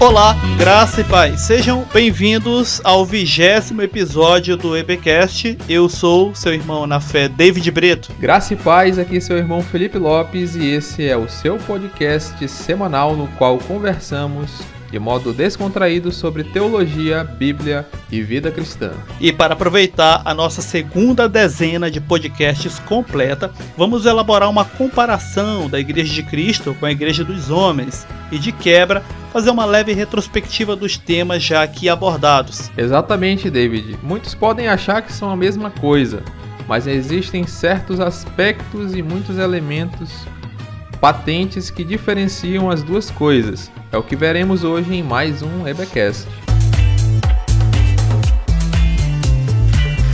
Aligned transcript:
Olá, 0.00 0.34
graça 0.56 1.02
e 1.02 1.04
paz. 1.04 1.42
Sejam 1.42 1.86
bem-vindos 1.92 2.80
ao 2.82 3.04
vigésimo 3.04 3.82
episódio 3.82 4.56
do 4.56 4.74
EBcast. 4.74 5.58
Eu 5.68 5.90
sou 5.90 6.34
seu 6.34 6.54
irmão 6.54 6.86
na 6.86 7.00
fé, 7.00 7.28
David 7.28 7.70
Brito. 7.70 8.10
Graça 8.18 8.54
e 8.54 8.56
paz, 8.56 8.98
aqui 8.98 9.20
seu 9.20 9.36
irmão 9.36 9.60
Felipe 9.60 9.98
Lopes 9.98 10.56
e 10.56 10.68
esse 10.68 11.06
é 11.06 11.14
o 11.18 11.28
seu 11.28 11.58
podcast 11.58 12.48
semanal 12.48 13.14
no 13.14 13.28
qual 13.36 13.58
conversamos 13.58 14.62
de 14.90 14.98
modo 14.98 15.32
descontraído 15.32 16.10
sobre 16.10 16.44
teologia, 16.44 17.24
Bíblia 17.24 17.86
e 18.10 18.20
vida 18.22 18.50
cristã. 18.50 18.92
E 19.20 19.32
para 19.32 19.54
aproveitar 19.54 20.22
a 20.24 20.34
nossa 20.34 20.60
segunda 20.60 21.28
dezena 21.28 21.90
de 21.90 22.00
podcasts 22.00 22.78
completa, 22.80 23.50
vamos 23.76 24.04
elaborar 24.04 24.50
uma 24.50 24.64
comparação 24.64 25.68
da 25.68 25.78
Igreja 25.78 26.12
de 26.12 26.22
Cristo 26.22 26.76
com 26.78 26.86
a 26.86 26.92
Igreja 26.92 27.24
dos 27.24 27.50
Homens 27.50 28.06
e, 28.32 28.38
de 28.38 28.52
quebra, 28.52 29.02
fazer 29.32 29.50
uma 29.50 29.64
leve 29.64 29.92
retrospectiva 29.92 30.74
dos 30.74 30.96
temas 30.96 31.42
já 31.42 31.62
aqui 31.62 31.88
abordados. 31.88 32.70
Exatamente, 32.76 33.48
David. 33.48 33.98
Muitos 34.02 34.34
podem 34.34 34.66
achar 34.66 35.02
que 35.02 35.12
são 35.12 35.30
a 35.30 35.36
mesma 35.36 35.70
coisa, 35.70 36.22
mas 36.66 36.86
existem 36.86 37.46
certos 37.46 38.00
aspectos 38.00 38.94
e 38.94 39.02
muitos 39.02 39.38
elementos 39.38 40.10
patentes 41.00 41.70
que 41.70 41.82
diferenciam 41.82 42.70
as 42.70 42.82
duas 42.82 43.10
coisas. 43.10 43.70
É 43.90 43.96
o 43.96 44.02
que 44.02 44.14
veremos 44.14 44.62
hoje 44.64 44.94
em 44.94 45.02
mais 45.02 45.42
um 45.42 45.66
EBcast. 45.66 46.26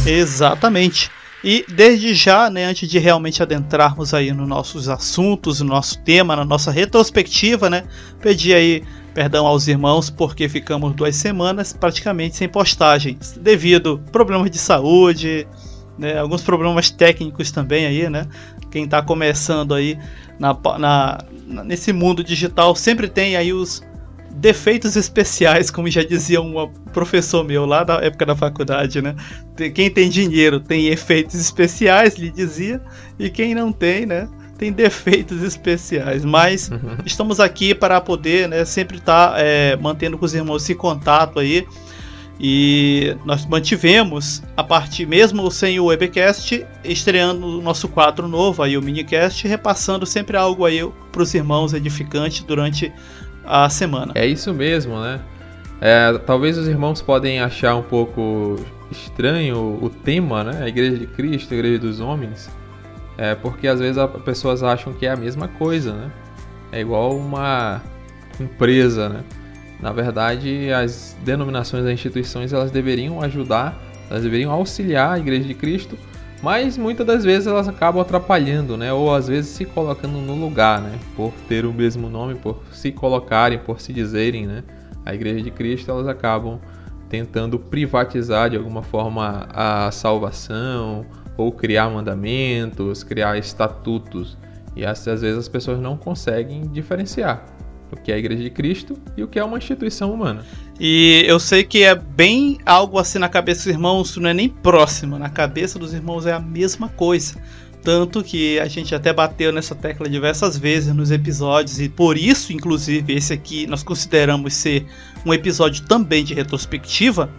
Exatamente. 0.07 1.11
E 1.43 1.65
desde 1.69 2.15
já, 2.15 2.49
né, 2.49 2.65
antes 2.65 2.89
de 2.89 2.99
realmente 2.99 3.43
adentrarmos 3.43 4.15
aí 4.15 4.33
nos 4.33 4.49
nossos 4.49 4.89
assuntos, 4.89 5.61
no 5.61 5.69
nosso 5.69 5.99
tema, 6.03 6.35
na 6.37 6.45
nossa 6.45 6.71
retrospectiva, 6.71 7.69
né, 7.69 7.85
pedir 8.21 8.55
aí 8.55 8.83
perdão 9.13 9.47
aos 9.47 9.67
irmãos 9.67 10.11
porque 10.11 10.49
ficamos 10.49 10.95
duas 10.95 11.17
semanas 11.17 11.73
praticamente 11.73 12.37
sem 12.37 12.49
postagens, 12.49 13.39
devido 13.41 14.03
a 14.07 14.11
problemas 14.11 14.51
de 14.51 14.59
saúde, 14.59 15.47
né, 15.99 16.19
alguns 16.19 16.43
problemas 16.43 16.91
técnicos 16.91 17.51
também 17.51 17.87
aí, 17.87 18.11
né? 18.11 18.27
Quem 18.77 18.85
está 18.85 19.01
começando 19.01 19.73
aí 19.73 19.99
na, 20.39 20.55
na, 20.79 21.65
nesse 21.65 21.95
mundo 21.95 22.23
digital 22.23 22.77
sempre 22.77 23.09
tem 23.09 23.35
aí 23.35 23.51
os 23.51 23.83
defeitos 24.33 24.97
especiais, 24.97 25.71
como 25.71 25.89
já 25.89 26.05
dizia 26.05 26.43
um 26.43 26.71
professor 26.93 27.43
meu 27.43 27.65
lá 27.65 27.85
da 27.85 27.95
época 28.05 28.27
da 28.27 28.37
faculdade, 28.37 29.01
né? 29.01 29.17
Quem 29.75 29.91
tem 29.91 30.11
dinheiro 30.11 30.61
tem 30.61 30.89
efeitos 30.89 31.37
especiais, 31.37 32.17
lhe 32.17 32.31
dizia, 32.31 32.83
e 33.19 33.31
quem 33.31 33.55
não 33.55 33.73
tem, 33.73 34.05
né? 34.05 34.29
Tem 34.59 34.71
defeitos 34.71 35.43
especiais, 35.43 36.23
mas 36.23 36.69
uhum. 36.69 36.99
estamos 37.07 37.41
aqui 37.41 37.75
para 37.75 37.99
poder, 37.99 38.47
né, 38.47 38.63
sempre 38.67 38.99
estar 38.99 39.31
tá, 39.33 39.37
é, 39.39 39.75
mantendo 39.77 40.19
com 40.19 40.27
os 40.27 40.35
irmãos 40.35 40.65
esse 40.65 40.75
contato 40.75 41.39
aí, 41.39 41.67
e 42.39 43.17
nós 43.25 43.47
mantivemos, 43.47 44.43
a 44.57 44.63
partir 44.63 45.07
mesmo 45.07 45.51
sem 45.51 45.81
o 45.81 45.87
webcast, 45.87 46.67
estreando 46.85 47.47
o 47.47 47.63
nosso 47.63 47.89
quadro 47.89 48.29
novo, 48.29 48.63
aí 48.63 48.77
o 48.77 48.83
minicast, 48.83 49.47
repassando 49.49 50.05
sempre 50.05 50.37
algo 50.37 50.65
aí 50.65 50.87
para 51.11 51.23
os 51.23 51.35
irmãos 51.35 51.73
edificantes 51.73 52.43
durante 52.43 52.93
a 53.45 53.69
semana. 53.71 54.13
É 54.15 54.27
isso 54.27 54.53
mesmo, 54.53 55.01
né? 55.01 55.21
É, 55.81 56.19
talvez 56.19 56.59
os 56.59 56.69
irmãos 56.69 57.01
podem 57.01 57.41
achar 57.41 57.75
um 57.75 57.83
pouco 57.83 58.57
estranho 58.91 59.79
o 59.83 59.89
tema, 59.89 60.45
né? 60.45 60.63
A 60.63 60.69
Igreja 60.69 60.99
de 60.99 61.07
Cristo, 61.07 61.55
a 61.55 61.57
Igreja 61.57 61.79
dos 61.79 62.01
Homens, 62.01 62.51
é 63.17 63.35
porque 63.35 63.67
às 63.67 63.81
vezes 63.81 63.97
as 63.97 64.11
pessoas 64.23 64.63
acham 64.63 64.93
que 64.93 65.07
é 65.07 65.11
a 65.11 65.17
mesma 65.17 65.49
coisa, 65.49 65.93
né? 65.93 66.11
É 66.73 66.81
igual 66.81 67.17
uma 67.17 67.81
empresa, 68.39 69.09
né? 69.09 69.21
Na 69.81 69.93
verdade, 69.93 70.73
as 70.73 71.17
denominações, 71.25 71.85
as 71.85 71.93
instituições, 71.93 72.53
elas 72.53 72.71
deveriam 72.71 73.21
ajudar, 73.21 73.79
elas 74.11 74.23
deveriam 74.23 74.51
auxiliar 74.51 75.15
a 75.15 75.19
Igreja 75.19 75.47
de 75.47 75.55
Cristo, 75.55 75.99
mas 76.43 76.79
muitas 76.79 77.07
das 77.07 77.25
vezes 77.25 77.47
elas 77.47 77.69
acabam 77.69 78.01
atrapalhando, 78.01 78.77
né? 78.77 78.93
Ou 78.93 79.15
às 79.15 79.29
vezes 79.29 79.51
se 79.51 79.65
colocando 79.65 80.19
no 80.19 80.35
lugar, 80.35 80.81
né? 80.81 80.99
Por 81.15 81.33
ter 81.49 81.67
o 81.67 81.73
mesmo 81.73 82.09
nome, 82.09 82.35
por 82.35 82.63
se 82.73 82.91
colocarem, 82.91 83.59
por 83.59 83.81
se 83.81 83.93
dizerem, 83.93 84.47
né? 84.47 84.63
A 85.05 85.15
Igreja 85.15 85.43
de 85.43 85.51
Cristo, 85.51 85.91
elas 85.91 86.09
acabam 86.09 86.59
tentando 87.09 87.59
privatizar 87.59 88.51
de 88.51 88.57
alguma 88.57 88.83
forma 88.83 89.47
a 89.51 89.91
salvação, 89.91 91.07
ou 91.37 91.53
criar 91.53 91.91
mandamentos, 91.91 93.05
criar 93.05 93.39
estatutos. 93.39 94.37
E 94.75 94.85
às 94.85 95.05
vezes 95.05 95.39
as 95.39 95.49
pessoas 95.49 95.79
não 95.79 95.97
conseguem 95.97 96.63
diferenciar 96.63 97.56
o 97.97 98.03
que 98.03 98.13
é 98.13 98.15
a 98.15 98.19
Igreja 98.19 98.43
de 98.43 98.51
Cristo 98.51 98.97
e 99.17 99.23
o 99.23 99.29
que 99.29 99.39
é 99.39 99.45
uma 99.45 99.59
instituição 99.59 100.13
humana. 100.13 100.45
E 100.79 101.25
eu 101.27 101.41
sei 101.41 101.65
que 101.65 101.83
é 101.83 101.95
bem 101.95 102.59
algo 102.65 102.99
assim 102.99 103.19
na 103.19 103.29
cabeça 103.29 103.65
dos 103.65 103.75
irmãos, 103.75 104.17
não 104.17 104.29
é 104.29 104.35
nem 104.35 104.49
próximo, 104.49 105.19
na 105.19 105.29
cabeça 105.29 105.79
dos 105.79 105.95
irmãos 105.95 106.27
é 106.27 106.33
a 106.33 106.41
mesma 106.41 106.89
coisa. 106.89 107.37
Tanto 107.83 108.23
que 108.23 108.59
a 108.59 108.67
gente 108.67 108.95
até 108.95 109.13
bateu 109.13 109.53
nessa 109.53 109.75
tecla 109.75 110.09
diversas 110.09 110.59
vezes 110.59 110.93
nos 110.93 111.11
episódios, 111.11 111.81
e 111.81 111.89
por 111.89 112.19
isso, 112.19 112.53
inclusive, 112.53 113.15
esse 113.15 113.33
aqui 113.33 113.67
nós 113.67 113.83
consideramos 113.85 114.55
ser 114.55 114.85
um 115.25 115.33
episódio 115.33 115.85
também 115.85 116.25
de 116.25 116.35
retrospectiva, 116.35 117.31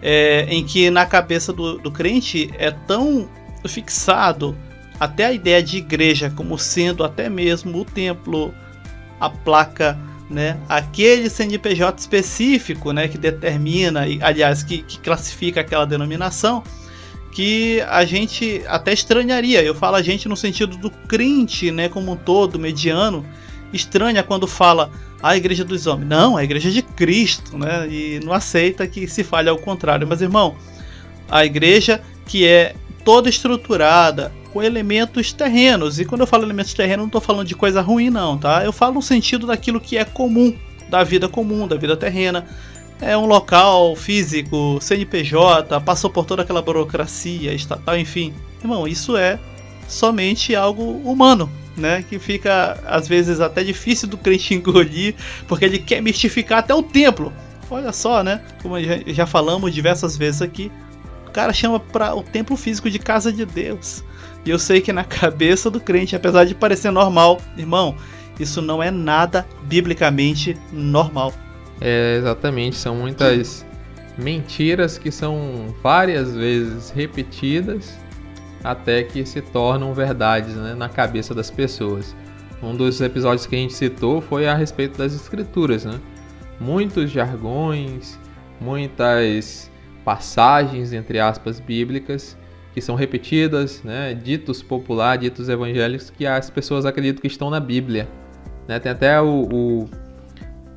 é, 0.00 0.46
em 0.48 0.64
que 0.64 0.90
na 0.90 1.04
cabeça 1.04 1.52
do, 1.52 1.78
do 1.78 1.90
crente 1.90 2.50
é 2.58 2.70
tão 2.70 3.28
fixado 3.68 4.56
até 4.98 5.26
a 5.26 5.32
ideia 5.32 5.62
de 5.62 5.78
igreja 5.78 6.30
como 6.30 6.58
sendo 6.58 7.04
até 7.04 7.28
mesmo 7.28 7.80
o 7.80 7.84
templo, 7.84 8.54
a 9.20 9.30
placa, 9.30 9.98
né? 10.28 10.58
Aquele 10.68 11.28
CNPJ 11.28 12.00
específico, 12.00 12.92
né? 12.92 13.08
Que 13.08 13.18
determina, 13.18 14.02
aliás, 14.20 14.62
que, 14.62 14.82
que 14.82 14.98
classifica 14.98 15.60
aquela 15.60 15.84
denominação, 15.84 16.62
que 17.32 17.80
a 17.82 18.04
gente 18.04 18.62
até 18.66 18.92
estranharia. 18.92 19.62
Eu 19.62 19.74
falo 19.74 19.96
a 19.96 20.02
gente 20.02 20.28
no 20.28 20.36
sentido 20.36 20.76
do 20.76 20.90
crente, 20.90 21.70
né? 21.70 21.88
Como 21.88 22.12
um 22.12 22.16
todo, 22.16 22.58
mediano, 22.58 23.24
estranha 23.72 24.22
quando 24.22 24.46
fala 24.46 24.90
a 25.22 25.36
igreja 25.36 25.64
dos 25.64 25.86
homens. 25.86 26.08
Não, 26.08 26.36
a 26.36 26.44
igreja 26.44 26.70
de 26.70 26.82
Cristo, 26.82 27.58
né? 27.58 27.88
E 27.88 28.20
não 28.24 28.32
aceita 28.32 28.86
que 28.86 29.08
se 29.08 29.24
fale 29.24 29.48
ao 29.48 29.58
contrário. 29.58 30.06
Mas, 30.06 30.22
irmão, 30.22 30.56
a 31.30 31.44
igreja 31.44 32.00
que 32.26 32.46
é 32.46 32.74
toda 33.04 33.28
estruturada, 33.28 34.32
com 34.54 34.62
elementos 34.62 35.32
terrenos. 35.32 35.98
E 35.98 36.04
quando 36.04 36.20
eu 36.20 36.26
falo 36.28 36.44
elementos 36.44 36.72
terrenos, 36.72 37.00
não 37.00 37.06
estou 37.08 37.20
falando 37.20 37.48
de 37.48 37.56
coisa 37.56 37.82
ruim, 37.82 38.08
não, 38.08 38.38
tá? 38.38 38.64
Eu 38.64 38.72
falo 38.72 38.94
no 38.94 39.02
sentido 39.02 39.48
daquilo 39.48 39.80
que 39.80 39.98
é 39.98 40.04
comum, 40.04 40.54
da 40.88 41.02
vida 41.02 41.28
comum, 41.28 41.66
da 41.66 41.76
vida 41.76 41.96
terrena. 41.96 42.46
É 43.00 43.18
um 43.18 43.26
local 43.26 43.96
físico, 43.96 44.78
CNPJ, 44.80 45.80
passou 45.80 46.08
por 46.08 46.24
toda 46.24 46.42
aquela 46.42 46.62
burocracia 46.62 47.52
estatal, 47.52 47.98
enfim. 47.98 48.32
Irmão, 48.62 48.86
isso 48.86 49.16
é 49.16 49.40
somente 49.88 50.54
algo 50.54 50.98
humano, 50.98 51.50
né? 51.76 52.04
Que 52.08 52.20
fica 52.20 52.80
às 52.86 53.08
vezes 53.08 53.40
até 53.40 53.64
difícil 53.64 54.06
do 54.06 54.16
crente 54.16 54.54
engolir, 54.54 55.16
porque 55.48 55.64
ele 55.64 55.80
quer 55.80 56.00
mistificar 56.00 56.60
até 56.60 56.72
o 56.72 56.82
templo. 56.82 57.32
Olha 57.68 57.92
só, 57.92 58.22
né? 58.22 58.40
Como 58.62 58.76
já 59.08 59.26
falamos 59.26 59.74
diversas 59.74 60.16
vezes 60.16 60.40
aqui, 60.40 60.70
o 61.26 61.30
cara 61.32 61.52
chama 61.52 61.80
para 61.80 62.14
o 62.14 62.22
templo 62.22 62.56
físico 62.56 62.88
de 62.88 63.00
casa 63.00 63.32
de 63.32 63.44
Deus. 63.44 64.04
E 64.44 64.50
eu 64.50 64.58
sei 64.58 64.80
que 64.80 64.92
na 64.92 65.04
cabeça 65.04 65.70
do 65.70 65.80
crente, 65.80 66.14
apesar 66.14 66.44
de 66.44 66.54
parecer 66.54 66.90
normal, 66.90 67.40
irmão, 67.56 67.96
isso 68.38 68.60
não 68.60 68.82
é 68.82 68.90
nada 68.90 69.46
biblicamente 69.62 70.56
normal. 70.72 71.32
É, 71.80 72.16
exatamente, 72.18 72.76
são 72.76 72.94
muitas 72.96 73.64
mentiras 74.18 74.98
que 74.98 75.10
são 75.10 75.74
várias 75.82 76.34
vezes 76.34 76.90
repetidas 76.90 77.98
até 78.62 79.02
que 79.02 79.26
se 79.26 79.40
tornam 79.40 79.92
verdades 79.92 80.54
né, 80.54 80.74
na 80.74 80.88
cabeça 80.88 81.34
das 81.34 81.50
pessoas. 81.50 82.14
Um 82.62 82.74
dos 82.74 83.00
episódios 83.00 83.46
que 83.46 83.54
a 83.54 83.58
gente 83.58 83.74
citou 83.74 84.20
foi 84.22 84.46
a 84.46 84.54
respeito 84.54 84.96
das 84.96 85.12
escrituras, 85.12 85.84
né? 85.84 86.00
Muitos 86.58 87.10
jargões, 87.10 88.18
muitas 88.60 89.70
passagens 90.04 90.92
entre 90.92 91.18
aspas 91.18 91.60
bíblicas 91.60 92.38
que 92.74 92.80
são 92.80 92.96
repetidas, 92.96 93.82
né, 93.84 94.12
ditos 94.14 94.60
popular, 94.60 95.16
ditos 95.16 95.48
evangélicos 95.48 96.10
que 96.10 96.26
as 96.26 96.50
pessoas 96.50 96.84
acreditam 96.84 97.22
que 97.22 97.28
estão 97.28 97.48
na 97.48 97.60
Bíblia. 97.60 98.08
Né? 98.66 98.80
Tem 98.80 98.90
até 98.90 99.20
o, 99.20 99.88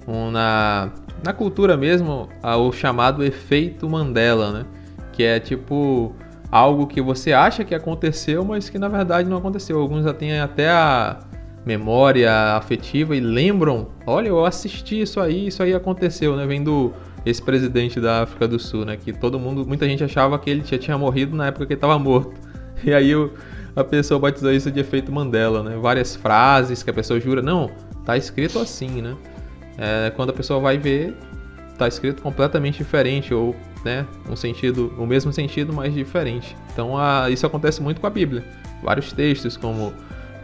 o 0.06 0.32
na, 0.32 0.92
na 1.24 1.34
cultura 1.34 1.76
mesmo 1.76 2.30
o 2.44 2.72
chamado 2.72 3.24
efeito 3.24 3.90
Mandela, 3.90 4.52
né? 4.52 4.66
que 5.12 5.24
é 5.24 5.40
tipo 5.40 6.16
algo 6.52 6.86
que 6.86 7.02
você 7.02 7.34
acha 7.34 7.66
que 7.66 7.74
aconteceu, 7.74 8.46
mas 8.46 8.70
que 8.70 8.78
na 8.78 8.88
verdade 8.88 9.28
não 9.28 9.38
aconteceu. 9.38 9.80
Alguns 9.80 10.04
já 10.04 10.14
têm 10.14 10.40
até 10.40 10.70
a 10.70 11.20
memória 11.66 12.32
afetiva 12.56 13.16
e 13.16 13.20
lembram, 13.20 13.88
olha, 14.06 14.30
eu 14.30 14.46
assisti 14.46 15.02
isso 15.02 15.20
aí, 15.20 15.48
isso 15.48 15.62
aí 15.62 15.74
aconteceu, 15.74 16.38
né? 16.38 16.46
Vem 16.46 16.64
do 16.64 16.94
esse 17.30 17.42
presidente 17.42 18.00
da 18.00 18.24
África 18.24 18.48
do 18.48 18.60
Sul, 18.60 18.86
né? 18.86 18.98
Que 18.98 19.14
todo 19.14 19.40
mundo, 19.40 19.66
muita 19.66 19.86
gente 19.88 20.04
achava 20.04 20.38
que 20.40 20.50
ele 20.50 20.64
já 20.66 20.78
tinha 20.78 20.98
morrido 20.98 21.36
na 21.36 21.48
época 21.48 21.66
que 21.66 21.74
ele 21.74 21.78
estava 21.78 21.98
morto. 21.98 22.34
E 22.84 22.94
aí 22.94 23.16
o, 23.16 23.34
a 23.76 23.84
pessoa 23.84 24.20
batizou 24.20 24.52
isso 24.54 24.70
de 24.70 24.80
efeito 24.80 25.12
Mandela, 25.12 25.64
né? 25.64 25.76
Várias 25.82 26.16
frases 26.16 26.84
que 26.84 26.92
a 26.92 26.94
pessoa 26.94 27.20
jura, 27.20 27.42
não, 27.42 27.72
tá 28.06 28.16
escrito 28.16 28.60
assim, 28.60 29.02
né? 29.02 29.18
é, 29.78 30.12
quando 30.16 30.32
a 30.32 30.34
pessoa 30.34 30.60
vai 30.60 30.78
ver, 30.78 31.16
está 31.72 31.88
escrito 31.88 32.22
completamente 32.22 32.80
diferente 32.80 33.34
ou 33.34 33.56
né, 33.86 34.06
um 34.30 34.36
sentido, 34.36 34.94
o 34.98 35.06
mesmo 35.06 35.32
sentido, 35.32 35.72
mas 35.72 35.94
diferente. 35.94 36.58
Então 36.74 36.98
a, 36.98 37.30
isso 37.30 37.46
acontece 37.46 37.82
muito 37.82 38.02
com 38.02 38.08
a 38.08 38.10
Bíblia. 38.10 38.44
Vários 38.84 39.14
textos 39.14 39.56
como 39.56 39.94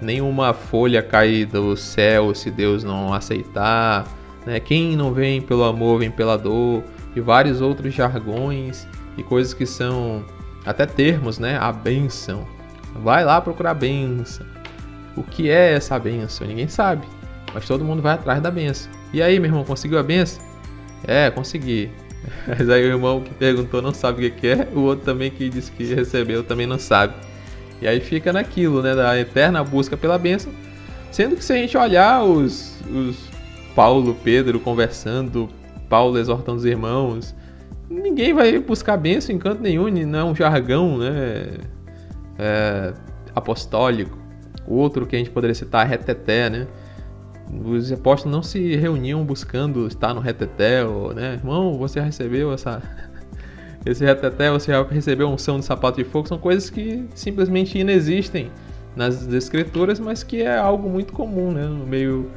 nenhuma 0.02 0.54
folha 0.54 1.02
cai 1.02 1.46
do 1.46 1.76
céu 1.76 2.34
se 2.36 2.52
Deus 2.52 2.84
não 2.84 3.14
aceitar, 3.14 4.08
né? 4.46 4.60
Quem 4.60 4.96
não 4.96 5.14
vem 5.14 5.42
pelo 5.42 5.64
amor 5.64 6.00
vem 6.00 6.12
pela 6.12 6.38
dor 6.38 6.84
e 7.16 7.22
vários 7.22 7.62
outros 7.62 7.94
jargões 7.94 8.88
e 9.18 9.24
coisas 9.24 9.54
que 9.54 9.66
são 9.66 10.26
até 10.66 10.86
termos, 10.86 11.40
né? 11.40 11.58
A 11.58 11.72
benção. 11.72 12.46
Vai 12.96 13.24
lá 13.24 13.42
procurar 13.42 13.72
a 13.72 13.76
benção. 13.76 14.46
O 15.16 15.24
que 15.24 15.50
é 15.50 15.74
essa 15.74 15.98
benção? 16.00 16.48
Ninguém 16.48 16.68
sabe, 16.68 17.06
mas 17.54 17.68
todo 17.68 17.84
mundo 17.84 18.02
vai 18.02 18.14
atrás 18.14 18.42
da 18.42 18.50
benção. 18.50 18.92
E 19.14 19.22
aí, 19.22 19.40
meu 19.40 19.50
irmão, 19.50 19.64
conseguiu 19.64 20.00
a 20.00 20.04
benção? 20.04 20.44
É, 21.06 21.30
consegui. 21.30 21.92
Mas 22.48 22.70
aí 22.70 22.84
o 22.86 22.88
irmão 22.88 23.22
que 23.22 23.34
perguntou 23.34 23.82
não 23.82 23.94
sabe 23.94 24.26
o 24.26 24.32
que 24.32 24.48
é, 24.48 24.68
o 24.74 24.80
outro 24.80 25.04
também 25.04 25.30
que 25.30 25.50
disse 25.50 25.70
que 25.72 25.84
recebeu 25.94 26.42
também 26.42 26.66
não 26.66 26.80
sabe. 26.80 27.14
E 27.82 27.88
aí 27.88 28.00
fica 28.00 28.32
naquilo, 28.32 28.82
né, 28.82 28.96
da 28.96 29.20
eterna 29.20 29.62
busca 29.64 29.98
pela 29.98 30.18
bênção. 30.18 30.52
Sendo 31.12 31.36
que 31.36 31.44
se 31.44 31.52
a 31.52 31.58
gente 31.58 31.78
olhar 31.78 32.24
os, 32.24 32.80
os 32.90 33.33
Paulo, 33.76 34.16
Pedro 34.24 34.60
conversando, 34.60 35.50
Paulo 35.90 36.18
exortando 36.18 36.58
os 36.58 36.66
irmãos, 36.66 37.36
ninguém 37.90 38.34
vai 38.34 38.58
buscar 38.60 38.98
bênção 38.98 39.36
em 39.36 39.40
canto 39.40 39.62
nenhum, 39.62 39.90
não 40.06 40.20
é 40.20 40.24
um 40.24 40.36
jargão, 40.36 40.98
né, 40.98 41.58
é, 42.38 42.94
apostólico. 43.36 44.18
Outro 44.68 45.06
que 45.06 45.16
a 45.16 45.20
gente 45.20 45.30
poderia 45.30 45.54
citar 45.54 45.86
é 45.86 45.90
reteté, 45.90 46.50
né, 46.50 46.68
os 47.66 47.92
apóstolos 47.92 48.36
não 48.36 48.44
se 48.44 48.76
reuniam 48.76 49.24
buscando 49.24 49.88
estar 49.88 50.14
no 50.14 50.22
reteté, 50.22 50.84
ou, 50.84 51.14
né? 51.14 51.34
Irmão, 51.34 51.78
você 51.78 52.00
recebeu 52.00 52.52
essa 52.54 52.82
esse 53.86 54.04
reteté, 54.04 54.50
você 54.50 54.72
recebeu 54.90 55.28
um 55.28 55.38
som 55.38 55.60
de 55.60 55.66
sapato 55.66 55.98
de 55.98 56.04
fogo, 56.04 56.28
são 56.28 56.38
coisas 56.38 56.70
que 56.70 57.06
simplesmente 57.14 57.78
inexistem 57.78 58.50
nas 58.96 59.28
escrituras, 59.28 60.00
mas 60.00 60.24
que 60.24 60.42
é 60.42 60.58
algo 60.58 60.90
muito 60.90 61.14
comum, 61.14 61.52
né? 61.52 61.66
No 61.66 61.86
meio 61.86 62.32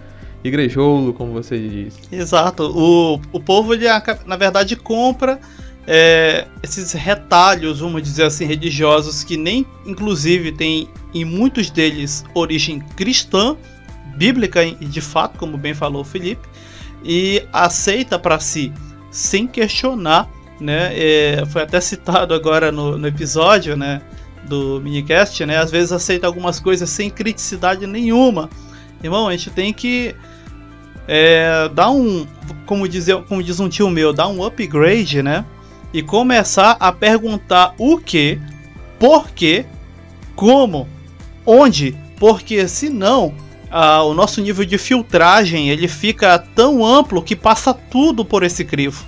igrejolo, 0.44 1.12
como 1.12 1.32
você 1.32 1.58
disse. 1.58 1.98
Exato. 2.10 2.64
O, 2.64 3.20
o 3.32 3.40
povo, 3.40 3.74
ele, 3.74 3.86
na 4.26 4.36
verdade, 4.36 4.76
compra 4.76 5.40
é, 5.86 6.46
esses 6.62 6.92
retalhos, 6.92 7.80
vamos 7.80 8.02
dizer 8.02 8.24
assim, 8.24 8.44
religiosos, 8.44 9.22
que 9.22 9.36
nem, 9.36 9.64
inclusive, 9.84 10.52
tem 10.52 10.88
em 11.14 11.24
muitos 11.24 11.70
deles 11.70 12.24
origem 12.34 12.80
cristã, 12.96 13.56
bíblica 14.16 14.64
de 14.66 15.00
fato, 15.00 15.38
como 15.38 15.56
bem 15.56 15.74
falou 15.74 16.02
Felipe, 16.02 16.48
e 17.04 17.42
aceita 17.52 18.18
para 18.18 18.40
si, 18.40 18.72
sem 19.10 19.46
questionar, 19.46 20.28
né? 20.60 20.90
É, 20.92 21.44
foi 21.46 21.62
até 21.62 21.80
citado 21.80 22.34
agora 22.34 22.72
no, 22.72 22.98
no 22.98 23.06
episódio, 23.06 23.76
né? 23.76 24.02
Do 24.48 24.80
minicast, 24.80 25.44
né? 25.44 25.58
Às 25.58 25.70
vezes 25.70 25.92
aceita 25.92 26.26
algumas 26.26 26.58
coisas 26.58 26.88
sem 26.88 27.10
criticidade 27.10 27.86
nenhuma. 27.86 28.48
Irmão, 29.06 29.28
a 29.28 29.32
gente 29.32 29.50
tem 29.50 29.72
que 29.72 30.14
é, 31.08 31.68
dar 31.72 31.90
um, 31.90 32.26
como 32.64 32.88
diz, 32.88 33.06
como 33.28 33.42
diz 33.42 33.60
um 33.60 33.68
tio 33.68 33.88
meu, 33.88 34.12
dar 34.12 34.28
um 34.28 34.44
upgrade, 34.44 35.22
né? 35.22 35.44
E 35.92 36.02
começar 36.02 36.76
a 36.78 36.92
perguntar 36.92 37.74
o 37.78 37.98
que, 37.98 38.40
por 38.98 39.30
que, 39.30 39.64
como, 40.34 40.88
onde, 41.44 41.96
porque 42.18 42.66
senão 42.68 43.34
ah, 43.70 44.02
o 44.02 44.14
nosso 44.14 44.40
nível 44.40 44.64
de 44.64 44.78
filtragem 44.78 45.70
ele 45.70 45.88
fica 45.88 46.38
tão 46.38 46.84
amplo 46.84 47.22
que 47.22 47.36
passa 47.36 47.72
tudo 47.72 48.24
por 48.24 48.42
esse 48.42 48.64
crivo. 48.64 49.04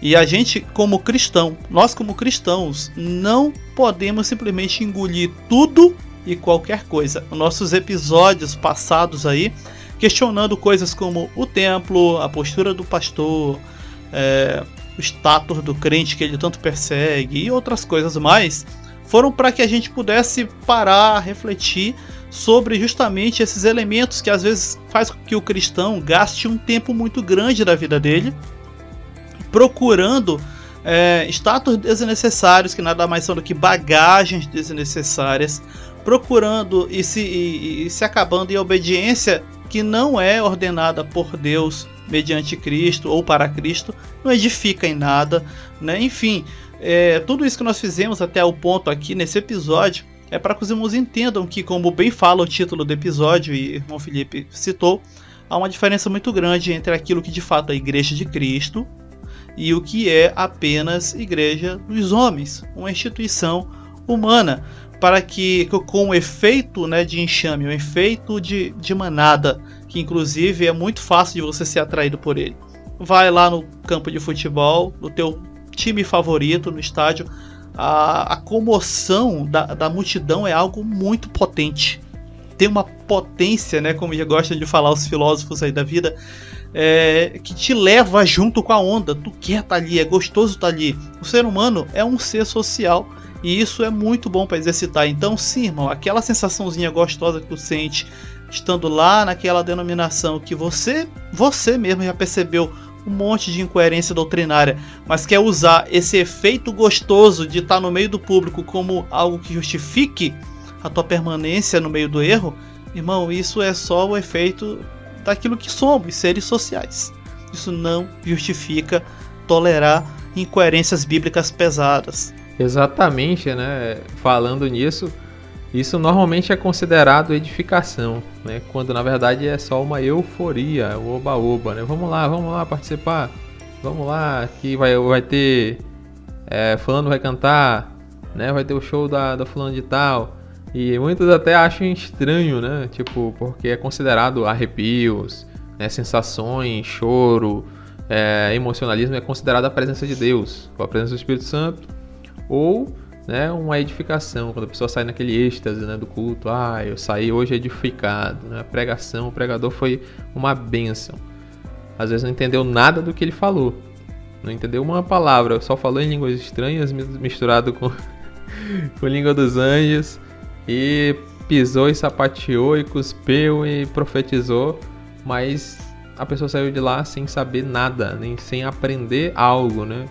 E 0.00 0.16
a 0.16 0.26
gente, 0.26 0.60
como 0.74 0.98
cristão, 0.98 1.56
nós 1.70 1.94
como 1.94 2.14
cristãos, 2.14 2.90
não 2.96 3.52
podemos 3.76 4.26
simplesmente 4.26 4.82
engolir 4.82 5.30
tudo 5.48 5.96
e 6.26 6.36
qualquer 6.36 6.84
coisa. 6.84 7.24
Nossos 7.30 7.72
episódios 7.72 8.54
passados 8.54 9.26
aí, 9.26 9.52
questionando 9.98 10.56
coisas 10.56 10.94
como 10.94 11.30
o 11.34 11.46
templo, 11.46 12.18
a 12.20 12.28
postura 12.28 12.72
do 12.72 12.84
pastor, 12.84 13.58
é, 14.12 14.62
o 14.98 15.00
status 15.00 15.62
do 15.62 15.74
crente 15.74 16.16
que 16.16 16.24
ele 16.24 16.38
tanto 16.38 16.58
persegue 16.58 17.44
e 17.44 17.50
outras 17.50 17.84
coisas 17.84 18.16
mais, 18.16 18.66
foram 19.04 19.30
para 19.30 19.52
que 19.52 19.62
a 19.62 19.66
gente 19.66 19.90
pudesse 19.90 20.46
parar, 20.66 21.20
refletir 21.20 21.94
sobre 22.30 22.78
justamente 22.80 23.42
esses 23.42 23.64
elementos 23.64 24.22
que 24.22 24.30
às 24.30 24.42
vezes 24.42 24.80
faz 24.88 25.10
com 25.10 25.18
que 25.24 25.36
o 25.36 25.40
cristão 25.40 26.00
gaste 26.00 26.48
um 26.48 26.56
tempo 26.56 26.94
muito 26.94 27.22
grande 27.22 27.64
da 27.64 27.74
vida 27.74 28.00
dele 28.00 28.34
procurando 29.52 30.40
é, 30.84 31.26
status 31.28 31.76
desnecessários 31.76 32.74
que 32.74 32.82
nada 32.82 33.06
mais 33.06 33.24
são 33.24 33.36
do 33.36 33.42
que 33.42 33.54
bagagens 33.54 34.46
desnecessárias, 34.46 35.62
procurando 36.04 36.88
e 36.90 37.02
se, 37.02 37.20
e, 37.20 37.86
e 37.86 37.90
se 37.90 38.04
acabando 38.04 38.50
em 38.50 38.56
obediência 38.56 39.42
que 39.68 39.82
não 39.82 40.20
é 40.20 40.42
ordenada 40.42 41.02
por 41.02 41.36
Deus 41.36 41.86
mediante 42.08 42.56
Cristo 42.56 43.10
ou 43.10 43.22
para 43.22 43.48
Cristo, 43.48 43.94
não 44.22 44.30
edifica 44.30 44.86
em 44.86 44.94
nada, 44.94 45.44
né? 45.80 46.00
Enfim, 46.00 46.44
é, 46.80 47.20
tudo 47.20 47.46
isso 47.46 47.56
que 47.56 47.64
nós 47.64 47.80
fizemos 47.80 48.20
até 48.20 48.44
o 48.44 48.52
ponto 48.52 48.90
aqui 48.90 49.14
nesse 49.14 49.38
episódio 49.38 50.04
é 50.30 50.38
para 50.38 50.54
que 50.54 50.62
os 50.62 50.70
irmãos 50.70 50.94
entendam 50.94 51.46
que, 51.46 51.62
como 51.62 51.90
bem 51.90 52.10
fala 52.10 52.42
o 52.42 52.46
título 52.46 52.84
do 52.84 52.92
episódio 52.92 53.54
e 53.54 53.72
o 53.72 53.74
irmão 53.76 53.98
Felipe 53.98 54.46
citou, 54.50 55.00
há 55.48 55.56
uma 55.56 55.68
diferença 55.68 56.10
muito 56.10 56.32
grande 56.32 56.72
entre 56.72 56.92
aquilo 56.92 57.22
que 57.22 57.30
de 57.30 57.40
fato 57.40 57.70
é 57.70 57.72
a 57.74 57.76
Igreja 57.76 58.14
de 58.14 58.24
Cristo 58.24 58.86
e 59.56 59.74
o 59.74 59.80
que 59.80 60.08
é 60.08 60.32
apenas 60.34 61.14
Igreja 61.14 61.76
dos 61.76 62.12
Homens, 62.12 62.64
uma 62.74 62.90
instituição 62.90 63.70
humana, 64.06 64.64
para 65.02 65.20
que 65.20 65.66
com 65.86 66.10
o 66.10 66.14
efeito 66.14 66.86
né, 66.86 67.04
de 67.04 67.20
enxame, 67.20 67.66
o 67.66 67.72
efeito 67.72 68.40
de, 68.40 68.70
de 68.78 68.94
manada, 68.94 69.60
que 69.88 69.98
inclusive 69.98 70.64
é 70.64 70.70
muito 70.70 71.00
fácil 71.00 71.34
de 71.34 71.40
você 71.40 71.66
ser 71.66 71.80
atraído 71.80 72.16
por 72.16 72.38
ele. 72.38 72.56
Vai 73.00 73.28
lá 73.28 73.50
no 73.50 73.64
campo 73.84 74.12
de 74.12 74.20
futebol, 74.20 74.94
no 75.00 75.10
teu 75.10 75.42
time 75.74 76.04
favorito, 76.04 76.70
no 76.70 76.78
estádio, 76.78 77.26
a, 77.76 78.34
a 78.34 78.36
comoção 78.36 79.44
da, 79.44 79.66
da 79.74 79.90
multidão 79.90 80.46
é 80.46 80.52
algo 80.52 80.84
muito 80.84 81.28
potente. 81.30 82.00
Tem 82.56 82.68
uma 82.68 82.84
potência, 82.84 83.80
né, 83.80 83.94
como 83.94 84.14
já 84.14 84.24
gostam 84.24 84.56
de 84.56 84.66
falar 84.66 84.92
os 84.92 85.08
filósofos 85.08 85.64
aí 85.64 85.72
da 85.72 85.82
vida, 85.82 86.14
é, 86.72 87.40
que 87.42 87.52
te 87.56 87.74
leva 87.74 88.24
junto 88.24 88.62
com 88.62 88.72
a 88.72 88.78
onda. 88.78 89.16
Tu 89.16 89.32
quer 89.40 89.62
estar 89.62 89.64
tá 89.64 89.74
ali, 89.74 89.98
é 89.98 90.04
gostoso 90.04 90.54
estar 90.54 90.68
tá 90.68 90.72
ali. 90.72 90.96
O 91.20 91.24
ser 91.24 91.44
humano 91.44 91.88
é 91.92 92.04
um 92.04 92.20
ser 92.20 92.46
social 92.46 93.08
e 93.42 93.60
isso 93.60 93.82
é 93.82 93.90
muito 93.90 94.30
bom 94.30 94.46
para 94.46 94.58
exercitar. 94.58 95.08
Então, 95.08 95.36
sim, 95.36 95.64
irmão, 95.64 95.88
aquela 95.88 96.22
sensaçãozinha 96.22 96.90
gostosa 96.90 97.40
que 97.40 97.46
tu 97.46 97.56
sente 97.56 98.06
estando 98.50 98.88
lá 98.88 99.24
naquela 99.24 99.62
denominação 99.62 100.38
que 100.38 100.54
você, 100.54 101.08
você 101.32 101.78
mesmo 101.78 102.02
já 102.02 102.12
percebeu 102.12 102.72
um 103.06 103.10
monte 103.10 103.50
de 103.50 103.60
incoerência 103.60 104.14
doutrinária, 104.14 104.78
mas 105.06 105.26
quer 105.26 105.38
usar 105.38 105.86
esse 105.90 106.18
efeito 106.18 106.72
gostoso 106.72 107.46
de 107.46 107.58
estar 107.58 107.80
no 107.80 107.90
meio 107.90 108.08
do 108.08 108.18
público 108.18 108.62
como 108.62 109.06
algo 109.10 109.38
que 109.38 109.54
justifique 109.54 110.32
a 110.82 110.88
tua 110.88 111.02
permanência 111.02 111.80
no 111.80 111.90
meio 111.90 112.08
do 112.08 112.22
erro, 112.22 112.54
irmão, 112.94 113.32
isso 113.32 113.60
é 113.60 113.72
só 113.72 114.08
o 114.08 114.16
efeito 114.16 114.78
daquilo 115.24 115.56
que 115.56 115.70
somos, 115.70 116.14
seres 116.14 116.44
sociais. 116.44 117.12
Isso 117.52 117.72
não 117.72 118.08
justifica 118.24 119.02
tolerar 119.46 120.04
incoerências 120.36 121.04
bíblicas 121.04 121.50
pesadas. 121.50 122.32
Exatamente, 122.58 123.54
né? 123.54 123.98
Falando 124.16 124.66
nisso, 124.66 125.12
isso 125.72 125.98
normalmente 125.98 126.52
é 126.52 126.56
considerado 126.56 127.32
edificação, 127.32 128.22
né? 128.44 128.60
Quando 128.72 128.92
na 128.92 129.02
verdade 129.02 129.46
é 129.46 129.56
só 129.56 129.82
uma 129.82 130.00
euforia, 130.02 130.98
o 130.98 131.16
oba-oba, 131.16 131.74
né? 131.74 131.82
Vamos 131.82 132.10
lá, 132.10 132.28
vamos 132.28 132.52
lá 132.52 132.66
participar, 132.66 133.30
vamos 133.82 134.06
lá, 134.06 134.48
que 134.60 134.76
vai, 134.76 134.96
vai 134.96 135.22
ter 135.22 135.78
é, 136.46 136.76
fulano 136.76 137.08
vai 137.08 137.18
cantar, 137.18 137.96
né? 138.34 138.52
Vai 138.52 138.64
ter 138.64 138.74
o 138.74 138.80
show 138.80 139.08
da, 139.08 139.34
da 139.36 139.46
fulano 139.46 139.74
de 139.74 139.80
tal. 139.80 140.36
E 140.74 140.98
muitos 140.98 141.28
até 141.30 141.54
acham 141.54 141.86
estranho, 141.86 142.60
né? 142.60 142.88
Tipo, 142.92 143.34
porque 143.38 143.68
é 143.68 143.76
considerado 143.76 144.44
arrepios, 144.44 145.46
né? 145.78 145.88
sensações, 145.88 146.86
choro, 146.86 147.64
é, 148.08 148.54
emocionalismo 148.54 149.14
é 149.14 149.20
considerado 149.20 149.64
a 149.64 149.70
presença 149.70 150.06
de 150.06 150.14
Deus, 150.14 150.70
a 150.78 150.86
presença 150.86 151.14
do 151.14 151.16
Espírito 151.16 151.44
Santo, 151.44 151.88
ou 152.48 152.94
né, 153.26 153.50
uma 153.52 153.78
edificação, 153.78 154.52
quando 154.52 154.64
a 154.64 154.68
pessoa 154.68 154.88
sai 154.88 155.04
naquele 155.04 155.34
êxtase 155.34 155.84
né, 155.86 155.96
do 155.96 156.06
culto, 156.06 156.48
ah, 156.48 156.84
eu 156.84 156.96
saí 156.96 157.30
hoje 157.30 157.54
edificado, 157.54 158.48
né, 158.48 158.60
a 158.60 158.64
pregação, 158.64 159.28
o 159.28 159.32
pregador 159.32 159.70
foi 159.70 160.02
uma 160.34 160.54
bênção. 160.54 161.16
Às 161.98 162.10
vezes 162.10 162.24
não 162.24 162.30
entendeu 162.30 162.64
nada 162.64 163.00
do 163.00 163.14
que 163.14 163.24
ele 163.24 163.32
falou, 163.32 163.74
não 164.42 164.50
entendeu 164.50 164.82
uma 164.82 165.02
palavra, 165.02 165.60
só 165.60 165.76
falou 165.76 166.00
em 166.00 166.08
línguas 166.08 166.40
estranhas 166.40 166.90
misturado 166.90 167.72
com, 167.72 167.90
com 168.98 169.06
língua 169.06 169.32
dos 169.32 169.56
anjos 169.56 170.18
e 170.66 171.14
pisou 171.46 171.88
e 171.88 171.94
sapateou 171.94 172.76
e 172.76 172.82
cuspiu 172.82 173.64
e 173.64 173.86
profetizou, 173.86 174.80
mas 175.24 175.78
a 176.16 176.26
pessoa 176.26 176.48
saiu 176.48 176.72
de 176.72 176.80
lá 176.80 177.04
sem 177.04 177.26
saber 177.26 177.64
nada, 177.64 178.14
nem 178.14 178.36
sem 178.36 178.64
aprender 178.64 179.32
algo, 179.34 179.84
né? 179.84 180.06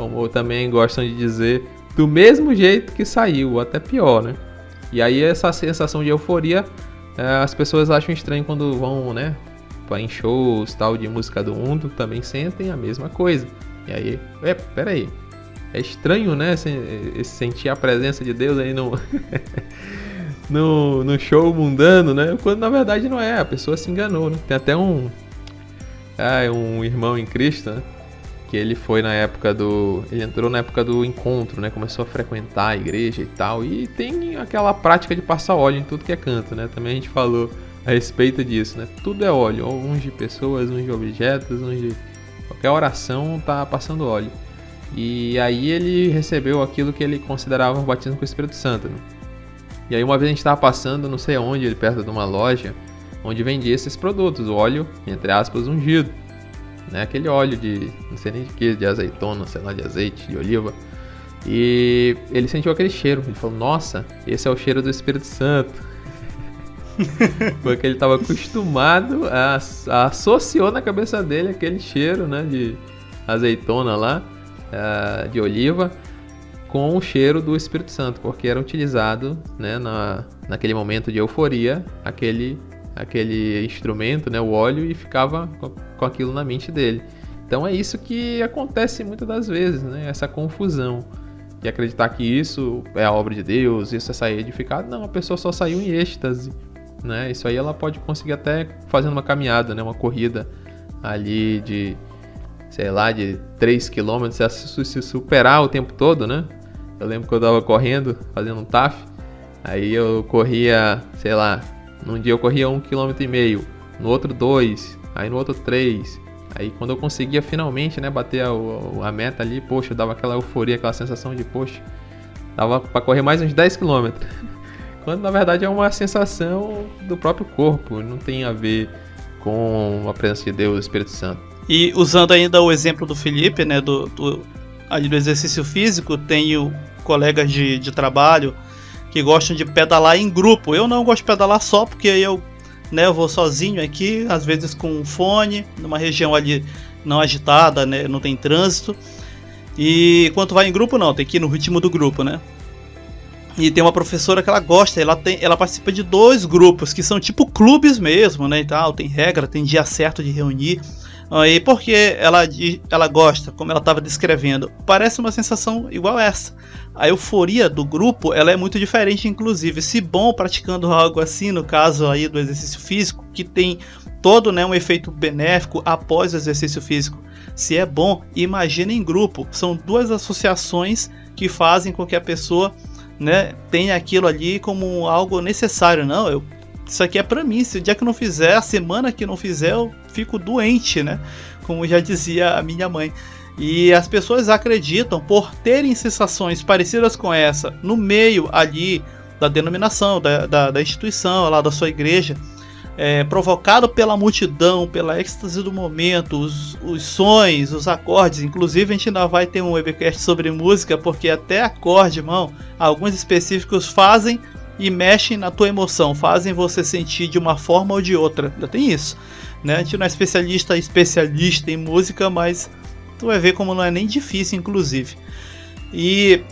Como 0.00 0.26
também 0.30 0.70
gostam 0.70 1.04
de 1.04 1.14
dizer, 1.14 1.62
do 1.94 2.08
mesmo 2.08 2.54
jeito 2.54 2.94
que 2.94 3.04
saiu, 3.04 3.60
até 3.60 3.78
pior, 3.78 4.22
né? 4.22 4.34
E 4.90 5.02
aí 5.02 5.22
essa 5.22 5.52
sensação 5.52 6.02
de 6.02 6.08
euforia, 6.08 6.64
é, 7.18 7.22
as 7.42 7.52
pessoas 7.52 7.90
acham 7.90 8.14
estranho 8.14 8.42
quando 8.42 8.72
vão, 8.78 9.12
né? 9.12 9.36
Em 9.98 10.08
shows 10.08 10.72
tal 10.72 10.96
de 10.96 11.06
música 11.08 11.42
do 11.42 11.52
mundo, 11.52 11.90
também 11.96 12.22
sentem 12.22 12.70
a 12.70 12.76
mesma 12.76 13.08
coisa. 13.08 13.46
E 13.88 13.92
aí, 13.92 14.20
é, 14.42 14.54
peraí. 14.54 15.08
É 15.74 15.80
estranho, 15.80 16.34
né? 16.34 16.54
Sentir 17.24 17.68
a 17.68 17.76
presença 17.76 18.24
de 18.24 18.32
Deus 18.32 18.56
aí 18.58 18.72
no, 18.72 18.98
no, 20.48 21.04
no 21.04 21.18
show 21.18 21.52
mundano, 21.52 22.14
né? 22.14 22.38
Quando 22.42 22.60
na 22.60 22.70
verdade 22.70 23.08
não 23.08 23.20
é, 23.20 23.38
a 23.38 23.44
pessoa 23.44 23.76
se 23.76 23.90
enganou, 23.90 24.30
né? 24.30 24.38
Tem 24.48 24.56
até 24.56 24.76
um. 24.76 25.10
Ah, 26.16 26.50
um 26.52 26.84
irmão 26.84 27.18
em 27.18 27.26
Cristo, 27.26 27.70
né? 27.70 27.82
Que 28.50 28.56
ele 28.56 28.74
foi 28.74 29.00
na 29.00 29.14
época 29.14 29.54
do. 29.54 30.02
Ele 30.10 30.24
entrou 30.24 30.50
na 30.50 30.58
época 30.58 30.82
do 30.82 31.04
encontro, 31.04 31.60
né? 31.60 31.70
Começou 31.70 32.02
a 32.02 32.06
frequentar 32.06 32.70
a 32.70 32.76
igreja 32.76 33.22
e 33.22 33.26
tal. 33.26 33.64
E 33.64 33.86
tem 33.86 34.34
aquela 34.36 34.74
prática 34.74 35.14
de 35.14 35.22
passar 35.22 35.54
óleo 35.54 35.78
em 35.78 35.84
tudo 35.84 36.04
que 36.04 36.10
é 36.10 36.16
canto, 36.16 36.56
né? 36.56 36.68
Também 36.74 36.92
a 36.92 36.94
gente 36.96 37.08
falou 37.08 37.48
a 37.86 37.92
respeito 37.92 38.44
disso, 38.44 38.76
né? 38.76 38.88
Tudo 39.04 39.24
é 39.24 39.30
óleo, 39.30 39.68
uns 39.68 40.02
de 40.02 40.10
pessoas, 40.10 40.68
uns 40.68 40.84
de 40.84 40.90
objetos, 40.90 41.62
uns 41.62 41.80
de. 41.80 41.94
Qualquer 42.48 42.70
oração 42.70 43.40
tá 43.46 43.64
passando 43.64 44.04
óleo. 44.04 44.32
E 44.96 45.38
aí 45.38 45.70
ele 45.70 46.08
recebeu 46.08 46.60
aquilo 46.60 46.92
que 46.92 47.04
ele 47.04 47.20
considerava 47.20 47.78
um 47.78 47.84
batismo 47.84 48.16
com 48.16 48.22
o 48.22 48.24
Espírito 48.24 48.56
Santo. 48.56 48.88
Né? 48.88 48.96
E 49.88 49.94
aí 49.94 50.02
uma 50.02 50.18
vez 50.18 50.26
a 50.26 50.30
gente 50.30 50.38
estava 50.38 50.60
passando, 50.60 51.08
não 51.08 51.18
sei 51.18 51.38
onde, 51.38 51.72
perto 51.76 52.02
de 52.02 52.10
uma 52.10 52.24
loja, 52.24 52.74
onde 53.22 53.44
vendia 53.44 53.72
esses 53.72 53.94
produtos, 53.94 54.48
óleo, 54.48 54.88
entre 55.06 55.30
aspas, 55.30 55.68
ungido 55.68 56.10
né? 56.90 57.02
Aquele 57.02 57.28
óleo 57.28 57.56
de, 57.56 57.90
não 58.10 58.16
sei 58.16 58.32
nem 58.32 58.44
de 58.44 58.52
que, 58.52 58.74
de 58.74 58.86
azeitona, 58.86 59.46
sei 59.46 59.60
lá, 59.60 59.72
de 59.72 59.82
azeite, 59.82 60.26
de 60.26 60.36
oliva. 60.36 60.72
E 61.46 62.16
ele 62.30 62.48
sentiu 62.48 62.70
aquele 62.70 62.90
cheiro. 62.90 63.22
Ele 63.24 63.34
falou: 63.34 63.56
Nossa, 63.56 64.04
esse 64.26 64.46
é 64.46 64.50
o 64.50 64.56
cheiro 64.56 64.82
do 64.82 64.90
Espírito 64.90 65.26
Santo. 65.26 65.72
Porque 67.62 67.86
ele 67.86 67.94
estava 67.94 68.16
acostumado 68.16 69.26
a, 69.28 69.58
a, 69.88 70.04
associou 70.06 70.70
na 70.70 70.82
cabeça 70.82 71.22
dele 71.22 71.50
aquele 71.50 71.78
cheiro, 71.78 72.26
né, 72.26 72.42
de 72.42 72.76
azeitona 73.26 73.96
lá, 73.96 74.22
uh, 74.68 75.28
de 75.28 75.40
oliva, 75.40 75.90
com 76.68 76.96
o 76.96 77.00
cheiro 77.00 77.40
do 77.40 77.56
Espírito 77.56 77.90
Santo, 77.90 78.20
porque 78.20 78.48
era 78.48 78.60
utilizado, 78.60 79.38
né, 79.58 79.78
na, 79.78 80.24
naquele 80.48 80.74
momento 80.74 81.10
de 81.10 81.18
euforia, 81.18 81.84
aquele 82.04 82.58
aquele 83.00 83.64
instrumento, 83.64 84.30
né, 84.30 84.40
o 84.40 84.50
óleo, 84.50 84.84
e 84.84 84.94
ficava 84.94 85.48
com 85.96 86.04
aquilo 86.04 86.32
na 86.32 86.44
mente 86.44 86.70
dele. 86.70 87.02
Então 87.46 87.66
é 87.66 87.72
isso 87.72 87.98
que 87.98 88.42
acontece 88.42 89.02
muitas 89.02 89.26
das 89.26 89.48
vezes, 89.48 89.82
né, 89.82 90.08
essa 90.08 90.28
confusão 90.28 91.04
de 91.60 91.68
acreditar 91.68 92.08
que 92.10 92.22
isso 92.22 92.82
é 92.94 93.04
a 93.04 93.12
obra 93.12 93.34
de 93.34 93.42
Deus, 93.42 93.92
isso 93.92 94.10
é 94.10 94.14
sair 94.14 94.38
edificado. 94.38 94.88
Não, 94.88 95.04
a 95.04 95.08
pessoa 95.08 95.36
só 95.36 95.52
saiu 95.52 95.80
em 95.80 95.90
êxtase, 95.90 96.50
né? 97.04 97.30
Isso 97.30 97.46
aí 97.46 97.54
ela 97.54 97.74
pode 97.74 97.98
conseguir 97.98 98.32
até 98.32 98.66
fazendo 98.86 99.12
uma 99.12 99.22
caminhada, 99.22 99.74
né, 99.74 99.82
uma 99.82 99.92
corrida 99.92 100.48
ali 101.02 101.60
de 101.60 101.96
sei 102.70 102.90
lá, 102.90 103.10
de 103.10 103.38
3 103.58 103.88
km, 103.88 104.30
se 104.48 105.02
superar 105.02 105.62
o 105.62 105.68
tempo 105.68 105.92
todo, 105.92 106.26
né? 106.26 106.44
Eu 106.98 107.06
lembro 107.06 107.28
que 107.28 107.34
eu 107.34 107.40
tava 107.40 107.60
correndo, 107.60 108.16
fazendo 108.32 108.60
um 108.60 108.64
TAF, 108.64 109.04
aí 109.64 109.92
eu 109.92 110.24
corria, 110.28 111.02
sei 111.14 111.34
lá, 111.34 111.60
num 112.04 112.18
dia 112.18 112.32
eu 112.32 112.38
corria 112.38 112.68
um 112.68 112.80
quilômetro 112.80 113.22
e 113.22 113.28
meio, 113.28 113.64
no 113.98 114.08
outro 114.08 114.32
dois, 114.32 114.98
aí 115.14 115.28
no 115.28 115.36
outro 115.36 115.54
três. 115.54 116.20
Aí 116.54 116.72
quando 116.78 116.90
eu 116.90 116.96
conseguia 116.96 117.40
finalmente, 117.40 118.00
né, 118.00 118.10
bater 118.10 118.44
a, 118.44 118.50
a 119.06 119.12
meta 119.12 119.42
ali, 119.42 119.60
poxa, 119.60 119.94
dava 119.94 120.12
aquela 120.12 120.34
euforia, 120.34 120.74
aquela 120.74 120.92
sensação 120.92 121.34
de, 121.34 121.44
poxa, 121.44 121.80
dava 122.56 122.80
para 122.80 123.00
correr 123.00 123.22
mais 123.22 123.40
uns 123.40 123.52
10 123.52 123.76
quilômetros. 123.76 124.28
Quando 125.04 125.20
na 125.22 125.30
verdade 125.30 125.64
é 125.64 125.68
uma 125.68 125.90
sensação 125.90 126.86
do 127.02 127.16
próprio 127.16 127.46
corpo, 127.46 128.02
não 128.02 128.18
tem 128.18 128.44
a 128.44 128.52
ver 128.52 128.88
com 129.40 130.04
a 130.08 130.12
presença 130.12 130.44
de 130.44 130.52
Deus, 130.52 130.76
o 130.76 130.80
Espírito 130.80 131.10
Santo. 131.10 131.40
E 131.68 131.92
usando 131.94 132.32
ainda 132.32 132.60
o 132.60 132.70
exemplo 132.70 133.06
do 133.06 133.14
Felipe, 133.14 133.64
né, 133.64 133.80
do, 133.80 134.06
do, 134.06 134.42
ali 134.90 135.08
do 135.08 135.16
exercício 135.16 135.64
físico, 135.64 136.18
tenho 136.18 136.74
colegas 137.04 137.50
de, 137.50 137.78
de 137.78 137.90
trabalho 137.90 138.54
que 139.10 139.22
gostam 139.22 139.56
de 139.56 139.64
pedalar 139.64 140.16
em 140.16 140.28
grupo. 140.28 140.74
Eu 140.74 140.86
não 140.86 141.04
gosto 141.04 141.18
de 141.18 141.24
pedalar 141.24 141.60
só 141.60 141.84
porque 141.84 142.08
eu, 142.08 142.42
né, 142.90 143.06
eu 143.06 143.14
vou 143.14 143.28
sozinho 143.28 143.82
aqui, 143.82 144.26
às 144.28 144.44
vezes 144.44 144.74
com 144.74 144.90
um 144.90 145.04
fone, 145.04 145.66
numa 145.78 145.98
região 145.98 146.34
ali 146.34 146.64
não 147.04 147.20
agitada, 147.20 147.84
né, 147.84 148.06
não 148.06 148.20
tem 148.20 148.36
trânsito. 148.36 148.94
E 149.76 150.30
quando 150.34 150.54
vai 150.54 150.68
em 150.68 150.72
grupo 150.72 150.98
não, 150.98 151.14
tem 151.14 151.24
que 151.24 151.36
ir 151.36 151.40
no 151.40 151.48
ritmo 151.48 151.80
do 151.80 151.88
grupo, 151.88 152.22
né? 152.22 152.40
E 153.58 153.70
tem 153.70 153.82
uma 153.82 153.92
professora 153.92 154.42
que 154.42 154.48
ela 154.48 154.60
gosta, 154.60 155.00
ela 155.00 155.16
tem, 155.16 155.38
ela 155.40 155.56
participa 155.56 155.90
de 155.92 156.02
dois 156.02 156.44
grupos 156.44 156.92
que 156.92 157.02
são 157.02 157.18
tipo 157.18 157.46
clubes 157.46 157.98
mesmo, 157.98 158.48
né, 158.48 158.60
e 158.60 158.64
tal, 158.64 158.92
tem 158.92 159.06
regra, 159.06 159.46
tem 159.46 159.64
dia 159.64 159.84
certo 159.84 160.22
de 160.22 160.30
reunir. 160.30 160.80
E 161.46 161.60
porque 161.60 162.16
ela, 162.18 162.40
ela 162.90 163.06
gosta, 163.06 163.52
como 163.52 163.70
ela 163.70 163.78
estava 163.78 164.00
descrevendo, 164.00 164.70
parece 164.84 165.20
uma 165.20 165.30
sensação 165.30 165.86
igual 165.90 166.18
essa. 166.18 166.56
A 166.92 167.08
euforia 167.08 167.68
do 167.68 167.84
grupo 167.84 168.34
ela 168.34 168.50
é 168.50 168.56
muito 168.56 168.80
diferente, 168.80 169.28
inclusive. 169.28 169.80
Se 169.80 170.00
bom 170.00 170.32
praticando 170.32 170.92
algo 170.92 171.20
assim, 171.20 171.52
no 171.52 171.62
caso 171.62 172.08
aí 172.08 172.26
do 172.26 172.38
exercício 172.38 172.80
físico, 172.80 173.24
que 173.32 173.44
tem 173.44 173.78
todo 174.20 174.50
né, 174.50 174.66
um 174.66 174.74
efeito 174.74 175.12
benéfico 175.12 175.80
após 175.84 176.34
o 176.34 176.36
exercício 176.36 176.82
físico. 176.82 177.22
Se 177.54 177.76
é 177.76 177.86
bom, 177.86 178.22
imagine 178.34 178.92
em 178.92 179.02
grupo. 179.02 179.46
São 179.52 179.76
duas 179.76 180.10
associações 180.10 181.08
que 181.36 181.48
fazem 181.48 181.92
com 181.92 182.04
que 182.04 182.16
a 182.16 182.20
pessoa 182.20 182.74
né, 183.20 183.52
tenha 183.70 183.94
aquilo 183.94 184.26
ali 184.26 184.58
como 184.58 185.06
algo 185.06 185.40
necessário. 185.40 186.04
Não, 186.04 186.28
eu 186.28 186.42
isso 186.90 187.04
aqui 187.04 187.20
é 187.20 187.22
para 187.22 187.44
mim. 187.44 187.62
Se 187.62 187.78
o 187.78 187.80
dia 187.80 187.94
que 187.94 188.04
não 188.04 188.12
fizer, 188.12 188.56
a 188.56 188.62
semana 188.62 189.12
que 189.12 189.24
não 189.24 189.36
fizer, 189.36 189.72
eu 189.72 189.94
fico 190.12 190.38
doente, 190.38 191.02
né? 191.02 191.18
Como 191.64 191.86
já 191.86 192.00
dizia 192.00 192.56
a 192.56 192.62
minha 192.62 192.88
mãe. 192.88 193.12
E 193.58 193.92
as 193.92 194.08
pessoas 194.08 194.48
acreditam 194.48 195.20
por 195.20 195.54
terem 195.56 195.94
sensações 195.94 196.62
parecidas 196.62 197.14
com 197.14 197.32
essa 197.32 197.74
no 197.82 197.96
meio 197.96 198.48
ali 198.52 199.02
da 199.38 199.48
denominação, 199.48 200.20
da, 200.20 200.46
da, 200.46 200.70
da 200.70 200.82
instituição, 200.82 201.48
lá 201.48 201.60
da 201.60 201.70
sua 201.70 201.88
igreja, 201.88 202.36
é, 202.96 203.24
provocado 203.24 203.88
pela 203.88 204.16
multidão, 204.16 204.86
pela 204.86 205.18
êxtase 205.18 205.62
do 205.62 205.72
momento, 205.72 206.38
os, 206.38 206.76
os 206.82 207.02
sons, 207.02 207.72
os 207.72 207.88
acordes. 207.88 208.40
Inclusive, 208.40 208.92
a 208.92 208.96
gente 208.96 209.08
ainda 209.08 209.26
vai 209.26 209.46
ter 209.46 209.62
um 209.62 209.72
webcast 209.72 210.20
sobre 210.20 210.50
música, 210.50 210.98
porque 210.98 211.30
até 211.30 211.62
acorde, 211.62 212.18
irmão, 212.18 212.52
alguns 212.78 213.14
específicos 213.14 213.86
fazem 213.86 214.38
e 214.78 214.90
mexem 214.90 215.36
na 215.36 215.50
tua 215.50 215.68
emoção, 215.68 216.14
fazem 216.14 216.52
você 216.52 216.84
sentir 216.84 217.28
de 217.28 217.38
uma 217.38 217.56
forma 217.56 217.94
ou 217.94 218.02
de 218.02 218.14
outra. 218.14 218.52
Ainda 218.54 218.68
tem 218.68 218.92
isso. 218.92 219.16
Né? 219.62 219.76
A 219.76 219.78
gente 219.78 219.96
não 219.96 220.04
é 220.04 220.06
especialista, 220.06 220.76
especialista 220.76 221.70
em 221.70 221.76
música, 221.76 222.30
mas 222.30 222.70
tu 223.18 223.26
vai 223.26 223.38
ver 223.38 223.52
como 223.52 223.74
não 223.74 223.84
é 223.84 223.90
nem 223.90 224.06
difícil, 224.06 224.58
inclusive. 224.58 225.16
E 225.92 226.42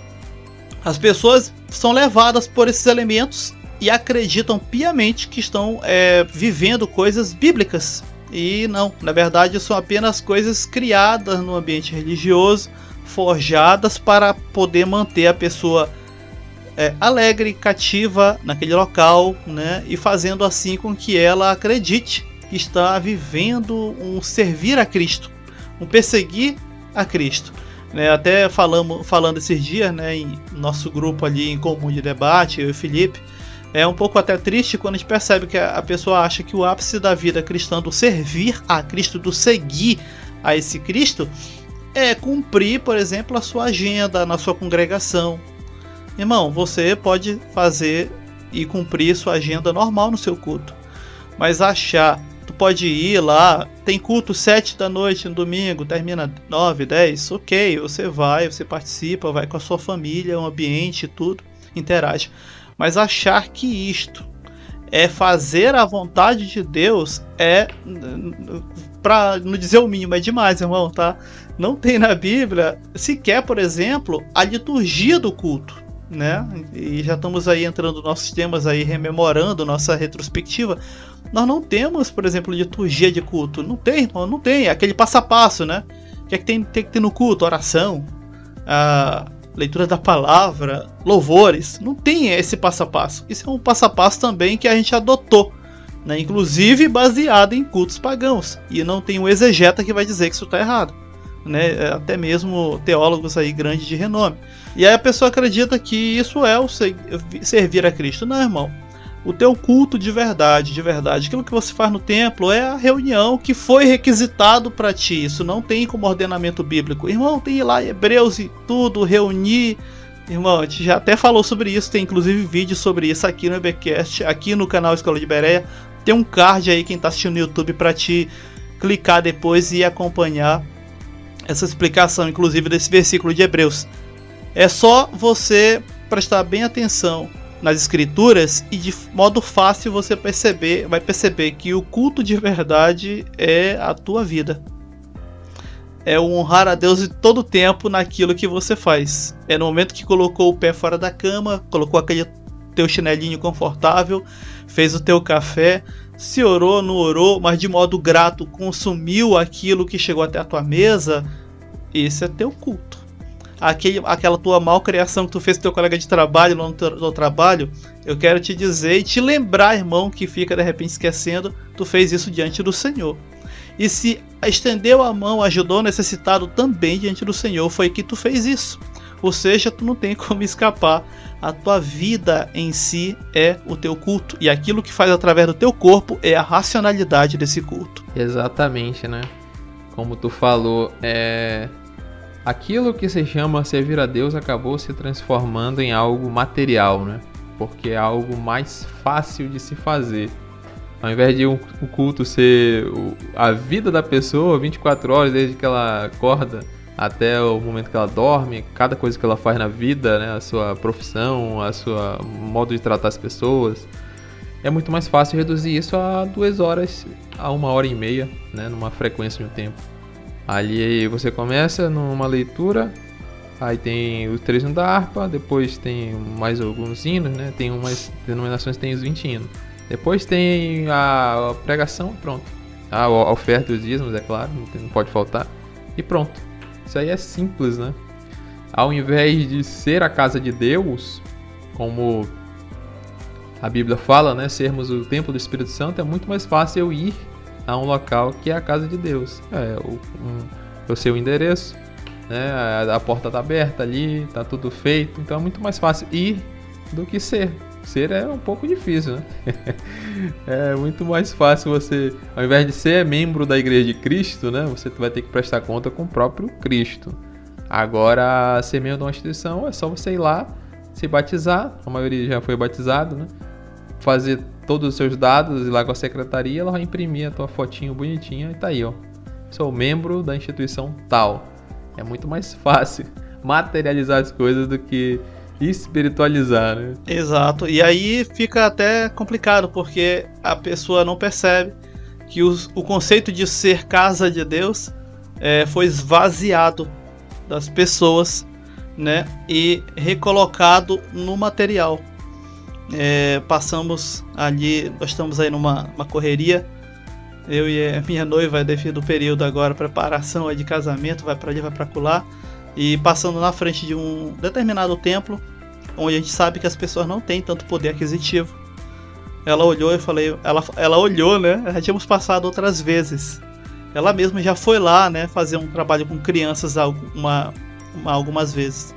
as 0.84 0.98
pessoas 0.98 1.52
são 1.68 1.92
levadas 1.92 2.46
por 2.46 2.68
esses 2.68 2.86
elementos 2.86 3.54
e 3.80 3.88
acreditam 3.90 4.58
piamente 4.58 5.28
que 5.28 5.40
estão 5.40 5.80
é, 5.82 6.24
vivendo 6.24 6.86
coisas 6.86 7.32
bíblicas. 7.32 8.02
E 8.30 8.66
não, 8.68 8.92
na 9.00 9.12
verdade 9.12 9.58
são 9.58 9.76
apenas 9.76 10.20
coisas 10.20 10.66
criadas 10.66 11.40
no 11.40 11.54
ambiente 11.54 11.94
religioso, 11.94 12.68
forjadas 13.04 13.96
para 13.96 14.34
poder 14.34 14.84
manter 14.84 15.26
a 15.28 15.34
pessoa 15.34 15.88
é, 16.76 16.94
alegre, 17.00 17.54
cativa 17.54 18.38
naquele 18.44 18.74
local, 18.74 19.34
né? 19.46 19.82
E 19.88 19.96
fazendo 19.96 20.44
assim 20.44 20.76
com 20.76 20.94
que 20.94 21.16
ela 21.16 21.50
acredite 21.50 22.24
que 22.48 22.56
está 22.56 22.98
vivendo 22.98 23.94
um 24.00 24.20
servir 24.22 24.78
a 24.78 24.86
Cristo, 24.86 25.30
um 25.80 25.86
perseguir 25.86 26.56
a 26.94 27.04
Cristo. 27.04 27.52
Né, 27.92 28.10
até 28.10 28.48
falamos, 28.48 29.06
falando 29.06 29.38
esses 29.38 29.64
dias, 29.64 29.94
né, 29.94 30.14
em 30.14 30.38
nosso 30.52 30.90
grupo 30.90 31.24
ali 31.24 31.50
em 31.50 31.58
comum 31.58 31.90
de 31.90 32.02
debate, 32.02 32.60
eu 32.60 32.68
e 32.68 32.74
Felipe, 32.74 33.18
é 33.72 33.86
um 33.86 33.94
pouco 33.94 34.18
até 34.18 34.36
triste 34.36 34.76
quando 34.76 34.94
a 34.94 34.98
gente 34.98 35.06
percebe 35.06 35.46
que 35.46 35.56
a 35.56 35.80
pessoa 35.82 36.20
acha 36.20 36.42
que 36.42 36.54
o 36.54 36.64
ápice 36.64 36.98
da 36.98 37.14
vida 37.14 37.42
cristã, 37.42 37.80
do 37.80 37.90
servir 37.90 38.62
a 38.68 38.82
Cristo, 38.82 39.18
do 39.18 39.32
seguir 39.32 39.98
a 40.42 40.54
esse 40.54 40.78
Cristo, 40.78 41.28
é 41.94 42.14
cumprir, 42.14 42.80
por 42.80 42.96
exemplo, 42.96 43.36
a 43.36 43.40
sua 43.40 43.64
agenda 43.64 44.26
na 44.26 44.36
sua 44.36 44.54
congregação, 44.54 45.40
Irmão, 46.18 46.50
você 46.50 46.96
pode 46.96 47.40
fazer 47.54 48.10
e 48.52 48.66
cumprir 48.66 49.14
sua 49.14 49.34
agenda 49.34 49.72
normal 49.72 50.10
no 50.10 50.18
seu 50.18 50.36
culto. 50.36 50.74
Mas 51.38 51.60
achar, 51.60 52.20
pode 52.58 52.86
ir 52.86 53.20
lá, 53.20 53.66
tem 53.84 53.98
culto 53.98 54.34
7 54.34 54.76
da 54.76 54.88
noite 54.88 55.28
no 55.28 55.34
domingo, 55.34 55.84
termina 55.84 56.32
9, 56.48 56.84
10, 56.84 57.30
ok, 57.32 57.78
você 57.78 58.08
vai, 58.08 58.50
você 58.50 58.64
participa, 58.64 59.32
vai 59.32 59.46
com 59.46 59.56
a 59.56 59.60
sua 59.60 59.78
família, 59.78 60.38
o 60.38 60.44
ambiente, 60.44 61.06
tudo, 61.06 61.44
interage. 61.74 62.30
Mas 62.76 62.96
achar 62.96 63.48
que 63.48 63.66
isto 63.66 64.26
é 64.90 65.06
fazer 65.08 65.74
a 65.74 65.84
vontade 65.84 66.46
de 66.46 66.62
Deus 66.62 67.22
é 67.38 67.68
para 69.02 69.38
não 69.38 69.56
dizer 69.56 69.78
o 69.78 69.88
mínimo 69.88 70.14
é 70.14 70.20
demais, 70.20 70.60
irmão, 70.60 70.90
tá? 70.90 71.16
Não 71.56 71.76
tem 71.76 71.98
na 71.98 72.14
Bíblia 72.14 72.80
sequer, 72.94 73.42
por 73.42 73.58
exemplo, 73.58 74.22
a 74.34 74.44
liturgia 74.44 75.18
do 75.18 75.30
culto, 75.30 75.82
né? 76.10 76.46
E 76.74 77.02
já 77.02 77.14
estamos 77.14 77.46
aí 77.48 77.64
entrando 77.64 78.02
nossos 78.02 78.30
temas 78.32 78.66
aí 78.66 78.82
rememorando 78.82 79.64
nossa 79.64 79.94
retrospectiva. 79.94 80.78
Nós 81.32 81.46
não 81.46 81.60
temos, 81.60 82.10
por 82.10 82.24
exemplo, 82.24 82.52
liturgia 82.52 83.12
de 83.12 83.20
culto. 83.20 83.62
Não 83.62 83.76
tem, 83.76 84.04
irmão, 84.04 84.26
não 84.26 84.40
tem. 84.40 84.66
É 84.66 84.70
aquele 84.70 84.94
passo 84.94 85.18
a 85.18 85.22
passo, 85.22 85.66
né? 85.66 85.84
O 86.22 86.26
que 86.26 86.34
é 86.34 86.38
que 86.38 86.44
tem, 86.44 86.62
tem 86.62 86.82
que 86.82 86.90
ter 86.90 87.00
no 87.00 87.10
culto? 87.10 87.44
Oração, 87.44 88.04
a 88.66 89.26
leitura 89.54 89.86
da 89.86 89.98
palavra, 89.98 90.86
louvores. 91.04 91.78
Não 91.80 91.94
tem 91.94 92.28
esse 92.28 92.56
passo 92.56 92.82
a 92.82 92.86
passo. 92.86 93.26
Isso 93.28 93.48
é 93.48 93.52
um 93.52 93.58
passo 93.58 93.84
a 93.84 93.88
passo 93.88 94.20
também 94.20 94.56
que 94.56 94.68
a 94.68 94.74
gente 94.74 94.94
adotou. 94.94 95.52
Né? 96.04 96.20
Inclusive 96.20 96.88
baseado 96.88 97.52
em 97.52 97.64
cultos 97.64 97.98
pagãos. 97.98 98.58
E 98.70 98.82
não 98.82 99.00
tem 99.00 99.18
um 99.18 99.28
exegeta 99.28 99.84
que 99.84 99.92
vai 99.92 100.06
dizer 100.06 100.30
que 100.30 100.34
isso 100.34 100.44
está 100.44 100.58
errado. 100.58 100.94
Né? 101.44 101.74
É, 101.74 101.88
até 101.88 102.16
mesmo 102.16 102.80
teólogos 102.84 103.36
aí 103.36 103.52
grandes 103.52 103.86
de 103.86 103.96
renome. 103.96 104.36
E 104.76 104.86
aí 104.86 104.94
a 104.94 104.98
pessoa 104.98 105.28
acredita 105.28 105.78
que 105.78 105.96
isso 105.96 106.44
é 106.44 106.58
o 106.58 106.66
servir 107.42 107.84
a 107.84 107.92
Cristo. 107.92 108.24
Não, 108.24 108.40
irmão 108.40 108.70
o 109.24 109.32
teu 109.32 109.54
culto 109.54 109.98
de 109.98 110.10
verdade, 110.10 110.72
de 110.72 110.80
verdade. 110.80 111.26
Aquilo 111.26 111.44
que 111.44 111.50
você 111.50 111.72
faz 111.72 111.90
no 111.92 111.98
templo 111.98 112.50
é 112.52 112.62
a 112.62 112.76
reunião 112.76 113.36
que 113.36 113.52
foi 113.52 113.84
requisitado 113.84 114.70
para 114.70 114.92
ti. 114.92 115.24
Isso 115.24 115.44
não 115.44 115.60
tem 115.60 115.86
como 115.86 116.06
ordenamento 116.06 116.62
bíblico. 116.62 117.08
Irmão, 117.08 117.40
tem 117.40 117.58
ir 117.58 117.62
lá 117.62 117.82
Hebreus 117.82 118.38
e 118.38 118.50
tudo, 118.66 119.04
reunir. 119.04 119.76
Irmão, 120.30 120.60
a 120.60 120.62
gente 120.62 120.84
já 120.84 120.96
até 120.96 121.16
falou 121.16 121.42
sobre 121.42 121.70
isso, 121.70 121.90
tem 121.90 122.02
inclusive 122.02 122.44
vídeo 122.46 122.76
sobre 122.76 123.08
isso 123.08 123.26
aqui 123.26 123.48
no 123.48 123.56
EBcast, 123.56 124.24
aqui 124.24 124.54
no 124.54 124.66
canal 124.66 124.94
Escola 124.94 125.18
de 125.18 125.26
Bereia. 125.26 125.64
Tem 126.04 126.14
um 126.14 126.22
card 126.22 126.70
aí, 126.70 126.84
quem 126.84 126.98
tá 126.98 127.08
assistindo 127.08 127.32
no 127.32 127.38
YouTube, 127.40 127.72
para 127.72 127.92
te 127.92 128.28
clicar 128.78 129.20
depois 129.22 129.72
e 129.72 129.82
acompanhar 129.82 130.62
essa 131.46 131.64
explicação, 131.64 132.28
inclusive 132.28 132.68
desse 132.68 132.90
versículo 132.90 133.34
de 133.34 133.42
Hebreus. 133.42 133.86
É 134.54 134.68
só 134.68 135.08
você 135.12 135.82
prestar 136.08 136.44
bem 136.44 136.62
atenção 136.62 137.28
nas 137.60 137.76
escrituras 137.76 138.64
e 138.70 138.76
de 138.76 138.94
modo 139.12 139.40
fácil 139.40 139.92
você 139.92 140.16
perceber, 140.16 140.86
vai 140.86 141.00
perceber 141.00 141.52
que 141.52 141.74
o 141.74 141.82
culto 141.82 142.22
de 142.22 142.36
verdade 142.36 143.24
é 143.36 143.76
a 143.80 143.94
tua 143.94 144.24
vida. 144.24 144.62
É 146.04 146.18
honrar 146.18 146.68
a 146.68 146.74
Deus 146.74 147.00
de 147.00 147.08
todo 147.08 147.42
tempo 147.42 147.88
naquilo 147.88 148.34
que 148.34 148.46
você 148.46 148.74
faz. 148.74 149.36
É 149.46 149.58
no 149.58 149.66
momento 149.66 149.94
que 149.94 150.06
colocou 150.06 150.50
o 150.50 150.56
pé 150.56 150.72
fora 150.72 150.96
da 150.96 151.10
cama, 151.10 151.64
colocou 151.70 151.98
aquele 152.00 152.24
teu 152.74 152.88
chinelinho 152.88 153.38
confortável, 153.38 154.24
fez 154.66 154.94
o 154.94 155.00
teu 155.00 155.20
café, 155.20 155.82
se 156.16 156.42
orou, 156.44 156.80
não 156.80 156.94
orou, 156.94 157.40
mas 157.40 157.58
de 157.58 157.68
modo 157.68 157.98
grato 157.98 158.46
consumiu 158.46 159.36
aquilo 159.36 159.84
que 159.84 159.98
chegou 159.98 160.22
até 160.22 160.38
a 160.38 160.44
tua 160.44 160.62
mesa, 160.62 161.24
esse 161.92 162.24
é 162.24 162.28
teu 162.28 162.50
culto 162.52 163.07
aquele, 163.60 164.00
aquela 164.04 164.38
tua 164.38 164.60
malcriação 164.60 165.26
que 165.26 165.32
tu 165.32 165.40
fez 165.40 165.56
com 165.56 165.62
teu 165.62 165.72
colega 165.72 165.98
de 165.98 166.06
trabalho 166.06 166.54
no, 166.54 166.68
no 166.68 167.12
trabalho, 167.12 167.70
eu 168.04 168.16
quero 168.16 168.40
te 168.40 168.54
dizer 168.54 168.98
e 168.98 169.02
te 169.02 169.20
lembrar, 169.20 169.76
irmão, 169.76 170.10
que 170.10 170.26
fica 170.26 170.56
de 170.56 170.62
repente 170.62 170.90
esquecendo, 170.90 171.54
tu 171.76 171.84
fez 171.84 172.12
isso 172.12 172.30
diante 172.30 172.62
do 172.62 172.72
Senhor. 172.72 173.16
E 173.78 173.88
se 173.88 174.20
estendeu 174.46 175.02
a 175.02 175.12
mão, 175.12 175.42
ajudou 175.42 175.80
o 175.80 175.82
necessitado 175.82 176.46
também 176.46 176.98
diante 176.98 177.24
do 177.24 177.32
Senhor, 177.32 177.68
foi 177.70 177.88
que 177.88 178.02
tu 178.02 178.16
fez 178.16 178.44
isso. 178.44 178.78
Ou 179.20 179.32
seja, 179.32 179.70
tu 179.70 179.84
não 179.84 179.94
tem 179.94 180.14
como 180.16 180.42
escapar. 180.42 181.04
A 181.40 181.52
tua 181.52 181.78
vida 181.78 182.50
em 182.52 182.72
si 182.72 183.16
é 183.32 183.56
o 183.64 183.76
teu 183.76 183.94
culto. 183.94 184.36
E 184.40 184.50
aquilo 184.50 184.82
que 184.82 184.92
faz 184.92 185.10
através 185.10 185.46
do 185.46 185.54
teu 185.54 185.72
corpo 185.72 186.18
é 186.20 186.34
a 186.34 186.42
racionalidade 186.42 187.36
desse 187.36 187.62
culto. 187.62 188.04
Exatamente, 188.14 189.06
né? 189.06 189.20
Como 189.94 190.16
tu 190.16 190.28
falou, 190.28 190.92
é 191.00 191.68
aquilo 192.48 192.94
que 192.94 193.10
se 193.10 193.26
chama 193.26 193.62
servir 193.62 194.00
a 194.00 194.06
Deus 194.06 194.34
acabou 194.34 194.78
se 194.78 194.94
transformando 194.94 195.80
em 195.80 195.92
algo 195.92 196.30
material, 196.30 197.04
né? 197.04 197.20
Porque 197.58 197.90
é 197.90 197.96
algo 197.96 198.38
mais 198.38 198.86
fácil 199.02 199.50
de 199.50 199.60
se 199.60 199.74
fazer. 199.74 200.30
Ao 201.02 201.10
invés 201.10 201.36
de 201.36 201.46
um, 201.46 201.58
o 201.82 201.86
culto 201.86 202.24
ser 202.24 202.86
a 203.36 203.52
vida 203.52 203.90
da 203.90 204.02
pessoa 204.02 204.58
24 204.58 205.12
horas, 205.12 205.32
desde 205.32 205.56
que 205.56 205.64
ela 205.64 206.06
acorda 206.06 206.60
até 206.96 207.38
o 207.38 207.60
momento 207.60 207.90
que 207.90 207.96
ela 207.96 208.08
dorme, 208.08 208.64
cada 208.74 208.96
coisa 208.96 209.18
que 209.18 209.24
ela 209.24 209.36
faz 209.36 209.58
na 209.58 209.68
vida, 209.68 210.18
né? 210.18 210.32
a 210.32 210.40
sua 210.40 210.74
profissão, 210.74 211.60
a 211.60 211.70
sua 211.70 212.18
modo 212.24 212.74
de 212.74 212.80
tratar 212.80 213.08
as 213.08 213.18
pessoas, 213.18 213.86
é 214.64 214.70
muito 214.70 214.90
mais 214.90 215.06
fácil 215.06 215.36
reduzir 215.36 215.76
isso 215.76 215.94
a 215.96 216.24
duas 216.24 216.60
horas, 216.60 217.06
a 217.36 217.50
uma 217.52 217.68
hora 217.68 217.86
e 217.86 217.94
meia, 217.94 218.26
né? 218.54 218.70
numa 218.70 218.90
frequência 218.90 219.44
de 219.44 219.50
um 219.50 219.54
tempo. 219.54 219.97
Ali 220.48 221.06
você 221.08 221.30
começa 221.30 221.90
numa 221.90 222.26
leitura, 222.26 222.90
aí 223.60 223.76
tem 223.76 224.28
os 224.28 224.40
três 224.40 224.62
da 224.62 224.86
harpa, 224.86 225.28
depois 225.28 225.76
tem 225.76 226.14
mais 226.14 226.58
alguns 226.58 227.04
hinos, 227.04 227.36
né? 227.36 227.52
Tem 227.54 227.70
umas 227.70 228.10
denominações 228.26 228.78
tem 228.78 228.94
os 228.94 229.02
20 229.02 229.28
hinos. 229.28 229.48
Depois 229.90 230.24
tem 230.24 230.90
a 230.90 231.54
pregação, 231.66 232.16
pronto. 232.22 232.44
A 232.90 233.10
oferta 233.10 233.74
dos 233.74 233.82
dízimos, 233.82 234.14
é 234.14 234.20
claro, 234.20 234.50
não 234.74 234.88
pode 234.88 235.10
faltar. 235.10 235.46
E 235.98 236.02
pronto. 236.02 236.40
Isso 236.86 236.98
aí 236.98 237.10
é 237.10 237.16
simples, 237.18 237.76
né? 237.76 237.92
Ao 238.72 238.90
invés 238.90 239.46
de 239.46 239.62
ser 239.62 240.02
a 240.02 240.08
casa 240.08 240.40
de 240.40 240.50
Deus, 240.50 241.20
como 241.74 242.26
a 243.60 243.68
Bíblia 243.68 243.98
fala, 243.98 244.34
né? 244.34 244.48
Sermos 244.48 244.88
o 244.88 245.04
templo 245.04 245.30
do 245.30 245.36
Espírito 245.36 245.68
Santo, 245.68 246.00
é 246.00 246.04
muito 246.04 246.26
mais 246.26 246.46
fácil 246.46 246.80
eu 246.80 246.92
ir 246.92 247.12
a 247.68 247.76
um 247.76 247.84
local 247.84 248.32
que 248.42 248.50
é 248.50 248.56
a 248.56 248.62
casa 248.62 248.88
de 248.88 248.96
Deus. 248.96 249.42
É, 249.52 249.76
o, 249.84 250.00
um, 250.24 251.12
o 251.12 251.16
endereço, 251.16 251.76
né? 252.28 252.50
A, 252.50 252.96
a 252.96 253.00
porta 253.00 253.28
está 253.28 253.38
aberta 253.38 253.82
ali, 253.82 254.22
está 254.22 254.42
tudo 254.42 254.70
feito, 254.70 255.20
então 255.20 255.36
é 255.36 255.40
muito 255.40 255.60
mais 255.60 255.78
fácil 255.78 256.08
ir 256.10 256.42
do 256.92 257.04
que 257.04 257.20
ser. 257.20 257.52
Ser 257.82 258.10
é 258.10 258.26
um 258.26 258.38
pouco 258.38 258.66
difícil, 258.66 259.16
né? 259.16 259.22
é 260.46 260.74
muito 260.76 261.04
mais 261.04 261.32
fácil 261.32 261.70
você, 261.70 262.14
ao 262.34 262.42
invés 262.42 262.66
de 262.66 262.72
ser 262.72 263.04
membro 263.04 263.44
da 263.44 263.58
igreja 263.58 263.92
de 263.92 263.94
Cristo, 263.94 264.50
né? 264.50 264.64
Você 264.64 264.88
vai 264.88 265.10
ter 265.10 265.20
que 265.20 265.28
prestar 265.28 265.60
conta 265.60 265.90
com 265.90 266.04
o 266.04 266.08
próprio 266.08 266.48
Cristo. 266.60 267.14
Agora, 267.68 268.62
ser 268.62 268.80
membro 268.80 268.96
de 268.96 269.04
uma 269.04 269.10
instituição 269.10 269.68
é 269.68 269.72
só 269.72 269.88
você 269.90 270.12
ir 270.14 270.18
lá, 270.18 270.46
se 270.94 271.06
batizar, 271.06 271.78
a 271.84 271.90
maioria 271.90 272.26
já 272.26 272.40
foi 272.40 272.56
batizado, 272.56 273.14
né? 273.14 273.26
Fazer 274.00 274.40
todos 274.68 274.90
os 274.90 274.94
seus 274.96 275.16
dados 275.16 275.66
e 275.66 275.70
lá 275.70 275.82
com 275.82 275.90
a 275.90 275.94
secretaria, 275.94 276.60
ela 276.60 276.70
vai 276.70 276.82
imprimir 276.82 277.26
a 277.26 277.30
tua 277.30 277.48
fotinho 277.48 277.94
bonitinha 277.94 278.50
e 278.50 278.54
tá 278.54 278.68
aí, 278.68 278.84
ó. 278.84 278.92
Sou 279.50 279.72
membro 279.72 280.22
da 280.22 280.36
instituição 280.36 280.94
tal. 281.08 281.48
É 281.96 282.04
muito 282.04 282.28
mais 282.28 282.52
fácil 282.62 283.06
materializar 283.42 284.20
as 284.20 284.30
coisas 284.30 284.68
do 284.68 284.78
que 284.78 285.18
espiritualizar, 285.58 286.76
né? 286.76 286.94
Exato. 287.06 287.66
E 287.66 287.80
aí 287.80 288.26
fica 288.34 288.66
até 288.66 289.08
complicado 289.08 289.70
porque 289.70 290.26
a 290.42 290.54
pessoa 290.54 291.02
não 291.02 291.16
percebe 291.16 291.72
que 292.28 292.42
os, 292.42 292.70
o 292.74 292.82
conceito 292.82 293.32
de 293.32 293.46
ser 293.46 293.86
casa 293.86 294.30
de 294.30 294.44
Deus 294.44 294.92
é, 295.40 295.64
foi 295.64 295.86
esvaziado 295.86 296.86
das 297.48 297.70
pessoas, 297.70 298.46
né? 298.98 299.24
E 299.48 299.82
recolocado 299.96 301.00
no 301.14 301.38
material 301.38 301.98
é, 302.92 303.40
passamos 303.46 304.24
ali, 304.36 304.92
nós 305.00 305.10
estamos 305.10 305.38
aí 305.40 305.50
numa 305.50 305.84
correria. 306.10 306.66
Eu 307.48 307.68
e 307.68 307.88
a 307.88 308.02
minha 308.02 308.24
noiva, 308.24 308.62
devido 308.62 309.00
ao 309.00 309.06
período 309.06 309.42
agora, 309.42 309.74
preparação 309.74 310.54
de 310.54 310.64
casamento, 310.64 311.24
vai 311.24 311.34
para 311.34 311.50
ali, 311.50 311.60
vai 311.60 311.70
para 311.70 311.86
colar. 311.86 312.26
E 312.76 312.98
passando 312.98 313.40
na 313.40 313.52
frente 313.52 313.86
de 313.86 313.94
um 313.94 314.34
determinado 314.40 314.96
templo, 314.96 315.40
onde 315.96 316.16
a 316.16 316.18
gente 316.18 316.30
sabe 316.30 316.60
que 316.60 316.66
as 316.66 316.76
pessoas 316.76 317.06
não 317.06 317.20
têm 317.20 317.40
tanto 317.40 317.64
poder 317.64 317.88
aquisitivo. 317.88 318.54
Ela 319.46 319.64
olhou 319.64 319.94
e 319.94 319.98
falei, 319.98 320.36
ela, 320.44 320.62
ela 320.76 320.98
olhou, 320.98 321.38
né? 321.38 321.62
Já 321.72 321.80
tínhamos 321.80 322.04
passado 322.04 322.44
outras 322.44 322.80
vezes. 322.80 323.40
Ela 323.94 324.12
mesma 324.12 324.42
já 324.42 324.54
foi 324.54 324.78
lá, 324.78 325.08
né, 325.08 325.26
fazer 325.26 325.56
um 325.56 325.66
trabalho 325.66 326.04
com 326.06 326.18
crianças 326.18 326.76
alguma, 326.76 327.54
uma, 327.94 328.12
algumas 328.12 328.52
vezes. 328.52 328.94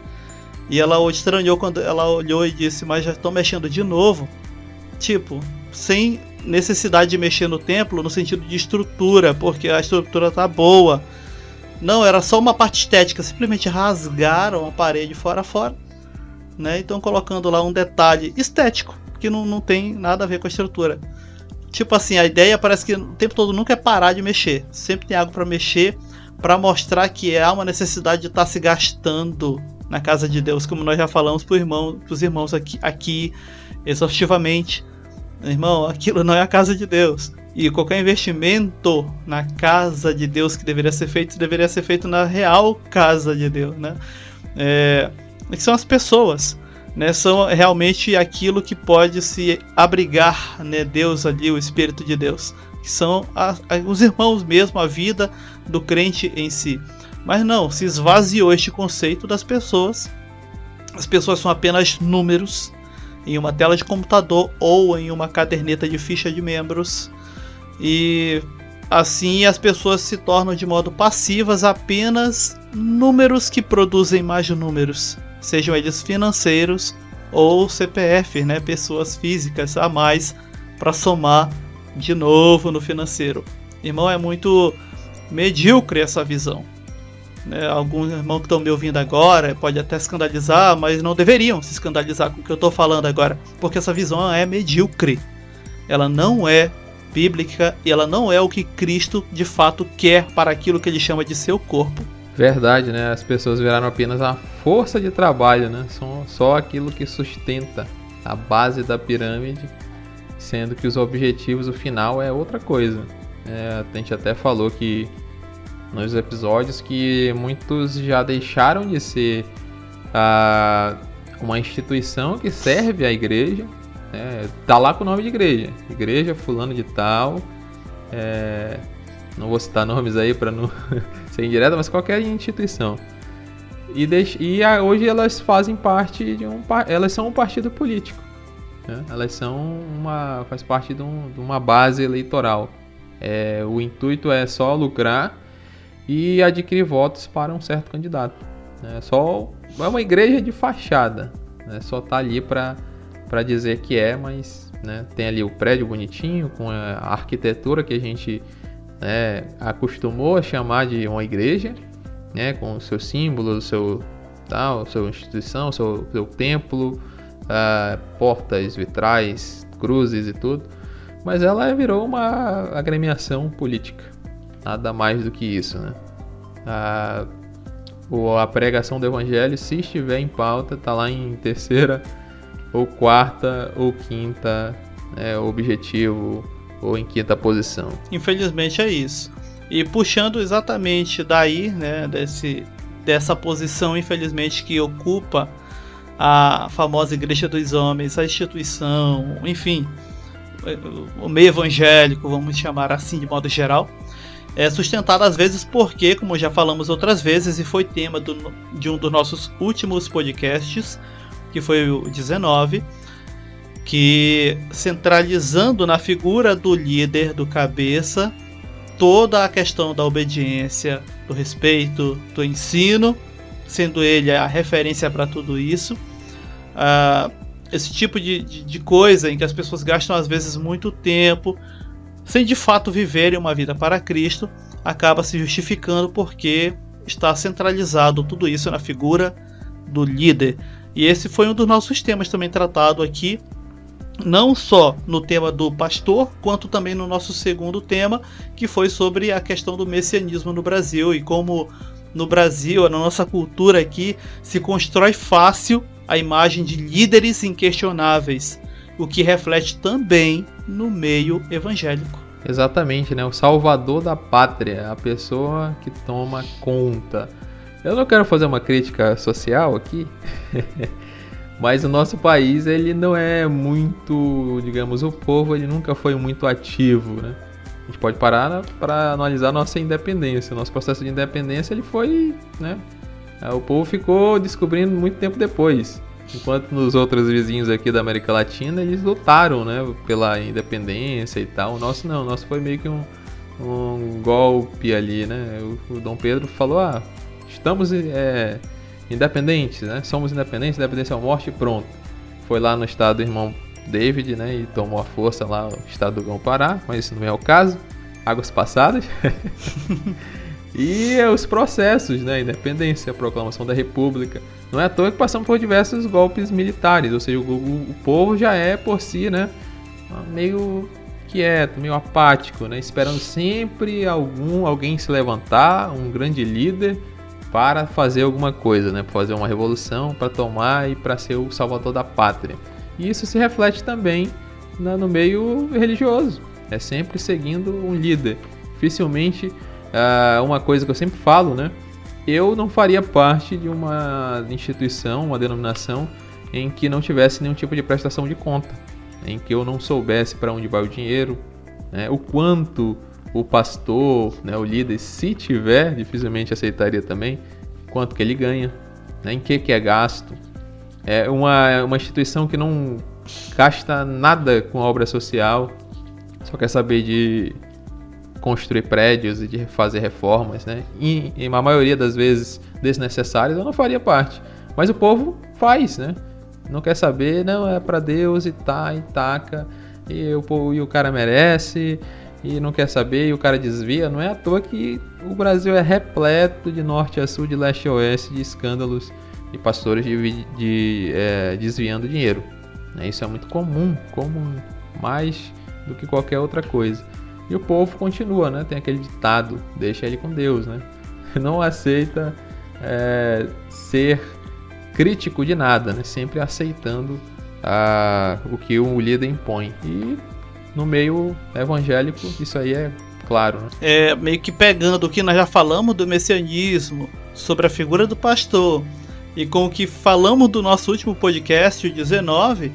E 0.71 0.79
ela 0.79 0.97
estranhou 1.11 1.57
quando 1.57 1.81
ela 1.81 2.07
olhou 2.07 2.45
e 2.45 2.51
disse: 2.51 2.85
Mas 2.85 3.03
já 3.03 3.11
estão 3.11 3.29
mexendo 3.29 3.69
de 3.69 3.83
novo. 3.83 4.27
Tipo, 4.97 5.41
sem 5.69 6.21
necessidade 6.45 7.11
de 7.11 7.17
mexer 7.17 7.47
no 7.47 7.59
templo 7.59 8.01
no 8.01 8.09
sentido 8.09 8.47
de 8.47 8.55
estrutura, 8.55 9.33
porque 9.33 9.67
a 9.67 9.81
estrutura 9.81 10.31
tá 10.31 10.47
boa. 10.47 11.03
Não, 11.81 12.05
era 12.05 12.21
só 12.21 12.39
uma 12.39 12.53
parte 12.53 12.79
estética, 12.79 13.21
simplesmente 13.21 13.67
rasgaram 13.67 14.65
a 14.65 14.71
parede 14.71 15.13
fora 15.13 15.41
a 15.41 15.43
fora. 15.43 15.75
Né? 16.57 16.79
Então 16.79 17.01
colocando 17.01 17.49
lá 17.49 17.61
um 17.61 17.73
detalhe 17.73 18.33
estético, 18.37 18.97
que 19.19 19.29
não, 19.29 19.45
não 19.45 19.59
tem 19.59 19.93
nada 19.93 20.23
a 20.23 20.27
ver 20.27 20.39
com 20.39 20.47
a 20.47 20.49
estrutura. 20.49 20.99
Tipo 21.69 21.95
assim, 21.95 22.17
a 22.17 22.23
ideia 22.23 22.57
parece 22.57 22.85
que 22.85 22.93
o 22.93 23.13
tempo 23.15 23.35
todo 23.35 23.51
nunca 23.51 23.73
é 23.73 23.75
parar 23.75 24.13
de 24.13 24.21
mexer. 24.21 24.65
Sempre 24.71 25.07
tem 25.07 25.17
algo 25.17 25.33
para 25.33 25.45
mexer, 25.45 25.97
para 26.41 26.57
mostrar 26.57 27.09
que 27.09 27.37
há 27.37 27.51
uma 27.51 27.65
necessidade 27.65 28.21
de 28.21 28.27
estar 28.27 28.45
tá 28.45 28.49
se 28.49 28.59
gastando 28.59 29.61
na 29.91 29.99
casa 29.99 30.27
de 30.27 30.39
Deus, 30.41 30.65
como 30.65 30.85
nós 30.85 30.97
já 30.97 31.05
falamos 31.05 31.43
para 31.43 31.57
irmão, 31.57 31.99
os 32.09 32.23
irmãos 32.23 32.53
aqui, 32.53 32.79
aqui 32.81 33.33
exaustivamente. 33.85 34.85
Irmão, 35.43 35.85
aquilo 35.85 36.23
não 36.23 36.33
é 36.33 36.41
a 36.41 36.47
casa 36.47 36.73
de 36.73 36.85
Deus. 36.85 37.33
E 37.53 37.69
qualquer 37.69 37.99
investimento 37.99 39.13
na 39.27 39.43
casa 39.43 40.15
de 40.15 40.25
Deus 40.27 40.55
que 40.55 40.63
deveria 40.63 40.93
ser 40.93 41.09
feito, 41.09 41.37
deveria 41.37 41.67
ser 41.67 41.81
feito 41.81 42.07
na 42.07 42.23
real 42.23 42.75
casa 42.89 43.35
de 43.35 43.49
Deus, 43.49 43.75
né? 43.75 43.97
É, 44.55 45.11
que 45.51 45.61
são 45.61 45.73
as 45.73 45.83
pessoas, 45.83 46.57
né? 46.95 47.11
São 47.11 47.45
realmente 47.47 48.15
aquilo 48.15 48.61
que 48.61 48.73
pode 48.73 49.21
se 49.21 49.59
abrigar, 49.75 50.63
né? 50.63 50.85
Deus 50.85 51.25
ali, 51.25 51.51
o 51.51 51.57
Espírito 51.57 52.05
de 52.05 52.15
Deus, 52.15 52.55
que 52.81 52.89
são 52.89 53.25
a, 53.35 53.49
a, 53.67 53.75
os 53.85 54.01
irmãos 54.01 54.41
mesmo, 54.41 54.79
a 54.79 54.87
vida 54.87 55.29
do 55.67 55.81
crente 55.81 56.31
em 56.33 56.49
si. 56.49 56.79
Mas 57.25 57.45
não, 57.45 57.69
se 57.69 57.85
esvaziou 57.85 58.51
este 58.51 58.71
conceito 58.71 59.27
das 59.27 59.43
pessoas. 59.43 60.09
As 60.93 61.05
pessoas 61.05 61.39
são 61.39 61.51
apenas 61.51 61.99
números 61.99 62.71
em 63.25 63.37
uma 63.37 63.53
tela 63.53 63.77
de 63.77 63.83
computador 63.83 64.51
ou 64.59 64.97
em 64.97 65.11
uma 65.11 65.27
caderneta 65.27 65.87
de 65.87 65.97
ficha 65.97 66.31
de 66.31 66.41
membros 66.41 67.11
e 67.79 68.41
assim 68.89 69.45
as 69.45 69.57
pessoas 69.57 70.01
se 70.01 70.17
tornam 70.17 70.55
de 70.55 70.65
modo 70.65 70.91
passivas 70.91 71.63
apenas 71.63 72.59
números 72.73 73.49
que 73.49 73.61
produzem 73.61 74.23
mais 74.23 74.49
números, 74.49 75.17
sejam 75.39 75.75
eles 75.75 76.01
financeiros 76.01 76.95
ou 77.31 77.69
CPF, 77.69 78.43
né, 78.43 78.59
pessoas 78.59 79.15
físicas 79.15 79.77
a 79.77 79.87
mais 79.87 80.35
para 80.77 80.91
somar 80.91 81.49
de 81.95 82.13
novo 82.13 82.71
no 82.71 82.81
financeiro. 82.81 83.45
Irmão, 83.83 84.09
é 84.09 84.17
muito 84.17 84.73
medíocre 85.29 86.01
essa 86.01 86.23
visão. 86.23 86.65
Né, 87.45 87.67
alguns 87.67 88.11
irmãos 88.11 88.39
que 88.39 88.45
estão 88.45 88.59
me 88.59 88.69
ouvindo 88.69 88.97
agora 88.97 89.55
pode 89.55 89.79
até 89.79 89.95
escandalizar, 89.95 90.77
mas 90.77 91.01
não 91.01 91.15
deveriam 91.15 91.61
se 91.61 91.71
escandalizar 91.71 92.29
com 92.29 92.41
o 92.41 92.43
que 92.43 92.51
eu 92.51 92.55
estou 92.55 92.69
falando 92.69 93.07
agora, 93.07 93.37
porque 93.59 93.77
essa 93.77 93.91
visão 93.91 94.31
é 94.31 94.45
medíocre. 94.45 95.19
Ela 95.89 96.07
não 96.07 96.47
é 96.47 96.69
bíblica 97.11 97.75
e 97.83 97.91
ela 97.91 98.07
não 98.07 98.31
é 98.31 98.39
o 98.39 98.47
que 98.47 98.63
Cristo 98.63 99.25
de 99.31 99.43
fato 99.43 99.85
quer 99.97 100.25
para 100.33 100.51
aquilo 100.51 100.79
que 100.79 100.87
ele 100.87 100.99
chama 100.99 101.25
de 101.25 101.35
seu 101.35 101.59
corpo. 101.59 102.03
Verdade, 102.35 102.91
né? 102.91 103.11
As 103.11 103.23
pessoas 103.23 103.59
viraram 103.59 103.87
apenas 103.87 104.21
a 104.21 104.35
força 104.63 104.99
de 104.99 105.11
trabalho, 105.11 105.69
né? 105.69 105.85
São 105.89 106.23
só 106.27 106.57
aquilo 106.57 106.91
que 106.91 107.05
sustenta 107.05 107.87
a 108.23 108.35
base 108.35 108.83
da 108.83 108.97
pirâmide, 108.97 109.67
sendo 110.37 110.75
que 110.75 110.87
os 110.87 110.95
objetivos, 110.95 111.67
o 111.67 111.73
final 111.73 112.21
é 112.21 112.31
outra 112.31 112.59
coisa. 112.59 113.03
É, 113.45 113.83
a 113.91 113.97
gente 113.97 114.13
até 114.13 114.33
falou 114.33 114.71
que 114.71 115.09
nos 115.93 116.15
episódios 116.15 116.81
que 116.81 117.33
muitos 117.33 117.95
já 117.95 118.23
deixaram 118.23 118.87
de 118.87 118.99
ser 118.99 119.45
ah, 120.13 120.97
uma 121.41 121.59
instituição 121.59 122.37
que 122.37 122.49
serve 122.49 123.05
à 123.05 123.11
igreja 123.11 123.65
é, 124.13 124.47
tá 124.67 124.77
lá 124.77 124.93
com 124.93 125.03
o 125.03 125.05
nome 125.05 125.23
de 125.23 125.29
igreja. 125.29 125.69
Igreja 125.89 126.35
fulano 126.35 126.73
de 126.73 126.83
tal. 126.83 127.41
É, 128.11 128.77
não 129.37 129.47
vou 129.47 129.59
citar 129.59 129.85
nomes 129.85 130.17
aí 130.17 130.33
para 130.33 130.51
não 130.51 130.69
ser 131.31 131.45
indireta, 131.45 131.75
mas 131.75 131.87
qualquer 131.87 132.21
instituição. 132.21 132.97
E, 133.95 134.05
deixe, 134.05 134.41
e 134.41 134.63
a, 134.63 134.81
hoje 134.81 135.07
elas 135.07 135.39
fazem 135.39 135.75
parte 135.75 136.35
de 136.35 136.45
um. 136.45 136.61
Elas 136.87 137.13
são 137.13 137.27
um 137.27 137.31
partido 137.31 137.71
político. 137.71 138.21
Né? 138.87 139.03
Elas 139.09 139.33
são 139.33 139.79
uma. 139.97 140.45
faz 140.49 140.61
parte 140.61 140.93
de, 140.93 141.01
um, 141.01 141.31
de 141.31 141.39
uma 141.39 141.59
base 141.59 142.03
eleitoral. 142.03 142.69
É, 143.19 143.63
o 143.65 143.79
intuito 143.79 144.31
é 144.31 144.45
só 144.45 144.75
lucrar 144.75 145.37
e 146.11 146.43
adquirir 146.43 146.83
votos 146.83 147.25
para 147.25 147.53
um 147.53 147.61
certo 147.61 147.91
candidato. 147.91 148.35
É 148.83 148.99
só 148.99 149.49
é 149.79 149.87
uma 149.87 150.01
igreja 150.01 150.41
de 150.41 150.51
fachada. 150.51 151.31
Né? 151.65 151.79
Só 151.79 152.01
tá 152.01 152.17
ali 152.17 152.41
para 152.41 152.75
para 153.29 153.43
dizer 153.43 153.79
que 153.79 153.97
é, 153.97 154.17
mas 154.17 154.69
né, 154.83 155.05
tem 155.15 155.25
ali 155.25 155.41
o 155.41 155.49
prédio 155.49 155.87
bonitinho 155.87 156.51
com 156.57 156.69
a 156.69 156.97
arquitetura 156.97 157.81
que 157.81 157.93
a 157.93 157.99
gente 157.99 158.43
né, 158.99 159.47
acostumou 159.57 160.35
a 160.35 160.41
chamar 160.41 160.85
de 160.85 161.07
uma 161.07 161.23
igreja, 161.23 161.73
né, 162.33 162.51
com 162.51 162.75
o 162.75 162.81
seu 162.81 162.99
símbolo, 162.99 163.51
o 163.51 163.61
seu 163.61 164.01
tal, 164.49 164.85
sua 164.85 165.07
instituição, 165.07 165.71
seu, 165.71 166.05
seu 166.11 166.25
templo, 166.25 167.01
uh, 167.43 167.97
portas, 168.19 168.75
vitrais, 168.75 169.65
cruzes 169.79 170.27
e 170.27 170.33
tudo. 170.33 170.65
Mas 171.23 171.41
ela 171.41 171.73
virou 171.73 172.03
uma 172.03 172.77
agremiação 172.77 173.49
política, 173.49 174.03
nada 174.63 174.93
mais 174.93 175.23
do 175.23 175.31
que 175.31 175.45
isso, 175.45 175.77
né? 175.79 175.93
A, 176.65 177.25
a 178.41 178.47
pregação 178.47 178.99
do 178.99 179.05
evangelho, 179.05 179.57
se 179.57 179.79
estiver 179.79 180.19
em 180.19 180.27
pauta, 180.27 180.75
está 180.75 180.93
lá 180.93 181.09
em 181.09 181.35
terceira 181.35 182.01
ou 182.73 182.85
quarta 182.85 183.73
ou 183.75 183.91
quinta 183.93 184.75
é, 185.17 185.37
objetivo 185.37 186.43
ou 186.81 186.97
em 186.97 187.05
quinta 187.05 187.35
posição. 187.35 187.89
Infelizmente 188.11 188.81
é 188.81 188.89
isso. 188.89 189.31
E 189.69 189.83
puxando 189.83 190.41
exatamente 190.41 191.23
daí, 191.23 191.69
né, 191.69 192.07
desse, 192.07 192.65
dessa 193.05 193.35
posição, 193.35 193.95
infelizmente, 193.95 194.63
que 194.63 194.79
ocupa 194.79 195.47
a 196.19 196.67
famosa 196.69 197.13
Igreja 197.13 197.47
dos 197.47 197.73
Homens, 197.73 198.17
a 198.17 198.25
instituição, 198.25 199.37
enfim, 199.43 199.87
o 201.19 201.29
meio 201.29 201.47
evangélico, 201.47 202.29
vamos 202.29 202.57
chamar 202.57 202.91
assim 202.91 203.19
de 203.19 203.25
modo 203.25 203.49
geral, 203.49 203.89
é 204.55 204.69
sustentado 204.69 205.23
às 205.23 205.35
vezes 205.35 205.63
porque, 205.63 206.15
como 206.15 206.37
já 206.37 206.49
falamos 206.49 206.89
outras 206.89 207.21
vezes, 207.21 207.59
e 207.59 207.63
foi 207.63 207.83
tema 207.83 208.19
do, 208.19 208.53
de 208.73 208.89
um 208.89 208.97
dos 208.97 209.11
nossos 209.11 209.51
últimos 209.59 210.09
podcasts, 210.09 210.99
que 211.51 211.61
foi 211.61 211.89
o 211.89 212.09
19, 212.09 212.83
que 213.85 214.57
centralizando 214.71 215.87
na 215.87 215.97
figura 215.97 216.55
do 216.55 216.75
líder, 216.75 217.33
do 217.33 217.45
cabeça, 217.45 218.33
toda 218.97 219.43
a 219.43 219.49
questão 219.49 219.95
da 219.95 220.05
obediência, 220.05 221.01
do 221.27 221.33
respeito, 221.33 222.15
do 222.35 222.43
ensino, 222.43 223.17
sendo 223.67 224.03
ele 224.03 224.31
a 224.31 224.45
referência 224.45 225.09
para 225.09 225.25
tudo 225.25 225.57
isso. 225.57 225.93
Uh, 226.75 227.31
esse 227.71 227.91
tipo 227.91 228.19
de, 228.19 228.41
de, 228.43 228.63
de, 228.63 228.79
coisa 228.79 229.31
em 229.31 229.37
que 229.37 229.43
as 229.43 229.53
pessoas 229.53 229.81
gastam 229.81 230.15
às 230.15 230.27
vezes 230.27 230.57
muito 230.57 230.91
tempo 230.91 231.57
sem 232.25 232.45
de 232.45 232.55
fato 232.55 232.91
viverem 232.91 233.37
uma 233.37 233.53
vida 233.53 233.73
para 233.75 233.99
Cristo, 233.99 234.49
acaba 234.83 235.23
se 235.23 235.37
justificando 235.37 236.09
porque 236.09 236.73
está 237.05 237.35
centralizado 237.35 238.23
tudo 238.23 238.47
isso 238.47 238.69
na 238.69 238.79
figura 238.79 239.35
do 239.87 240.03
líder. 240.03 240.57
E 240.95 241.05
esse 241.05 241.29
foi 241.29 241.47
um 241.47 241.53
dos 241.53 241.67
nossos 241.67 242.01
temas 242.01 242.29
também 242.29 242.49
tratado 242.49 243.01
aqui, 243.01 243.39
não 244.25 244.53
só 244.53 244.95
no 245.07 245.21
tema 245.21 245.51
do 245.51 245.71
pastor, 245.71 246.29
quanto 246.41 246.67
também 246.67 246.93
no 246.93 247.07
nosso 247.07 247.33
segundo 247.33 247.81
tema, 247.81 248.21
que 248.55 248.67
foi 248.67 248.89
sobre 248.89 249.31
a 249.31 249.39
questão 249.39 249.77
do 249.77 249.85
messianismo 249.85 250.53
no 250.53 250.61
Brasil 250.61 251.13
e 251.13 251.21
como 251.21 251.69
no 252.13 252.27
Brasil, 252.27 252.83
na 252.83 252.99
nossa 252.99 253.25
cultura 253.25 253.79
aqui, 253.79 254.17
se 254.43 254.59
constrói 254.59 255.13
fácil 255.13 255.83
a 256.07 256.17
imagem 256.17 256.63
de 256.63 256.75
líderes 256.75 257.43
inquestionáveis, 257.43 258.59
o 258.97 259.07
que 259.07 259.23
reflete 259.23 259.77
também 259.77 260.45
no 260.71 260.89
meio 260.89 261.41
evangélico. 261.51 262.19
Exatamente, 262.47 263.13
né? 263.13 263.23
O 263.23 263.31
salvador 263.31 264.01
da 264.01 264.15
pátria, 264.15 264.91
a 264.91 264.95
pessoa 264.95 265.75
que 265.81 265.91
toma 265.91 266.43
conta. 266.59 267.29
Eu 267.83 267.95
não 267.95 268.05
quero 268.05 268.25
fazer 268.25 268.45
uma 268.45 268.59
crítica 268.59 269.15
social 269.15 269.75
aqui, 269.75 270.07
mas 271.59 271.83
o 271.83 271.89
nosso 271.89 272.17
país 272.17 272.67
ele 272.67 272.93
não 272.93 273.15
é 273.15 273.47
muito, 273.47 274.59
digamos, 274.63 275.03
o 275.03 275.11
povo 275.11 275.55
ele 275.55 275.67
nunca 275.67 275.93
foi 275.93 276.15
muito 276.15 276.47
ativo, 276.47 277.21
né? 277.21 277.35
A 277.83 277.85
gente 277.87 277.97
pode 277.97 278.17
parar 278.17 278.61
para 278.79 279.13
analisar 279.13 279.51
nossa 279.51 279.79
independência. 279.79 280.55
Nosso 280.55 280.71
processo 280.71 281.03
de 281.03 281.09
independência 281.09 281.73
ele 281.73 281.81
foi, 281.81 282.33
né? 282.59 282.79
É, 283.41 283.49
o 283.49 283.59
povo 283.59 283.83
ficou 283.83 284.39
descobrindo 284.39 284.91
muito 284.91 285.17
tempo 285.17 285.37
depois. 285.37 286.01
Enquanto 286.33 286.71
nos 286.71 286.95
outros 286.95 287.27
vizinhos 287.27 287.69
aqui 287.69 287.91
da 287.91 287.99
América 287.99 288.31
Latina 288.31 288.81
eles 288.81 289.03
lutaram, 289.03 289.65
né, 289.65 289.85
pela 290.07 290.39
independência 290.39 291.39
e 291.39 291.45
tal. 291.45 291.75
O 291.75 291.79
nosso 291.79 292.07
não, 292.07 292.23
o 292.23 292.25
nosso 292.25 292.47
foi 292.47 292.59
meio 292.61 292.79
que 292.79 292.87
um, 292.87 293.03
um 293.59 294.21
golpe 294.23 294.93
ali, 294.93 295.25
né? 295.25 295.59
O, 295.61 295.95
o 295.95 295.99
Dom 295.99 296.15
Pedro 296.15 296.47
falou: 296.47 296.79
ah, 296.79 297.03
estamos 297.49 297.91
é, 297.91 298.59
independentes, 299.09 299.81
né? 299.81 300.01
Somos 300.03 300.31
independentes, 300.31 300.77
independência 300.77 301.15
ou 301.15 301.21
morte, 301.21 301.51
pronto. 301.51 301.87
Foi 302.47 302.59
lá 302.59 302.75
no 302.75 302.85
estado 302.85 303.17
do 303.17 303.23
irmão 303.23 303.53
David, 303.87 304.35
né? 304.35 304.55
E 304.55 304.65
tomou 304.67 304.99
a 304.99 305.03
força 305.03 305.45
lá 305.45 305.67
o 305.67 305.77
estado 305.89 306.15
do 306.15 306.23
Gão 306.23 306.39
Pará, 306.39 306.79
mas 306.87 307.05
isso 307.05 307.15
não 307.15 307.25
é 307.25 307.31
o 307.31 307.37
caso. 307.37 307.77
Águas 308.25 308.49
passadas. 308.49 309.05
e 310.73 311.21
os 311.25 311.45
processos, 311.45 312.21
né? 312.21 312.41
Independência, 312.41 313.13
proclamação 313.13 313.65
da 313.65 313.73
República. 313.73 314.41
Não 314.71 314.79
é 314.79 314.85
à 314.85 314.89
toa 314.89 315.11
que 315.11 315.17
passamos 315.17 315.45
por 315.45 315.59
diversos 315.59 316.05
golpes 316.05 316.49
militares, 316.49 317.11
ou 317.11 317.19
seja, 317.19 317.39
o, 317.39 317.41
o, 317.41 317.87
o 317.89 317.95
povo 318.03 318.37
já 318.37 318.53
é 318.53 318.77
por 318.77 319.01
si, 319.01 319.29
né? 319.29 319.49
Meio 320.33 320.89
quieto, 321.27 321.79
meio 321.79 321.93
apático, 321.93 322.67
né? 322.67 322.79
Esperando 322.79 323.19
sempre 323.19 324.05
algum 324.05 324.65
alguém 324.65 324.97
se 324.97 325.11
levantar, 325.11 325.91
um 325.91 326.09
grande 326.09 326.43
líder 326.43 326.97
para 327.51 327.85
fazer 327.85 328.21
alguma 328.21 328.53
coisa, 328.53 328.91
né? 328.91 329.03
Para 329.03 329.11
fazer 329.11 329.33
uma 329.33 329.47
revolução, 329.47 330.13
para 330.13 330.29
tomar 330.29 330.89
e 330.89 330.95
para 330.95 331.17
ser 331.17 331.35
o 331.35 331.51
salvador 331.51 331.91
da 331.91 332.03
pátria. 332.03 332.55
E 332.97 333.09
isso 333.09 333.25
se 333.25 333.37
reflete 333.37 333.83
também 333.83 334.29
no 334.79 335.07
meio 335.07 335.69
religioso. 335.71 336.41
É 336.69 336.79
sempre 336.79 337.19
seguindo 337.19 337.73
um 337.73 337.93
líder. 337.93 338.37
Dificilmente, 338.73 339.51
uh, 339.93 340.43
uma 340.43 340.59
coisa 340.59 340.85
que 340.85 340.91
eu 340.91 340.95
sempre 340.95 341.17
falo, 341.17 341.55
né? 341.55 341.71
Eu 342.27 342.55
não 342.55 342.69
faria 342.69 343.01
parte 343.01 343.57
de 343.57 343.67
uma 343.67 344.45
instituição, 344.49 345.25
uma 345.25 345.39
denominação 345.39 346.07
em 346.53 346.69
que 346.69 346.87
não 346.87 347.01
tivesse 347.01 347.41
nenhum 347.41 347.55
tipo 347.55 347.75
de 347.75 347.81
prestação 347.81 348.27
de 348.27 348.35
conta, 348.35 348.69
em 349.25 349.39
que 349.39 349.53
eu 349.53 349.65
não 349.65 349.79
soubesse 349.79 350.35
para 350.35 350.51
onde 350.51 350.67
vai 350.67 350.83
o 350.83 350.87
dinheiro, 350.87 351.37
né? 351.91 352.09
o 352.09 352.17
quanto 352.17 352.97
o 353.33 353.43
pastor, 353.43 354.35
né, 354.43 354.57
o 354.57 354.63
líder, 354.63 354.99
se 354.99 355.33
tiver, 355.33 355.95
dificilmente 355.95 356.53
aceitaria 356.53 357.01
também, 357.01 357.39
quanto 357.89 358.13
que 358.13 358.21
ele 358.21 358.33
ganha, 358.33 358.71
né, 359.23 359.33
em 359.33 359.39
que, 359.39 359.57
que 359.57 359.71
é 359.71 359.79
gasto. 359.79 360.33
É 361.05 361.29
uma, 361.29 361.83
uma 361.83 361.95
instituição 361.95 362.47
que 362.47 362.57
não 362.57 362.97
gasta 363.55 364.03
nada 364.03 364.61
com 364.61 364.79
obra 364.79 365.05
social, 365.05 365.71
só 366.43 366.57
quer 366.57 366.67
saber 366.67 367.03
de 367.03 367.55
construir 368.41 368.81
prédios 368.81 369.41
e 369.41 369.47
de 369.47 369.65
fazer 369.65 369.99
reformas, 369.99 370.65
né? 370.65 370.83
E, 370.99 371.31
e 371.37 371.45
a 371.45 371.61
maioria 371.61 371.95
das 371.95 372.15
vezes 372.15 372.59
desnecessárias 372.81 373.57
eu 373.57 373.63
não 373.63 373.71
faria 373.71 373.99
parte. 373.99 374.41
Mas 374.75 374.89
o 374.89 374.93
povo 374.93 375.37
faz, 375.55 375.97
né? 375.97 376.15
Não 376.69 376.81
quer 376.81 376.95
saber, 376.95 377.45
não, 377.45 377.67
é 377.67 377.79
para 377.79 377.99
Deus 377.99 378.45
e 378.45 378.51
tá, 378.51 378.93
e 378.93 379.01
taca, 379.01 379.67
e 380.09 380.33
o, 380.33 380.73
e 380.73 380.81
o 380.81 380.87
cara 380.87 381.11
merece, 381.11 381.99
e 382.43 382.59
não 382.59 382.71
quer 382.71 382.87
saber, 382.87 383.27
e 383.27 383.33
o 383.33 383.37
cara 383.37 383.59
desvia. 383.59 384.09
Não 384.09 384.19
é 384.19 384.29
à 384.29 384.35
toa 384.35 384.59
que 384.59 384.99
o 385.23 385.35
Brasil 385.35 385.75
é 385.75 385.81
repleto 385.81 386.71
de 386.71 386.81
norte 386.81 387.19
a 387.19 387.27
sul, 387.27 387.45
de 387.45 387.55
leste 387.55 387.87
a 387.87 387.93
oeste, 387.93 388.33
de 388.33 388.41
escândalos 388.41 389.11
de 389.51 389.57
pastores 389.57 390.05
de, 390.05 390.45
de 390.55 391.11
é, 391.13 391.57
desviando 391.57 392.07
dinheiro. 392.07 392.41
Né? 392.95 393.09
Isso 393.09 393.23
é 393.23 393.27
muito 393.27 393.47
comum, 393.47 393.95
comum, 394.11 394.55
mais 395.01 395.51
do 395.87 395.93
que 395.93 396.07
qualquer 396.07 396.39
outra 396.39 396.63
coisa. 396.63 397.05
E 397.51 397.55
o 397.55 397.59
povo 397.59 397.97
continua, 397.97 398.49
né? 398.49 398.63
Tem 398.63 398.77
aquele 398.77 398.99
ditado, 398.99 399.61
deixa 399.75 400.05
ele 400.05 400.15
com 400.15 400.29
Deus, 400.29 400.65
né? 400.65 400.81
Não 401.35 401.61
aceita 401.61 402.33
é, 402.81 403.45
ser 403.69 404.21
crítico 404.93 405.45
de 405.45 405.53
nada, 405.53 405.91
né? 405.91 406.01
Sempre 406.01 406.39
aceitando 406.39 407.19
a, 407.61 408.39
o 408.49 408.57
que 408.57 408.79
o 408.79 408.97
líder 409.01 409.27
impõe. 409.27 409.73
E 409.83 410.17
no 410.73 410.85
meio 410.85 411.35
evangélico, 411.53 412.25
isso 412.39 412.57
aí 412.57 412.73
é 412.73 412.89
claro. 413.27 413.59
Né? 413.59 413.69
É 413.81 414.15
meio 414.15 414.39
que 414.39 414.49
pegando 414.49 415.03
o 415.03 415.09
que 415.09 415.21
nós 415.21 415.35
já 415.35 415.45
falamos 415.45 415.93
do 415.93 416.07
messianismo, 416.07 417.09
sobre 417.33 417.67
a 417.67 417.69
figura 417.69 418.07
do 418.07 418.15
pastor, 418.15 418.81
e 419.35 419.45
com 419.45 419.65
o 419.65 419.69
que 419.69 419.85
falamos 419.85 420.47
do 420.47 420.61
nosso 420.61 420.89
último 420.89 421.13
podcast, 421.13 421.85
o 421.85 421.93
19, 421.93 422.71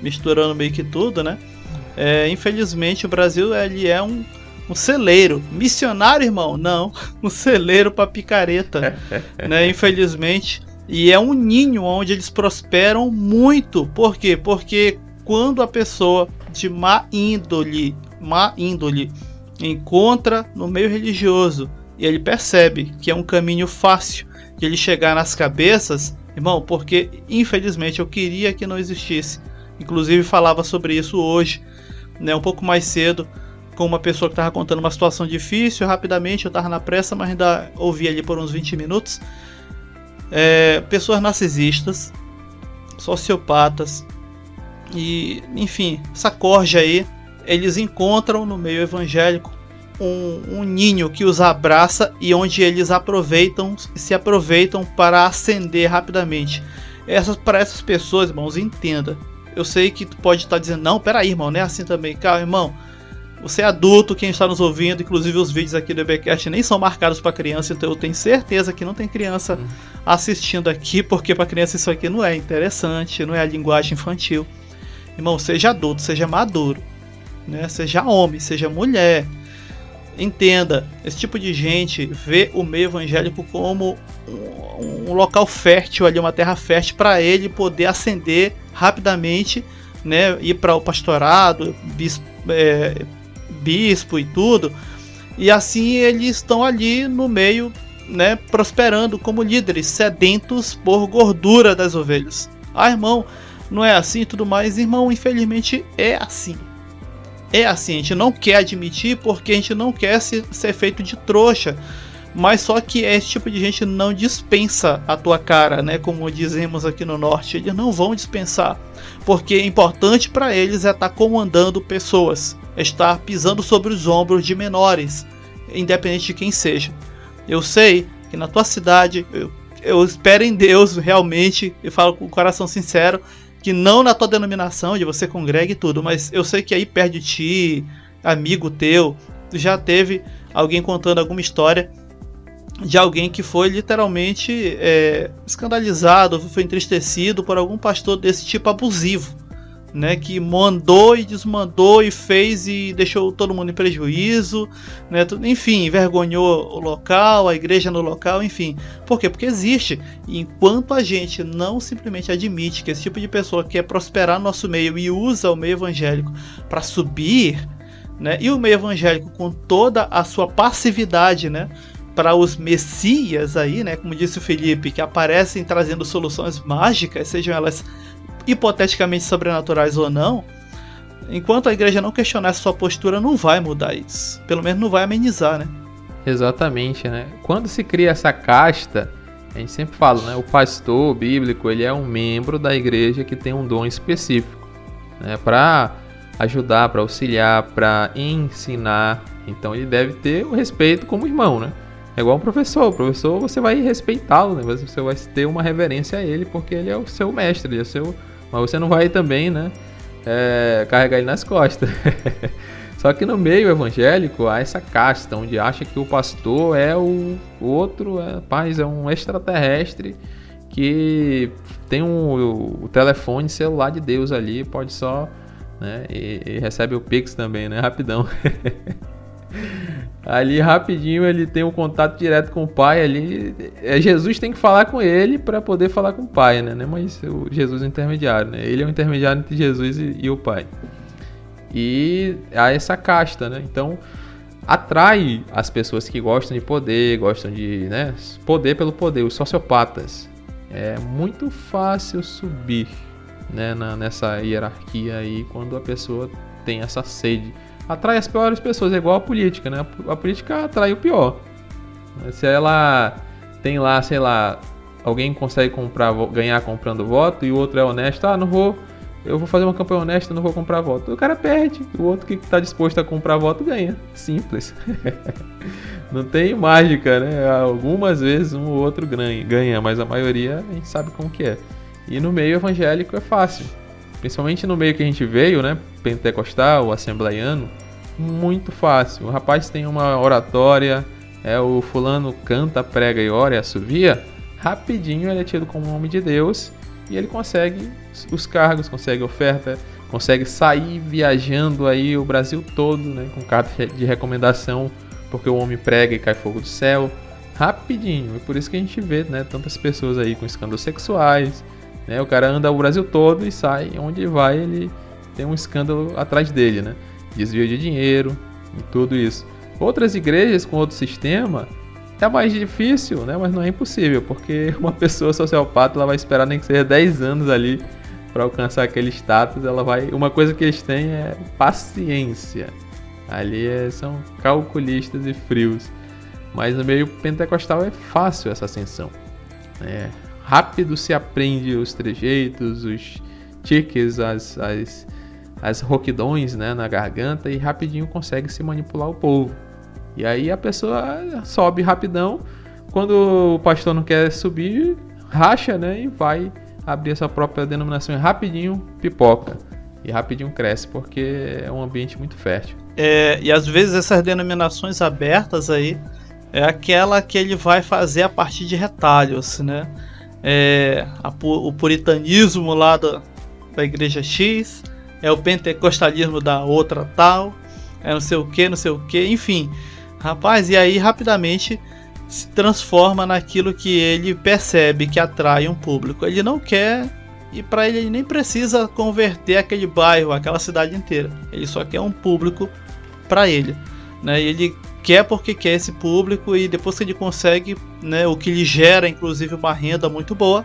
misturando 0.00 0.54
meio 0.54 0.70
que 0.70 0.84
tudo, 0.84 1.24
né? 1.24 1.38
É, 1.96 2.28
infelizmente 2.28 3.06
o 3.06 3.08
Brasil 3.08 3.54
ele 3.54 3.88
é 3.88 4.02
um, 4.02 4.24
um 4.68 4.74
celeiro. 4.74 5.42
Missionário, 5.52 6.24
irmão? 6.24 6.56
Não. 6.56 6.92
Um 7.22 7.30
celeiro 7.30 7.90
para 7.90 8.06
picareta. 8.06 8.98
né? 9.48 9.68
Infelizmente. 9.68 10.62
E 10.88 11.12
é 11.12 11.18
um 11.18 11.32
ninho 11.32 11.84
onde 11.84 12.12
eles 12.12 12.28
prosperam 12.28 13.10
muito. 13.10 13.86
Por 13.94 14.16
quê? 14.16 14.36
Porque 14.36 14.98
quando 15.24 15.62
a 15.62 15.68
pessoa 15.68 16.28
de 16.52 16.68
má 16.68 17.06
índole, 17.12 17.94
má 18.20 18.52
índole, 18.56 19.10
encontra 19.60 20.44
no 20.54 20.66
meio 20.66 20.88
religioso 20.88 21.70
e 21.98 22.06
ele 22.06 22.18
percebe 22.18 22.92
que 23.00 23.10
é 23.10 23.14
um 23.14 23.22
caminho 23.22 23.66
fácil 23.66 24.26
de 24.58 24.66
ele 24.66 24.76
chegar 24.76 25.14
nas 25.14 25.34
cabeças, 25.34 26.16
irmão, 26.36 26.60
porque 26.60 27.08
infelizmente 27.28 28.00
eu 28.00 28.06
queria 28.06 28.52
que 28.52 28.66
não 28.66 28.78
existisse. 28.78 29.40
Inclusive 29.78 30.22
falava 30.22 30.62
sobre 30.62 30.94
isso 30.96 31.18
hoje, 31.18 31.62
né, 32.20 32.34
um 32.34 32.40
pouco 32.40 32.64
mais 32.64 32.84
cedo, 32.84 33.26
com 33.74 33.86
uma 33.86 33.98
pessoa 33.98 34.28
que 34.28 34.32
estava 34.32 34.50
contando 34.50 34.78
uma 34.78 34.90
situação 34.90 35.26
difícil, 35.26 35.86
rapidamente 35.86 36.44
eu 36.44 36.50
estava 36.50 36.68
na 36.68 36.78
pressa, 36.78 37.14
mas 37.14 37.30
ainda 37.30 37.70
ouvi 37.76 38.06
ali 38.06 38.22
por 38.22 38.38
uns 38.38 38.50
20 38.50 38.76
minutos. 38.76 39.20
É, 40.30 40.80
pessoas 40.88 41.20
narcisistas, 41.20 42.12
sociopatas, 42.98 44.06
e, 44.94 45.42
enfim, 45.56 46.00
essa 46.12 46.30
corja 46.30 46.80
aí, 46.80 47.06
eles 47.46 47.76
encontram 47.76 48.44
no 48.44 48.58
meio 48.58 48.82
evangélico 48.82 49.50
um, 50.00 50.58
um, 50.58 50.64
ninho 50.64 51.08
que 51.08 51.24
os 51.24 51.40
abraça 51.40 52.12
e 52.20 52.34
onde 52.34 52.62
eles 52.62 52.90
aproveitam, 52.90 53.76
se 53.94 54.14
aproveitam 54.14 54.84
para 54.84 55.26
ascender 55.26 55.90
rapidamente. 55.90 56.62
Essas, 57.06 57.36
para 57.36 57.58
essas 57.58 57.80
pessoas, 57.80 58.30
irmãos, 58.30 58.56
entenda. 58.56 59.16
Eu 59.54 59.64
sei 59.64 59.90
que 59.90 60.06
tu 60.06 60.16
pode 60.16 60.44
estar 60.44 60.58
dizendo, 60.58 60.82
não, 60.82 60.98
peraí, 60.98 61.30
irmão, 61.30 61.50
não 61.50 61.60
é 61.60 61.62
assim 61.62 61.84
também. 61.84 62.16
Calma, 62.16 62.40
irmão. 62.40 62.74
Você 63.42 63.60
é 63.60 63.64
adulto, 63.64 64.14
quem 64.14 64.30
está 64.30 64.46
nos 64.46 64.60
ouvindo, 64.60 65.02
inclusive 65.02 65.36
os 65.36 65.50
vídeos 65.50 65.74
aqui 65.74 65.92
do 65.92 66.00
EBcast 66.00 66.48
nem 66.48 66.62
são 66.62 66.78
marcados 66.78 67.20
para 67.20 67.32
criança, 67.32 67.72
então 67.72 67.90
eu 67.90 67.96
tenho 67.96 68.14
certeza 68.14 68.72
que 68.72 68.84
não 68.84 68.94
tem 68.94 69.08
criança 69.08 69.54
uhum. 69.54 69.66
assistindo 70.06 70.70
aqui, 70.70 71.02
porque 71.02 71.34
para 71.34 71.44
criança 71.44 71.74
isso 71.74 71.90
aqui 71.90 72.08
não 72.08 72.24
é 72.24 72.36
interessante, 72.36 73.26
não 73.26 73.34
é 73.34 73.40
a 73.40 73.44
linguagem 73.44 73.94
infantil. 73.94 74.46
Irmão, 75.18 75.40
seja 75.40 75.70
adulto, 75.70 76.00
seja 76.00 76.24
maduro, 76.24 76.80
né? 77.46 77.68
Seja 77.68 78.04
homem, 78.04 78.38
seja 78.38 78.68
mulher. 78.68 79.26
Entenda, 80.18 80.86
esse 81.04 81.16
tipo 81.16 81.38
de 81.38 81.54
gente 81.54 82.06
vê 82.06 82.50
o 82.52 82.62
meio 82.62 82.84
evangélico 82.84 83.42
como 83.44 83.96
um, 84.28 85.10
um 85.10 85.14
local 85.14 85.46
fértil 85.46 86.06
ali, 86.06 86.18
uma 86.18 86.32
terra 86.32 86.54
fértil 86.54 86.96
para 86.96 87.20
ele 87.22 87.48
poder 87.48 87.86
ascender 87.86 88.52
rapidamente, 88.74 89.64
né? 90.04 90.36
Ir 90.40 90.54
para 90.54 90.74
o 90.74 90.80
pastorado, 90.80 91.74
bispo, 91.96 92.24
é, 92.48 93.04
bispo 93.62 94.18
e 94.18 94.24
tudo. 94.24 94.72
E 95.38 95.50
assim 95.50 95.94
eles 95.94 96.36
estão 96.36 96.62
ali 96.62 97.08
no 97.08 97.28
meio, 97.28 97.72
né, 98.06 98.36
prosperando 98.36 99.18
como 99.18 99.42
líderes, 99.42 99.86
sedentos 99.86 100.74
por 100.74 101.06
gordura 101.06 101.74
das 101.74 101.94
ovelhas. 101.94 102.50
Ah, 102.74 102.90
irmão, 102.90 103.24
não 103.70 103.82
é 103.82 103.94
assim 103.94 104.24
tudo 104.24 104.44
mais. 104.44 104.76
Irmão, 104.76 105.10
infelizmente 105.10 105.84
é 105.96 106.16
assim. 106.16 106.56
É 107.52 107.66
assim, 107.66 107.94
a 107.94 107.96
gente 107.96 108.14
não 108.14 108.32
quer 108.32 108.56
admitir 108.56 109.16
porque 109.18 109.52
a 109.52 109.54
gente 109.54 109.74
não 109.74 109.92
quer 109.92 110.20
ser, 110.20 110.44
ser 110.50 110.72
feito 110.72 111.02
de 111.02 111.16
trouxa. 111.16 111.76
Mas 112.34 112.62
só 112.62 112.80
que 112.80 113.00
esse 113.00 113.28
tipo 113.28 113.50
de 113.50 113.60
gente 113.60 113.84
não 113.84 114.12
dispensa 114.12 115.02
a 115.06 115.16
tua 115.16 115.38
cara, 115.38 115.82
né? 115.82 115.98
Como 115.98 116.30
dizemos 116.30 116.86
aqui 116.86 117.04
no 117.04 117.18
norte, 117.18 117.58
eles 117.58 117.74
não 117.74 117.92
vão 117.92 118.14
dispensar, 118.14 118.80
porque 119.26 119.54
é 119.56 119.66
importante 119.66 120.30
para 120.30 120.54
eles 120.54 120.84
é 120.86 120.90
estar 120.90 121.10
tá 121.10 121.14
comandando 121.14 121.80
pessoas, 121.80 122.56
é 122.74 122.80
estar 122.80 123.18
pisando 123.18 123.62
sobre 123.62 123.92
os 123.92 124.06
ombros 124.06 124.46
de 124.46 124.54
menores, 124.54 125.26
independente 125.74 126.28
de 126.28 126.34
quem 126.34 126.50
seja. 126.50 126.90
Eu 127.46 127.60
sei 127.60 128.06
que 128.30 128.36
na 128.36 128.48
tua 128.48 128.64
cidade, 128.64 129.26
eu, 129.30 129.52
eu 129.82 130.02
espero 130.02 130.42
em 130.42 130.54
Deus 130.54 130.96
realmente, 130.96 131.74
e 131.84 131.90
falo 131.90 132.14
com 132.14 132.24
o 132.24 132.30
coração 132.30 132.66
sincero, 132.66 133.20
que 133.62 133.72
não 133.72 134.02
na 134.02 134.14
tua 134.14 134.28
denominação, 134.28 134.98
de 134.98 135.04
você 135.04 135.26
congrega 135.26 135.72
e 135.72 135.76
tudo, 135.76 136.02
mas 136.02 136.32
eu 136.32 136.44
sei 136.44 136.62
que 136.62 136.74
aí 136.74 136.84
perto 136.84 137.12
de 137.12 137.20
ti, 137.20 137.84
amigo 138.22 138.70
teu, 138.70 139.16
já 139.52 139.78
teve 139.78 140.22
alguém 140.52 140.82
contando 140.82 141.18
alguma 141.18 141.40
história 141.40 141.90
de 142.80 142.98
alguém 142.98 143.30
que 143.30 143.42
foi 143.42 143.68
literalmente 143.68 144.76
é, 144.80 145.30
escandalizado, 145.46 146.40
foi 146.40 146.62
entristecido 146.62 147.44
por 147.44 147.56
algum 147.56 147.78
pastor 147.78 148.16
desse 148.16 148.44
tipo 148.44 148.68
abusivo 148.68 149.41
né, 149.92 150.16
que 150.16 150.40
mandou 150.40 151.16
e 151.16 151.24
desmandou 151.24 152.02
e 152.02 152.10
fez 152.10 152.66
e 152.66 152.92
deixou 152.94 153.30
todo 153.30 153.52
mundo 153.52 153.70
em 153.70 153.74
prejuízo, 153.74 154.68
né, 155.10 155.26
enfim, 155.44 155.86
envergonhou 155.86 156.74
o 156.74 156.80
local, 156.80 157.48
a 157.48 157.54
igreja 157.54 157.90
no 157.90 158.00
local, 158.00 158.42
enfim. 158.42 158.76
Por 159.06 159.20
quê? 159.20 159.28
Porque 159.28 159.46
existe. 159.46 160.00
E 160.26 160.40
enquanto 160.40 160.94
a 160.94 161.02
gente 161.02 161.44
não 161.44 161.78
simplesmente 161.78 162.32
admite 162.32 162.82
que 162.82 162.90
esse 162.90 163.02
tipo 163.02 163.20
de 163.20 163.28
pessoa 163.28 163.64
quer 163.64 163.82
prosperar 163.82 164.38
no 164.38 164.44
nosso 164.44 164.68
meio 164.68 164.98
e 164.98 165.10
usa 165.10 165.50
o 165.50 165.56
meio 165.56 165.72
evangélico 165.72 166.32
para 166.68 166.80
subir, 166.80 167.68
né, 168.18 168.38
e 168.40 168.50
o 168.50 168.58
meio 168.58 168.74
evangélico 168.74 169.30
com 169.30 169.50
toda 169.50 170.04
a 170.10 170.24
sua 170.24 170.48
passividade, 170.48 171.50
né, 171.50 171.68
para 172.14 172.34
os 172.34 172.56
messias 172.56 173.56
aí, 173.56 173.82
né, 173.82 173.96
como 173.96 174.14
disse 174.14 174.38
o 174.38 174.40
Felipe, 174.40 174.90
que 174.90 175.00
aparecem 175.00 175.64
trazendo 175.64 176.04
soluções 176.04 176.60
mágicas, 176.60 177.28
sejam 177.28 177.54
elas 177.54 177.84
hipoteticamente 178.46 179.24
sobrenaturais 179.24 179.96
ou 179.96 180.10
não, 180.10 180.44
enquanto 181.28 181.68
a 181.68 181.72
igreja 181.72 182.00
não 182.00 182.12
questionar 182.12 182.52
sua 182.52 182.72
postura, 182.72 183.20
não 183.20 183.36
vai 183.36 183.60
mudar 183.60 183.94
isso. 183.94 184.40
Pelo 184.46 184.62
menos 184.62 184.80
não 184.80 184.90
vai 184.90 185.04
amenizar, 185.04 185.58
né? 185.58 185.68
Exatamente, 186.24 187.08
né? 187.08 187.26
Quando 187.42 187.68
se 187.68 187.82
cria 187.82 188.10
essa 188.10 188.32
casta, 188.32 189.10
a 189.54 189.58
gente 189.58 189.72
sempre 189.72 189.96
fala, 189.96 190.22
né? 190.22 190.36
O 190.36 190.42
pastor 190.42 191.14
bíblico, 191.14 191.70
ele 191.70 191.82
é 191.82 191.92
um 191.92 192.04
membro 192.04 192.58
da 192.58 192.74
igreja 192.74 193.24
que 193.24 193.36
tem 193.36 193.52
um 193.52 193.66
dom 193.66 193.84
específico, 193.84 194.68
né? 195.20 195.36
Para 195.36 195.92
ajudar, 196.38 196.88
para 196.88 197.00
auxiliar, 197.00 197.62
para 197.74 198.10
ensinar. 198.14 199.24
Então 199.46 199.74
ele 199.74 199.86
deve 199.86 200.14
ter 200.14 200.46
o 200.46 200.52
respeito 200.52 201.06
como 201.06 201.26
irmão, 201.26 201.58
né? 201.58 201.72
É 202.16 202.20
igual 202.20 202.36
um 202.36 202.40
professor. 202.40 202.88
O 202.88 202.92
professor 202.92 203.40
você 203.40 203.60
vai 203.60 203.80
respeitá-lo, 203.80 204.54
né? 204.54 204.62
Você 204.62 205.00
vai 205.00 205.14
ter 205.14 205.46
uma 205.46 205.62
reverência 205.62 206.18
a 206.18 206.22
ele 206.22 206.44
porque 206.44 206.74
ele 206.74 206.90
é 206.90 206.96
o 206.96 207.06
seu 207.06 207.32
mestre, 207.32 207.70
ele 207.70 207.78
é 207.78 207.82
o 207.82 207.86
seu 207.86 208.14
mas 208.52 208.60
você 208.60 208.78
não 208.78 208.88
vai 208.88 209.08
também, 209.08 209.50
né? 209.50 209.72
é, 210.26 210.86
carregar 210.88 211.18
ele 211.18 211.26
nas 211.26 211.44
costas. 211.44 211.88
Só 212.98 213.12
que 213.12 213.26
no 213.26 213.36
meio 213.36 213.68
evangélico 213.68 214.46
há 214.46 214.60
essa 214.60 214.80
casta 214.80 215.36
onde 215.36 215.58
acha 215.58 215.84
que 215.84 215.98
o 215.98 216.06
pastor 216.06 216.76
é 216.76 216.96
o 216.96 217.36
outro, 217.60 218.20
é, 218.20 218.40
é 218.80 218.86
um 218.86 219.10
extraterrestre 219.10 220.14
que 220.70 221.50
tem 221.88 222.00
um, 222.00 222.84
o 222.84 222.88
telefone 222.88 223.48
celular 223.48 223.90
de 223.90 224.00
Deus 224.00 224.30
ali, 224.30 224.64
pode 224.64 224.92
só, 224.92 225.28
né, 225.80 226.06
e, 226.08 226.42
e 226.46 226.58
recebe 226.60 226.94
o 226.94 227.00
Pix 227.00 227.34
também, 227.34 227.68
né, 227.68 227.80
rapidão. 227.82 228.26
ali 230.24 230.60
rapidinho 230.60 231.24
ele 231.24 231.46
tem 231.46 231.64
um 231.64 231.70
contato 231.70 232.18
direto 232.18 232.50
com 232.50 232.64
o 232.64 232.68
pai 232.68 233.02
ali. 233.02 233.54
É, 233.82 234.00
Jesus 234.00 234.38
tem 234.38 234.52
que 234.52 234.58
falar 234.58 234.86
com 234.86 235.02
ele 235.02 235.38
para 235.38 235.60
poder 235.60 235.88
falar 235.88 236.12
com 236.12 236.22
o 236.22 236.28
pai, 236.28 236.62
né? 236.62 236.86
Mas 236.86 237.20
o 237.22 237.48
Jesus 237.50 237.82
é 237.82 237.84
o 237.84 237.88
intermediário, 237.88 238.50
né? 238.50 238.60
Ele 238.64 238.82
é 238.82 238.86
o 238.86 238.88
intermediário 238.88 239.40
entre 239.40 239.56
Jesus 239.56 239.98
e, 239.98 240.16
e 240.20 240.30
o 240.30 240.36
pai. 240.36 240.66
E 241.74 242.36
há 242.54 242.70
essa 242.70 242.96
casta, 242.96 243.48
né? 243.48 243.62
Então 243.64 243.98
atrai 244.66 245.44
as 245.50 245.68
pessoas 245.70 246.08
que 246.08 246.20
gostam 246.20 246.56
de 246.56 246.64
poder, 246.64 247.18
gostam 247.18 247.50
de 247.50 247.88
né, 247.90 248.14
poder 248.46 248.76
pelo 248.76 248.92
poder, 248.92 249.22
os 249.22 249.34
sociopatas. 249.34 250.28
É 250.70 250.98
muito 250.98 251.50
fácil 251.50 252.22
subir 252.22 252.88
né, 253.52 253.74
na, 253.74 253.96
nessa 253.96 254.38
hierarquia 254.38 255.18
aí 255.18 255.44
quando 255.52 255.76
a 255.76 255.80
pessoa 255.80 256.30
tem 256.64 256.80
essa 256.80 257.02
sede. 257.02 257.52
Atrai 257.88 258.16
as 258.16 258.28
piores 258.28 258.60
pessoas, 258.60 258.92
é 258.92 258.96
igual 258.96 259.16
a 259.16 259.20
política, 259.20 259.68
né? 259.68 259.84
A 260.08 260.16
política 260.16 260.64
atrai 260.64 260.92
o 260.92 260.96
pior. 260.96 261.40
Se 262.30 262.46
ela 262.46 263.16
tem 263.62 263.78
lá, 263.78 264.00
sei 264.02 264.18
lá, 264.18 264.58
alguém 265.04 265.32
consegue 265.34 265.74
comprar, 265.74 266.12
ganhar 266.32 266.60
comprando 266.60 267.04
voto 267.04 267.44
e 267.44 267.52
o 267.52 267.56
outro 267.56 267.80
é 267.80 267.84
honesto, 267.84 268.26
ah, 268.26 268.36
não 268.36 268.46
vou 268.46 268.78
eu 269.24 269.38
vou 269.38 269.46
fazer 269.46 269.64
uma 269.64 269.74
campanha 269.74 270.00
honesta, 270.00 270.34
não 270.34 270.42
vou 270.42 270.52
comprar 270.52 270.80
voto. 270.80 271.12
O 271.12 271.16
cara 271.16 271.36
perde, 271.36 271.80
o 271.96 272.02
outro 272.02 272.26
que 272.26 272.34
está 272.34 272.58
disposto 272.58 272.98
a 272.98 273.04
comprar 273.04 273.36
voto 273.36 273.62
ganha. 273.62 273.96
Simples. 274.14 274.74
não 276.10 276.24
tem 276.24 276.54
mágica, 276.54 277.20
né? 277.20 277.48
Algumas 277.48 278.20
vezes 278.20 278.52
um 278.52 278.66
ou 278.66 278.78
outro 278.82 279.06
ganha, 279.06 279.80
mas 279.80 280.00
a 280.00 280.04
maioria 280.04 280.64
a 280.68 280.74
gente 280.74 280.88
sabe 280.88 281.12
como 281.12 281.30
que 281.30 281.44
é. 281.44 281.58
E 282.08 282.18
no 282.18 282.32
meio 282.32 282.56
evangélico 282.56 283.16
é 283.16 283.20
fácil. 283.20 283.64
Principalmente 284.22 284.68
no 284.68 284.76
meio 284.76 284.94
que 284.94 285.02
a 285.02 285.06
gente 285.06 285.26
veio, 285.26 285.60
né? 285.60 285.76
Pentecostal, 286.00 286.92
assembleiano, 286.92 287.68
muito 288.16 288.70
fácil. 288.70 289.26
O 289.26 289.30
rapaz 289.30 289.68
tem 289.68 289.84
uma 289.84 290.16
oratória, 290.16 291.04
é 291.42 291.58
o 291.58 291.82
fulano 291.82 292.32
canta, 292.44 292.84
prega 292.84 293.20
e 293.20 293.28
ora 293.28 293.56
e 293.56 293.58
assovia, 293.58 294.24
rapidinho 294.58 295.28
ele 295.28 295.40
é 295.40 295.44
tido 295.44 295.66
como 295.66 295.92
homem 295.92 296.08
de 296.08 296.20
Deus 296.20 296.70
e 297.10 297.16
ele 297.16 297.26
consegue 297.26 297.90
os 298.30 298.46
cargos, 298.46 298.88
consegue 298.88 299.24
oferta, 299.24 299.76
consegue 300.08 300.44
sair 300.44 301.00
viajando 301.00 301.88
aí 301.88 302.16
o 302.16 302.24
Brasil 302.24 302.64
todo, 302.76 303.02
né, 303.02 303.28
com 303.34 303.42
carta 303.42 303.88
de 303.88 304.04
recomendação, 304.04 304.88
porque 305.32 305.50
o 305.50 305.56
homem 305.56 305.76
prega 305.76 306.14
e 306.14 306.18
cai 306.20 306.34
fogo 306.34 306.60
do 306.60 306.66
céu, 306.68 307.10
rapidinho. 307.56 308.36
E 308.36 308.38
por 308.38 308.54
isso 308.54 308.70
que 308.70 308.76
a 308.76 308.80
gente 308.80 309.00
vê, 309.00 309.24
né, 309.24 309.44
tantas 309.50 309.76
pessoas 309.76 310.16
aí 310.16 310.36
com 310.36 310.46
escândalos 310.46 310.80
sexuais, 310.80 311.64
né, 312.06 312.20
o 312.20 312.26
cara 312.26 312.48
anda 312.48 312.70
o 312.70 312.76
Brasil 312.76 313.04
todo 313.04 313.46
e 313.46 313.52
sai, 313.52 313.92
onde 313.98 314.26
vai 314.26 314.58
ele 314.58 314.90
tem 315.36 315.46
um 315.46 315.54
escândalo 315.54 316.12
atrás 316.16 316.50
dele, 316.50 316.82
né, 316.82 316.94
desvio 317.36 317.66
de 317.66 317.78
dinheiro 317.78 318.36
e 318.78 318.82
tudo 318.90 319.16
isso. 319.16 319.46
Outras 319.78 320.14
igrejas 320.14 320.64
com 320.64 320.76
outro 320.76 320.94
sistema 320.94 321.66
é 322.20 322.28
mais 322.28 322.52
difícil, 322.52 323.26
né? 323.26 323.36
Mas 323.36 323.52
não 323.52 323.62
é 323.62 323.68
impossível, 323.68 324.22
porque 324.22 324.74
uma 324.78 324.92
pessoa 324.92 325.32
sociopata 325.32 325.98
ela 325.98 326.06
vai 326.06 326.16
esperar 326.16 326.46
nem 326.46 326.58
que 326.58 326.66
seja 326.66 326.84
10 326.84 327.20
anos 327.20 327.50
ali 327.50 327.82
para 328.32 328.44
alcançar 328.44 328.84
aquele 328.84 329.10
status. 329.10 329.64
Ela 329.64 329.82
vai, 329.82 330.08
uma 330.10 330.30
coisa 330.30 330.54
que 330.54 330.64
eles 330.64 330.82
têm 330.82 331.10
é 331.10 331.36
paciência. 331.58 332.68
Ali 333.28 333.66
é, 333.66 333.90
são 333.90 334.20
calculistas 334.42 335.26
e 335.26 335.34
frios. 335.34 335.90
Mas 336.54 336.76
no 336.76 336.84
meio 336.84 337.06
pentecostal 337.06 337.82
é 337.82 337.90
fácil 337.90 338.52
essa 338.52 338.66
ascensão. 338.66 339.10
É, 339.80 340.08
rápido 340.44 340.96
se 340.96 341.12
aprende 341.14 341.76
os 341.76 341.94
trejeitos, 341.94 342.84
os 342.84 343.22
tiques, 343.62 344.18
as, 344.18 344.58
as, 344.58 345.06
as 345.60 345.80
roquidões 345.80 346.54
né, 346.54 346.74
na 346.74 346.88
garganta 346.88 347.50
e 347.50 347.56
rapidinho 347.56 348.06
consegue 348.06 348.52
se 348.52 348.62
manipular 348.62 349.08
o 349.08 349.14
povo. 349.14 349.54
E 350.16 350.26
aí 350.26 350.50
a 350.50 350.56
pessoa 350.56 351.42
sobe 351.44 351.82
rapidão. 351.82 352.40
Quando 352.90 353.54
o 353.54 353.58
pastor 353.60 353.94
não 353.94 354.02
quer 354.02 354.30
subir, 354.30 354.96
racha, 355.28 355.78
né? 355.78 356.02
E 356.02 356.08
vai 356.08 356.52
abrir 356.86 357.12
essa 357.12 357.28
própria 357.28 357.64
denominação 357.64 358.14
e 358.14 358.18
rapidinho 358.18 358.86
pipoca. 359.00 359.56
E 360.04 360.10
rapidinho 360.10 360.50
cresce, 360.50 360.86
porque 360.88 361.62
é 361.64 361.70
um 361.72 361.82
ambiente 361.82 362.18
muito 362.18 362.34
fértil. 362.34 362.76
É, 362.96 363.38
e 363.40 363.50
às 363.50 363.66
vezes 363.66 363.94
essas 363.94 364.22
denominações 364.22 365.00
abertas 365.00 365.70
aí 365.70 365.98
é 366.52 366.62
aquela 366.62 367.22
que 367.22 367.38
ele 367.38 367.56
vai 367.56 367.80
fazer 367.80 368.22
a 368.22 368.28
partir 368.28 368.66
de 368.66 368.76
retalhos, 368.76 369.60
né? 369.60 369.88
É, 370.42 371.06
a, 371.22 371.32
o 371.42 371.72
puritanismo 371.72 372.74
lá 372.74 372.96
da, 372.96 373.22
da 373.74 373.84
igreja 373.84 374.22
X, 374.22 374.82
é 375.22 375.30
o 375.30 375.38
pentecostalismo 375.38 376.40
da 376.40 376.64
outra 376.64 377.04
tal, 377.16 377.54
é 378.02 378.12
não 378.12 378.20
sei 378.20 378.36
o 378.36 378.46
que, 378.46 378.68
não 378.68 378.76
sei 378.76 378.90
o 378.90 378.98
que, 379.00 379.24
enfim. 379.26 379.70
Rapaz, 380.18 380.68
e 380.68 380.76
aí 380.76 380.98
rapidamente 380.98 381.80
se 382.28 382.48
transforma 382.48 383.26
naquilo 383.26 383.74
que 383.74 383.98
ele 383.98 384.34
percebe 384.34 385.06
que 385.06 385.20
atrai 385.20 385.68
um 385.68 385.74
público. 385.74 386.26
Ele 386.26 386.42
não 386.42 386.58
quer 386.58 387.08
e 387.52 387.62
para 387.62 387.86
ele 387.86 387.98
ele 387.98 388.10
nem 388.10 388.24
precisa 388.24 388.88
converter 388.88 389.58
aquele 389.58 389.86
bairro, 389.86 390.32
aquela 390.32 390.58
cidade 390.58 390.96
inteira. 390.96 391.30
Ele 391.52 391.66
só 391.66 391.84
quer 391.84 392.00
um 392.00 392.10
público 392.10 392.68
para 393.28 393.48
ele, 393.48 393.76
né? 394.22 394.40
Ele 394.40 394.74
quer 395.02 395.24
porque 395.24 395.54
quer 395.54 395.74
esse 395.74 395.92
público 395.92 396.56
e 396.56 396.68
depois 396.68 396.96
que 396.96 397.04
ele 397.04 397.14
consegue, 397.14 397.76
né, 398.02 398.26
o 398.26 398.36
que 398.36 398.50
lhe 398.50 398.64
gera 398.64 399.08
inclusive 399.08 399.54
uma 399.54 399.72
renda 399.72 400.08
muito 400.08 400.34
boa, 400.34 400.64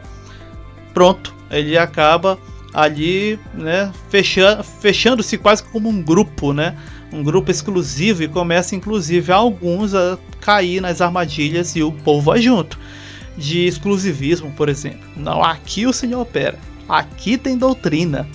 pronto, 0.94 1.34
ele 1.50 1.78
acaba 1.78 2.38
ali, 2.74 3.40
né, 3.54 3.92
fechando, 4.10 4.64
fechando-se 4.64 5.38
quase 5.38 5.64
como 5.64 5.90
um 5.90 6.02
grupo, 6.02 6.54
né? 6.54 6.76
um 7.12 7.24
grupo 7.24 7.52
exclusivo 7.52 8.24
e 8.24 8.28
começa 8.28 8.76
inclusive 8.76 9.32
alguns 9.32 9.94
a 9.94 10.18
cair 10.42 10.82
nas 10.82 11.02
armadilhas 11.02 11.76
e 11.76 11.84
o 11.84 11.92
povo 11.92 12.32
vai 12.32 12.42
junto. 12.42 12.78
De 13.38 13.68
exclusivismo, 13.68 14.52
por 14.54 14.68
exemplo. 14.68 15.00
Não, 15.16 15.44
aqui 15.44 15.86
o 15.86 15.94
Senhor 15.94 16.22
opera. 16.22 16.58
Aqui 16.90 17.38
tem 17.38 17.58
doutrina. 17.58 18.28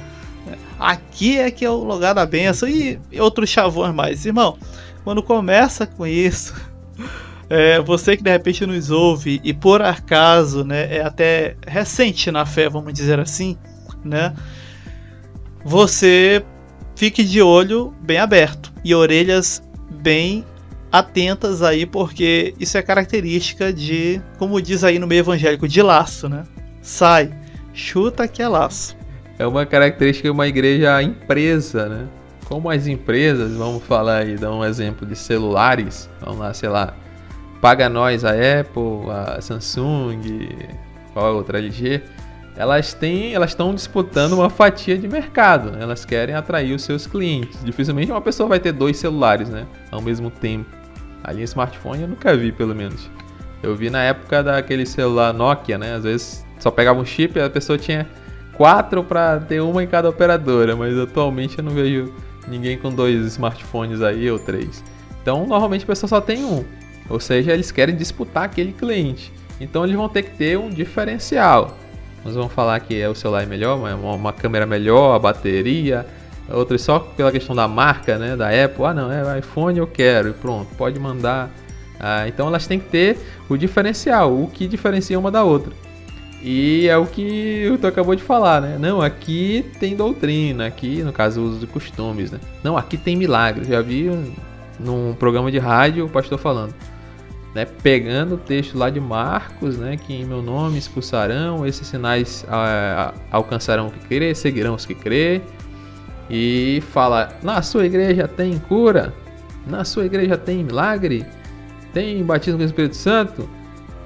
Aqui 0.78 1.38
é 1.38 1.50
que 1.50 1.64
é 1.64 1.70
o 1.70 1.82
lugar 1.82 2.14
da 2.14 2.24
benção 2.24 2.68
e 2.68 2.98
outros 3.18 3.50
chavões 3.50 3.94
mais. 3.94 4.24
Irmão, 4.24 4.56
quando 5.04 5.22
começa 5.22 5.86
com 5.86 6.06
isso, 6.06 6.54
é, 7.48 7.80
você 7.80 8.16
que 8.16 8.22
de 8.22 8.30
repente 8.30 8.64
nos 8.66 8.90
ouve 8.90 9.40
e 9.42 9.52
por 9.52 9.82
acaso, 9.82 10.64
né, 10.64 10.96
é 10.96 11.02
até 11.02 11.56
recente 11.66 12.30
na 12.30 12.46
fé, 12.46 12.68
vamos 12.68 12.92
dizer 12.92 13.18
assim, 13.18 13.56
né? 14.04 14.34
Você 15.64 16.44
fique 16.96 17.22
de 17.22 17.40
olho 17.40 17.94
bem 18.00 18.18
aberto 18.18 18.72
e 18.84 18.94
orelhas 18.94 19.62
bem 19.90 20.44
atentas 20.90 21.62
aí, 21.62 21.86
porque 21.86 22.54
isso 22.60 22.76
é 22.76 22.82
característica 22.82 23.72
de, 23.72 24.20
como 24.38 24.60
diz 24.60 24.84
aí 24.84 24.98
no 24.98 25.06
meio 25.06 25.20
evangélico, 25.20 25.66
de 25.66 25.80
laço, 25.80 26.28
né? 26.28 26.44
Sai, 26.82 27.32
chuta 27.72 28.28
que 28.28 28.42
é 28.42 28.48
laço. 28.48 28.96
É 29.38 29.46
uma 29.46 29.64
característica 29.64 30.28
de 30.28 30.32
uma 30.32 30.46
igreja 30.46 31.02
empresa, 31.02 31.88
né? 31.88 32.08
Como 32.52 32.68
as 32.68 32.86
empresas, 32.86 33.56
vamos 33.56 33.82
falar 33.84 34.18
aí, 34.18 34.36
dar 34.36 34.52
um 34.52 34.62
exemplo 34.62 35.06
de 35.06 35.16
celulares, 35.16 36.06
vamos 36.20 36.38
lá, 36.38 36.52
sei 36.52 36.68
lá, 36.68 36.94
paga 37.62 37.88
nós 37.88 38.26
a 38.26 38.32
Apple, 38.32 39.10
a 39.10 39.40
Samsung, 39.40 40.20
qual 41.14 41.28
é 41.28 41.30
a 41.30 41.32
outra 41.32 41.56
LG, 41.58 42.02
elas 42.54 42.92
têm, 42.92 43.32
elas 43.32 43.52
estão 43.52 43.74
disputando 43.74 44.34
uma 44.34 44.50
fatia 44.50 44.98
de 44.98 45.08
mercado. 45.08 45.70
Né? 45.70 45.78
Elas 45.80 46.04
querem 46.04 46.34
atrair 46.34 46.74
os 46.74 46.82
seus 46.82 47.06
clientes. 47.06 47.58
Dificilmente 47.64 48.12
uma 48.12 48.20
pessoa 48.20 48.50
vai 48.50 48.60
ter 48.60 48.72
dois 48.72 48.98
celulares, 48.98 49.48
né, 49.48 49.66
ao 49.90 50.02
mesmo 50.02 50.30
tempo. 50.30 50.68
Ali 51.24 51.40
em 51.40 51.44
smartphone 51.44 52.02
eu 52.02 52.08
nunca 52.08 52.36
vi, 52.36 52.52
pelo 52.52 52.74
menos. 52.74 53.08
Eu 53.62 53.74
vi 53.74 53.88
na 53.88 54.02
época 54.02 54.42
daquele 54.42 54.84
celular 54.84 55.32
Nokia, 55.32 55.78
né? 55.78 55.94
Às 55.94 56.04
vezes 56.04 56.46
só 56.58 56.70
pegava 56.70 57.00
um 57.00 57.04
chip 57.06 57.38
e 57.38 57.40
a 57.40 57.48
pessoa 57.48 57.78
tinha 57.78 58.06
quatro 58.52 59.02
para 59.02 59.40
ter 59.40 59.62
uma 59.62 59.82
em 59.82 59.86
cada 59.86 60.10
operadora, 60.10 60.76
mas 60.76 60.98
atualmente 60.98 61.56
eu 61.56 61.64
não 61.64 61.72
vejo 61.72 62.12
ninguém 62.52 62.76
com 62.76 62.90
dois 62.90 63.24
smartphones 63.26 64.02
aí 64.02 64.30
ou 64.30 64.38
três. 64.38 64.84
Então, 65.20 65.46
normalmente 65.46 65.84
a 65.84 65.86
pessoa 65.86 66.08
só 66.08 66.20
tem 66.20 66.44
um. 66.44 66.64
Ou 67.08 67.18
seja, 67.18 67.52
eles 67.52 67.72
querem 67.72 67.96
disputar 67.96 68.44
aquele 68.44 68.72
cliente. 68.72 69.32
Então, 69.60 69.84
eles 69.84 69.96
vão 69.96 70.08
ter 70.08 70.22
que 70.22 70.36
ter 70.36 70.58
um 70.58 70.68
diferencial. 70.68 71.76
Nós 72.24 72.34
vamos 72.34 72.52
falar 72.52 72.78
que 72.80 73.00
é 73.00 73.08
o 73.08 73.14
celular 73.14 73.42
é 73.42 73.46
melhor, 73.46 73.76
uma, 73.76 74.14
uma 74.14 74.32
câmera 74.32 74.64
melhor, 74.66 75.16
a 75.16 75.18
bateria, 75.18 76.06
outras 76.48 76.82
só 76.82 76.98
pela 77.00 77.32
questão 77.32 77.54
da 77.54 77.66
marca, 77.66 78.18
né, 78.18 78.36
da 78.36 78.48
Apple. 78.48 78.84
Ah, 78.84 78.94
não, 78.94 79.10
é 79.10 79.38
iPhone 79.38 79.78
eu 79.78 79.86
quero 79.86 80.28
e 80.28 80.32
pronto, 80.32 80.72
pode 80.76 80.98
mandar. 81.00 81.50
Ah, 81.98 82.26
então 82.28 82.46
elas 82.46 82.66
têm 82.66 82.78
que 82.78 82.88
ter 82.88 83.18
o 83.48 83.56
diferencial, 83.56 84.32
o 84.32 84.48
que 84.48 84.66
diferencia 84.66 85.18
uma 85.18 85.30
da 85.30 85.42
outra. 85.42 85.72
E 86.42 86.88
é 86.88 86.96
o 86.96 87.06
que 87.06 87.72
tu 87.80 87.86
acabou 87.86 88.16
de 88.16 88.22
falar, 88.22 88.60
né? 88.60 88.76
Não, 88.78 89.00
aqui 89.00 89.64
tem 89.78 89.94
doutrina, 89.94 90.66
aqui, 90.66 91.00
no 91.04 91.12
caso, 91.12 91.40
uso 91.40 91.60
de 91.60 91.68
costumes, 91.68 92.32
né? 92.32 92.40
Não, 92.64 92.76
aqui 92.76 92.96
tem 92.96 93.14
milagres. 93.14 93.68
Já 93.68 93.80
vi 93.80 94.10
um, 94.10 94.32
num 94.80 95.14
programa 95.14 95.52
de 95.52 95.58
rádio 95.60 96.04
o 96.04 96.08
pastor 96.08 96.38
falando, 96.38 96.74
né? 97.54 97.64
Pegando 97.64 98.34
o 98.34 98.38
texto 98.38 98.76
lá 98.76 98.90
de 98.90 98.98
Marcos, 98.98 99.78
né? 99.78 99.96
Que 99.96 100.14
em 100.14 100.24
meu 100.24 100.42
nome 100.42 100.78
expulsarão, 100.78 101.64
esses 101.64 101.86
sinais 101.86 102.44
ah, 102.48 103.14
alcançarão 103.30 103.86
o 103.86 103.90
que 103.92 104.00
crer, 104.00 104.34
seguirão 104.34 104.74
os 104.74 104.84
que 104.84 104.96
crer. 104.96 105.42
E 106.28 106.82
fala, 106.90 107.38
na 107.40 107.62
sua 107.62 107.86
igreja 107.86 108.26
tem 108.26 108.58
cura? 108.58 109.14
Na 109.64 109.84
sua 109.84 110.06
igreja 110.06 110.36
tem 110.36 110.64
milagre? 110.64 111.24
Tem 111.92 112.20
batismo 112.24 112.58
com 112.58 112.64
o 112.64 112.66
Espírito 112.66 112.96
Santo? 112.96 113.48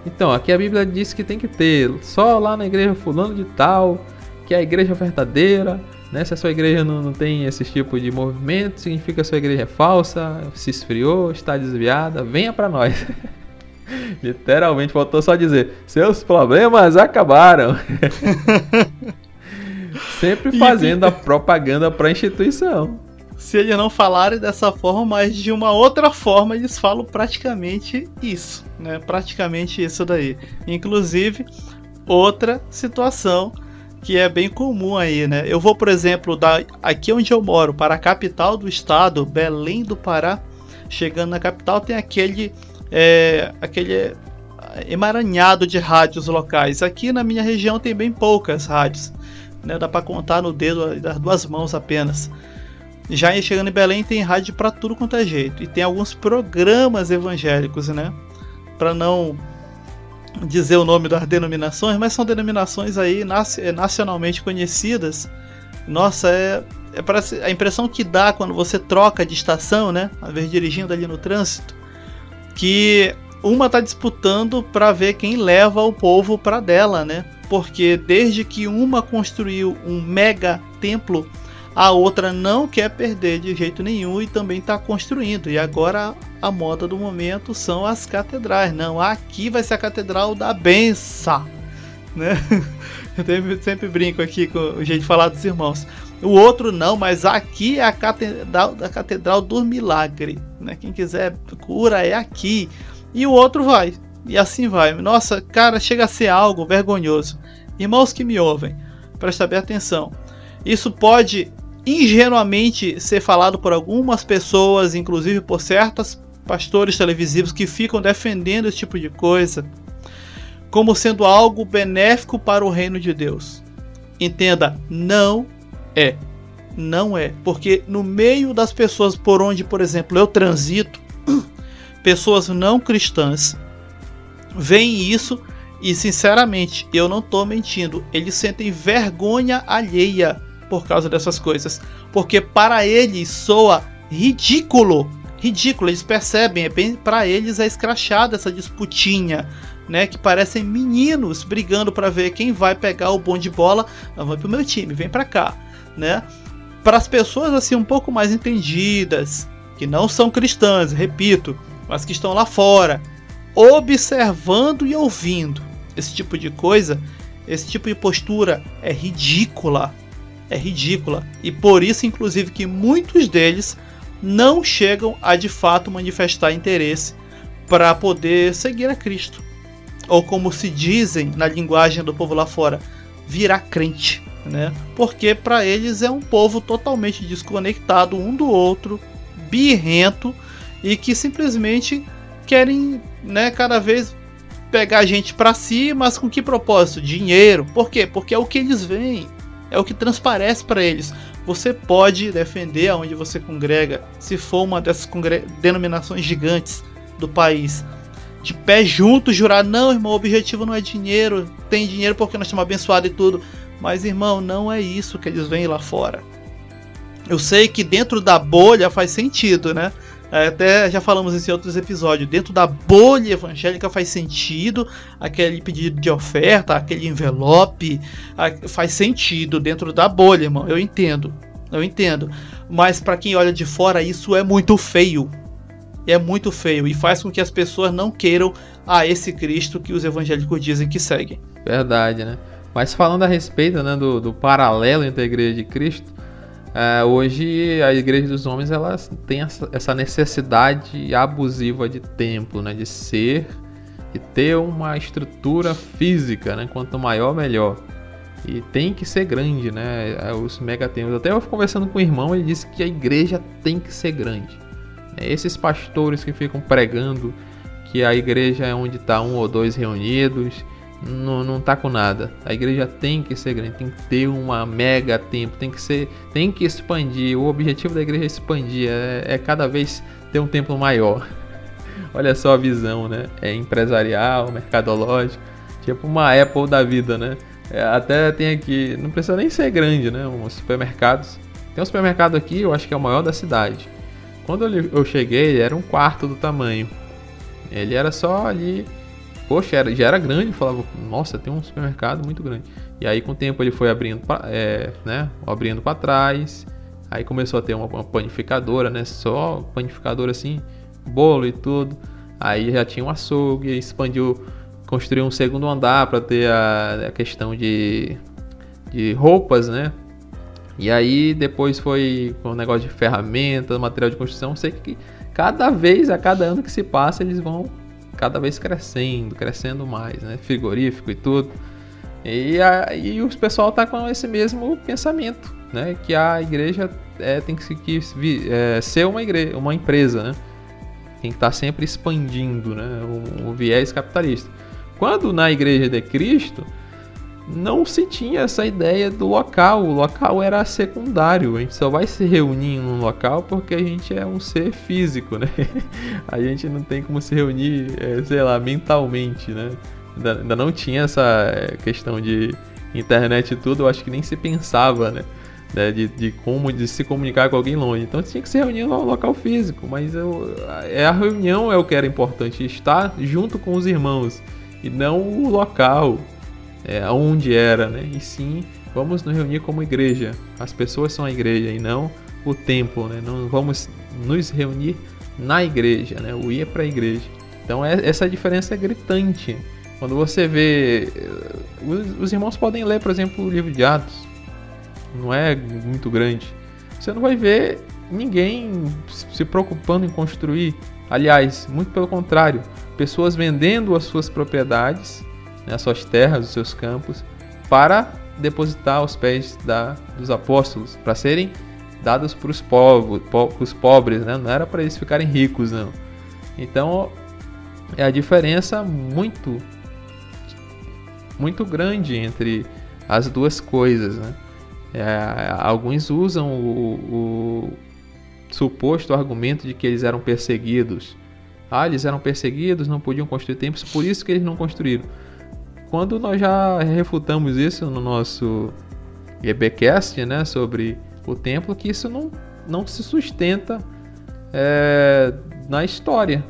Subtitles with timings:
[0.07, 3.45] Então, aqui a Bíblia diz que tem que ter, só lá na igreja fulano de
[3.45, 3.99] tal,
[4.47, 5.81] que é a igreja verdadeira,
[6.13, 6.25] né?
[6.25, 9.39] Se a sua igreja não, não tem esse tipo de movimento, significa que a sua
[9.39, 13.05] igreja é falsa, se esfriou, está desviada, venha para nós.
[14.23, 17.77] Literalmente faltou só dizer: seus problemas acabaram.
[20.21, 23.06] Sempre fazendo a propaganda para a instituição
[23.47, 28.65] se eles não falarem dessa forma, mas de uma outra forma eles falam praticamente isso,
[28.77, 28.99] né?
[28.99, 30.37] Praticamente isso daí.
[30.67, 31.47] Inclusive,
[32.09, 33.53] outra situação
[34.03, 35.45] que é bem comum aí, né?
[35.47, 39.85] Eu vou, por exemplo, da aqui onde eu moro para a capital do estado, Belém
[39.85, 40.43] do Pará.
[40.89, 42.53] Chegando na capital tem aquele
[42.91, 44.17] é, aquele
[44.89, 46.83] emaranhado de rádios locais.
[46.83, 49.13] Aqui na minha região tem bem poucas rádios,
[49.63, 49.79] né?
[49.79, 52.29] Dá para contar no dedo das duas mãos apenas.
[53.09, 57.11] Já chegando em Belém tem rádio para tudo quanto é jeito e tem alguns programas
[57.11, 58.13] evangélicos, né?
[58.79, 59.37] Para não
[60.45, 63.23] dizer o nome das denominações, mas são denominações aí
[63.59, 65.29] é, nacionalmente conhecidas.
[65.87, 66.63] Nossa, é,
[66.95, 70.11] é parece, a impressão que dá quando você troca de estação, né?
[70.29, 71.75] Invés de dirigindo ali no trânsito,
[72.57, 77.25] que uma está disputando para ver quem leva o povo para dela, né?
[77.49, 81.31] Porque desde que uma construiu um mega templo
[81.77, 85.51] a outra não quer perder de jeito nenhum e também está construindo.
[85.51, 88.73] E agora a moda do momento são as catedrais.
[88.73, 91.47] Não, aqui vai ser a catedral da benção.
[92.17, 92.35] Né?
[93.29, 95.87] Eu sempre brinco aqui com o jeito de falar dos irmãos.
[96.23, 100.39] O outro não, mas aqui é a catedral, a catedral do milagre.
[100.59, 100.79] Né?
[100.81, 102.71] Quem quiser cura é aqui.
[103.13, 103.93] E o outro vai.
[104.27, 104.95] E assim vai.
[104.95, 107.39] Nossa, cara, chega a ser algo vergonhoso.
[107.79, 108.75] Irmãos que me ouvem,
[109.19, 110.11] presta bem atenção.
[110.65, 111.53] Isso pode
[111.87, 118.79] ingenuamente ser falado por algumas pessoas, inclusive por certos pastores televisivos que ficam defendendo esse
[118.79, 119.65] tipo de coisa
[120.71, 123.63] como sendo algo benéfico para o reino de Deus.
[124.21, 125.47] Entenda, não
[125.95, 126.17] é.
[126.77, 131.01] Não é, porque no meio das pessoas por onde, por exemplo, eu transito,
[132.05, 133.57] pessoas não cristãs
[134.55, 135.41] veem isso
[135.81, 141.81] e, sinceramente, eu não estou mentindo, eles sentem vergonha alheia por causa dessas coisas.
[142.13, 145.11] Porque para eles soa ridículo.
[145.39, 149.49] Ridículo, eles percebem, é bem para eles é escrachada essa disputinha,
[149.89, 150.07] né?
[150.07, 153.87] Que parecem meninos brigando para ver quem vai pegar o bom de bola.
[154.17, 155.55] Não, vai pro meu time, vem para cá,
[155.97, 156.23] né?
[156.83, 159.47] Para as pessoas assim um pouco mais entendidas,
[159.77, 161.57] que não são cristãs, repito,
[161.89, 163.01] mas que estão lá fora,
[163.55, 165.63] observando e ouvindo
[165.97, 167.01] esse tipo de coisa,
[167.47, 169.95] esse tipo de postura é ridícula,
[170.51, 173.77] é ridícula e por isso, inclusive, que muitos deles
[174.23, 177.15] não chegam a de fato manifestar interesse
[177.69, 179.43] para poder seguir a Cristo.
[180.09, 182.81] Ou como se dizem na linguagem do povo lá fora,
[183.27, 184.73] virar crente, né?
[184.95, 189.01] Porque para eles é um povo totalmente desconectado um do outro,
[189.51, 190.35] birrento
[190.83, 192.05] e que simplesmente
[192.47, 194.15] querem, né, cada vez
[194.71, 197.01] pegar a gente para si, mas com que propósito?
[197.01, 197.67] Dinheiro.
[197.75, 198.07] Por quê?
[198.07, 199.27] Porque é o que eles veem
[199.71, 201.13] é o que transparece para eles.
[201.47, 205.09] Você pode defender aonde você congrega, se for uma dessas
[205.61, 206.83] denominações gigantes
[207.19, 207.85] do país.
[208.43, 212.47] De pé junto, jurar: não, irmão, o objetivo não é dinheiro, tem dinheiro porque nós
[212.47, 213.43] estamos abençoados e tudo.
[213.81, 216.23] Mas, irmão, não é isso que eles veem lá fora.
[217.29, 219.93] Eu sei que dentro da bolha faz sentido, né?
[220.37, 222.29] É, até já falamos em outros episódios.
[222.29, 224.87] Dentro da bolha evangélica faz sentido
[225.19, 227.99] aquele pedido de oferta, aquele envelope,
[228.69, 230.69] faz sentido dentro da bolha, irmão.
[230.69, 231.33] Eu entendo,
[231.73, 232.31] eu entendo.
[232.69, 235.31] Mas para quem olha de fora, isso é muito feio.
[236.07, 238.53] É muito feio e faz com que as pessoas não queiram
[238.87, 241.41] a esse Cristo que os evangélicos dizem que seguem.
[241.65, 242.37] Verdade, né?
[242.75, 246.13] Mas falando a respeito né, do, do paralelo entre a igreja de Cristo,
[246.79, 249.41] é, hoje a igreja dos homens elas tem
[249.73, 253.47] essa necessidade abusiva de templo, né, de ser
[254.13, 257.77] e ter uma estrutura física, né, quanto maior melhor.
[258.47, 260.17] E tem que ser grande, né?
[260.21, 261.17] É, os megatemplos.
[261.17, 264.57] Até eu conversando com o irmão, ele disse que a igreja tem que ser grande.
[265.17, 267.33] É, esses pastores que ficam pregando
[267.87, 270.63] que a igreja é onde está um ou dois reunidos,
[271.03, 272.33] não, não tá com nada.
[272.45, 276.09] A igreja tem que ser grande, tem que ter uma mega templo, tem que ser,
[276.33, 277.39] tem que expandir.
[277.39, 281.27] O objetivo da igreja é expandir, é, é cada vez ter um templo maior.
[282.15, 283.27] Olha só a visão, né?
[283.43, 285.43] É empresarial, mercadológico,
[285.85, 287.37] tipo uma Apple da vida, né?
[287.71, 290.27] É, até tem aqui, não precisa nem ser grande, né?
[290.27, 291.39] Uns supermercados.
[291.75, 293.89] Tem um supermercado aqui, eu acho que é o maior da cidade.
[294.47, 296.89] Quando eu cheguei, ele era um quarto do tamanho.
[297.71, 298.87] Ele era só ali.
[299.49, 300.53] Poxa, era, já era grande.
[300.53, 302.65] Falava, nossa, tem um supermercado muito grande.
[303.01, 305.31] E aí, com o tempo, ele foi abrindo, pra, é, né?
[305.47, 306.67] Abrindo para trás.
[307.11, 309.05] Aí começou a ter uma, uma panificadora, né?
[309.05, 310.61] Só panificadora assim,
[311.07, 311.97] bolo e tudo.
[312.41, 314.45] Aí já tinha um açougue, expandiu,
[314.87, 318.17] construiu um segundo andar para ter a, a questão de,
[318.91, 319.93] de roupas, né?
[320.79, 324.55] E aí depois foi com o negócio de ferramentas, material de construção.
[324.55, 324.99] Sei que
[325.33, 327.71] cada vez, a cada ano que se passa, eles vão
[328.17, 330.37] cada vez crescendo, crescendo mais, né?
[330.37, 331.51] Frigorífico e tudo.
[332.25, 335.97] E aí o pessoal tá com esse mesmo pensamento, né?
[336.05, 336.91] Que a igreja
[337.21, 338.01] é, tem que, que
[338.51, 340.33] é, ser uma, igreja, uma empresa, né?
[341.23, 343.01] Tem que estar tá sempre expandindo, né?
[343.05, 344.51] O, o viés capitalista.
[344.99, 346.67] Quando na igreja de Cristo
[347.49, 349.85] não se tinha essa ideia do local.
[349.85, 351.57] O local era secundário.
[351.57, 354.73] A gente só vai se reunir em um local porque a gente é um ser
[354.73, 355.49] físico, né?
[356.27, 359.71] A gente não tem como se reunir, é, sei lá, mentalmente, né?
[360.17, 361.23] Ainda, não tinha essa
[361.55, 362.53] é, questão de
[362.95, 363.85] internet e tudo.
[363.85, 365.25] Eu acho que nem se pensava, né?
[365.93, 368.03] De, de, como de se comunicar com alguém longe.
[368.03, 371.85] Então tinha que se reunir no local físico, mas eu, é a reunião é o
[371.85, 374.41] que era importante, estar junto com os irmãos
[374.83, 376.19] e não o local,
[376.87, 378.09] é, onde era, né?
[378.15, 378.65] E sim,
[378.95, 380.33] vamos nos reunir como igreja.
[380.59, 382.11] As pessoas são a igreja e não
[382.45, 383.21] o templo, né?
[383.25, 383.89] Não vamos
[384.25, 384.97] nos reunir
[385.37, 386.33] na igreja, né?
[386.33, 387.25] O ir para a igreja.
[387.65, 389.57] Então é, essa diferença é gritante.
[389.99, 394.27] Quando você vê, eh, os, os irmãos podem ler, por exemplo, o livro de Atos.
[395.15, 396.47] Não é muito grande.
[397.01, 397.79] Você não vai ver
[398.11, 398.71] ninguém
[399.09, 400.75] se preocupando em construir.
[401.11, 402.63] Aliás, muito pelo contrário,
[402.97, 405.25] pessoas vendendo as suas propriedades
[405.67, 407.25] né, as suas terras, os seus campos,
[407.69, 411.53] para depositar aos pés da, dos apóstolos, para serem
[412.03, 413.49] dados para os povos, po,
[413.81, 414.37] pobres, né?
[414.37, 415.93] não era para eles ficarem ricos, não.
[416.57, 417.11] Então
[417.97, 419.59] é a diferença muito
[421.39, 422.65] muito grande entre
[423.09, 424.35] as duas coisas, né?
[424.95, 427.73] É, alguns usam o, o,
[428.51, 431.15] suposto argumento de que eles eram perseguidos.
[431.71, 435.05] Ah, eles eram perseguidos, não podiam construir templos, por isso que eles não construíram
[435.91, 438.73] quando nós já refutamos isso no nosso
[439.43, 442.31] EBcast, né, sobre o templo, que isso não,
[442.69, 443.79] não se sustenta
[444.53, 445.33] é,
[445.69, 446.45] na história.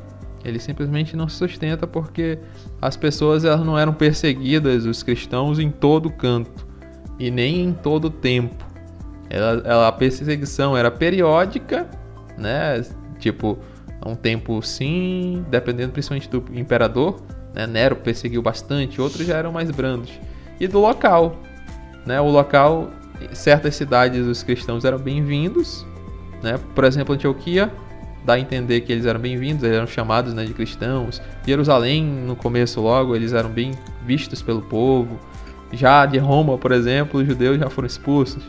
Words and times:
Ele 0.45 0.59
simplesmente 0.59 1.16
não 1.16 1.28
se 1.28 1.37
sustenta 1.37 1.87
porque 1.87 2.39
as 2.80 2.97
pessoas 2.97 3.45
elas 3.45 3.64
não 3.66 3.76
eram 3.76 3.93
perseguidas, 3.93 4.87
os 4.87 5.03
cristãos, 5.03 5.59
em 5.59 5.70
todo 5.70 6.09
canto 6.11 6.66
e 7.18 7.30
nem 7.30 7.64
em 7.64 7.72
todo 7.72 8.09
tempo. 8.09 8.64
Ela, 9.28 9.62
ela, 9.64 9.89
a 9.89 9.93
perseguição 9.93 10.76
era 10.76 10.91
periódica, 10.91 11.89
né? 12.39 12.80
Tipo, 13.18 13.59
um 14.05 14.14
tempo 14.14 14.62
sim, 14.62 15.45
dependendo 15.51 15.93
principalmente 15.93 16.28
do 16.28 16.45
imperador, 16.53 17.20
né? 17.57 17.66
Nero 17.66 17.96
perseguiu 17.96 18.42
bastante, 18.42 19.00
outros 19.00 19.26
já 19.26 19.38
eram 19.38 19.50
mais 19.50 19.70
brandos. 19.70 20.12
E 20.61 20.68
do 20.68 20.78
local. 20.78 21.36
Né? 22.04 22.20
O 22.20 22.28
local, 22.28 22.90
certas 23.32 23.74
cidades 23.74 24.26
os 24.26 24.42
cristãos 24.42 24.84
eram 24.84 24.98
bem-vindos. 24.98 25.86
Né? 26.42 26.61
Por 26.74 26.84
exemplo, 26.84 27.14
Antioquia 27.14 27.72
dá 28.24 28.34
a 28.34 28.40
entender 28.40 28.82
que 28.82 28.92
eles 28.92 29.07
eram 29.07 29.20
bem-vindos, 29.20 29.62
eles 29.62 29.76
eram 29.76 29.86
chamados 29.86 30.34
né, 30.34 30.44
de 30.44 30.52
cristãos. 30.52 31.22
Jerusalém, 31.46 32.04
no 32.04 32.36
começo 32.36 32.80
logo, 32.80 33.16
eles 33.16 33.32
eram 33.32 33.48
bem 33.48 33.72
vistos 34.04 34.42
pelo 34.42 34.61
povo. 34.61 35.18
Já 35.72 36.04
de 36.04 36.18
Roma, 36.18 36.59
por 36.59 36.72
exemplo, 36.72 37.20
os 37.20 37.26
judeus 37.26 37.59
já 37.59 37.70
foram 37.70 37.86
expulsos. 37.86 38.42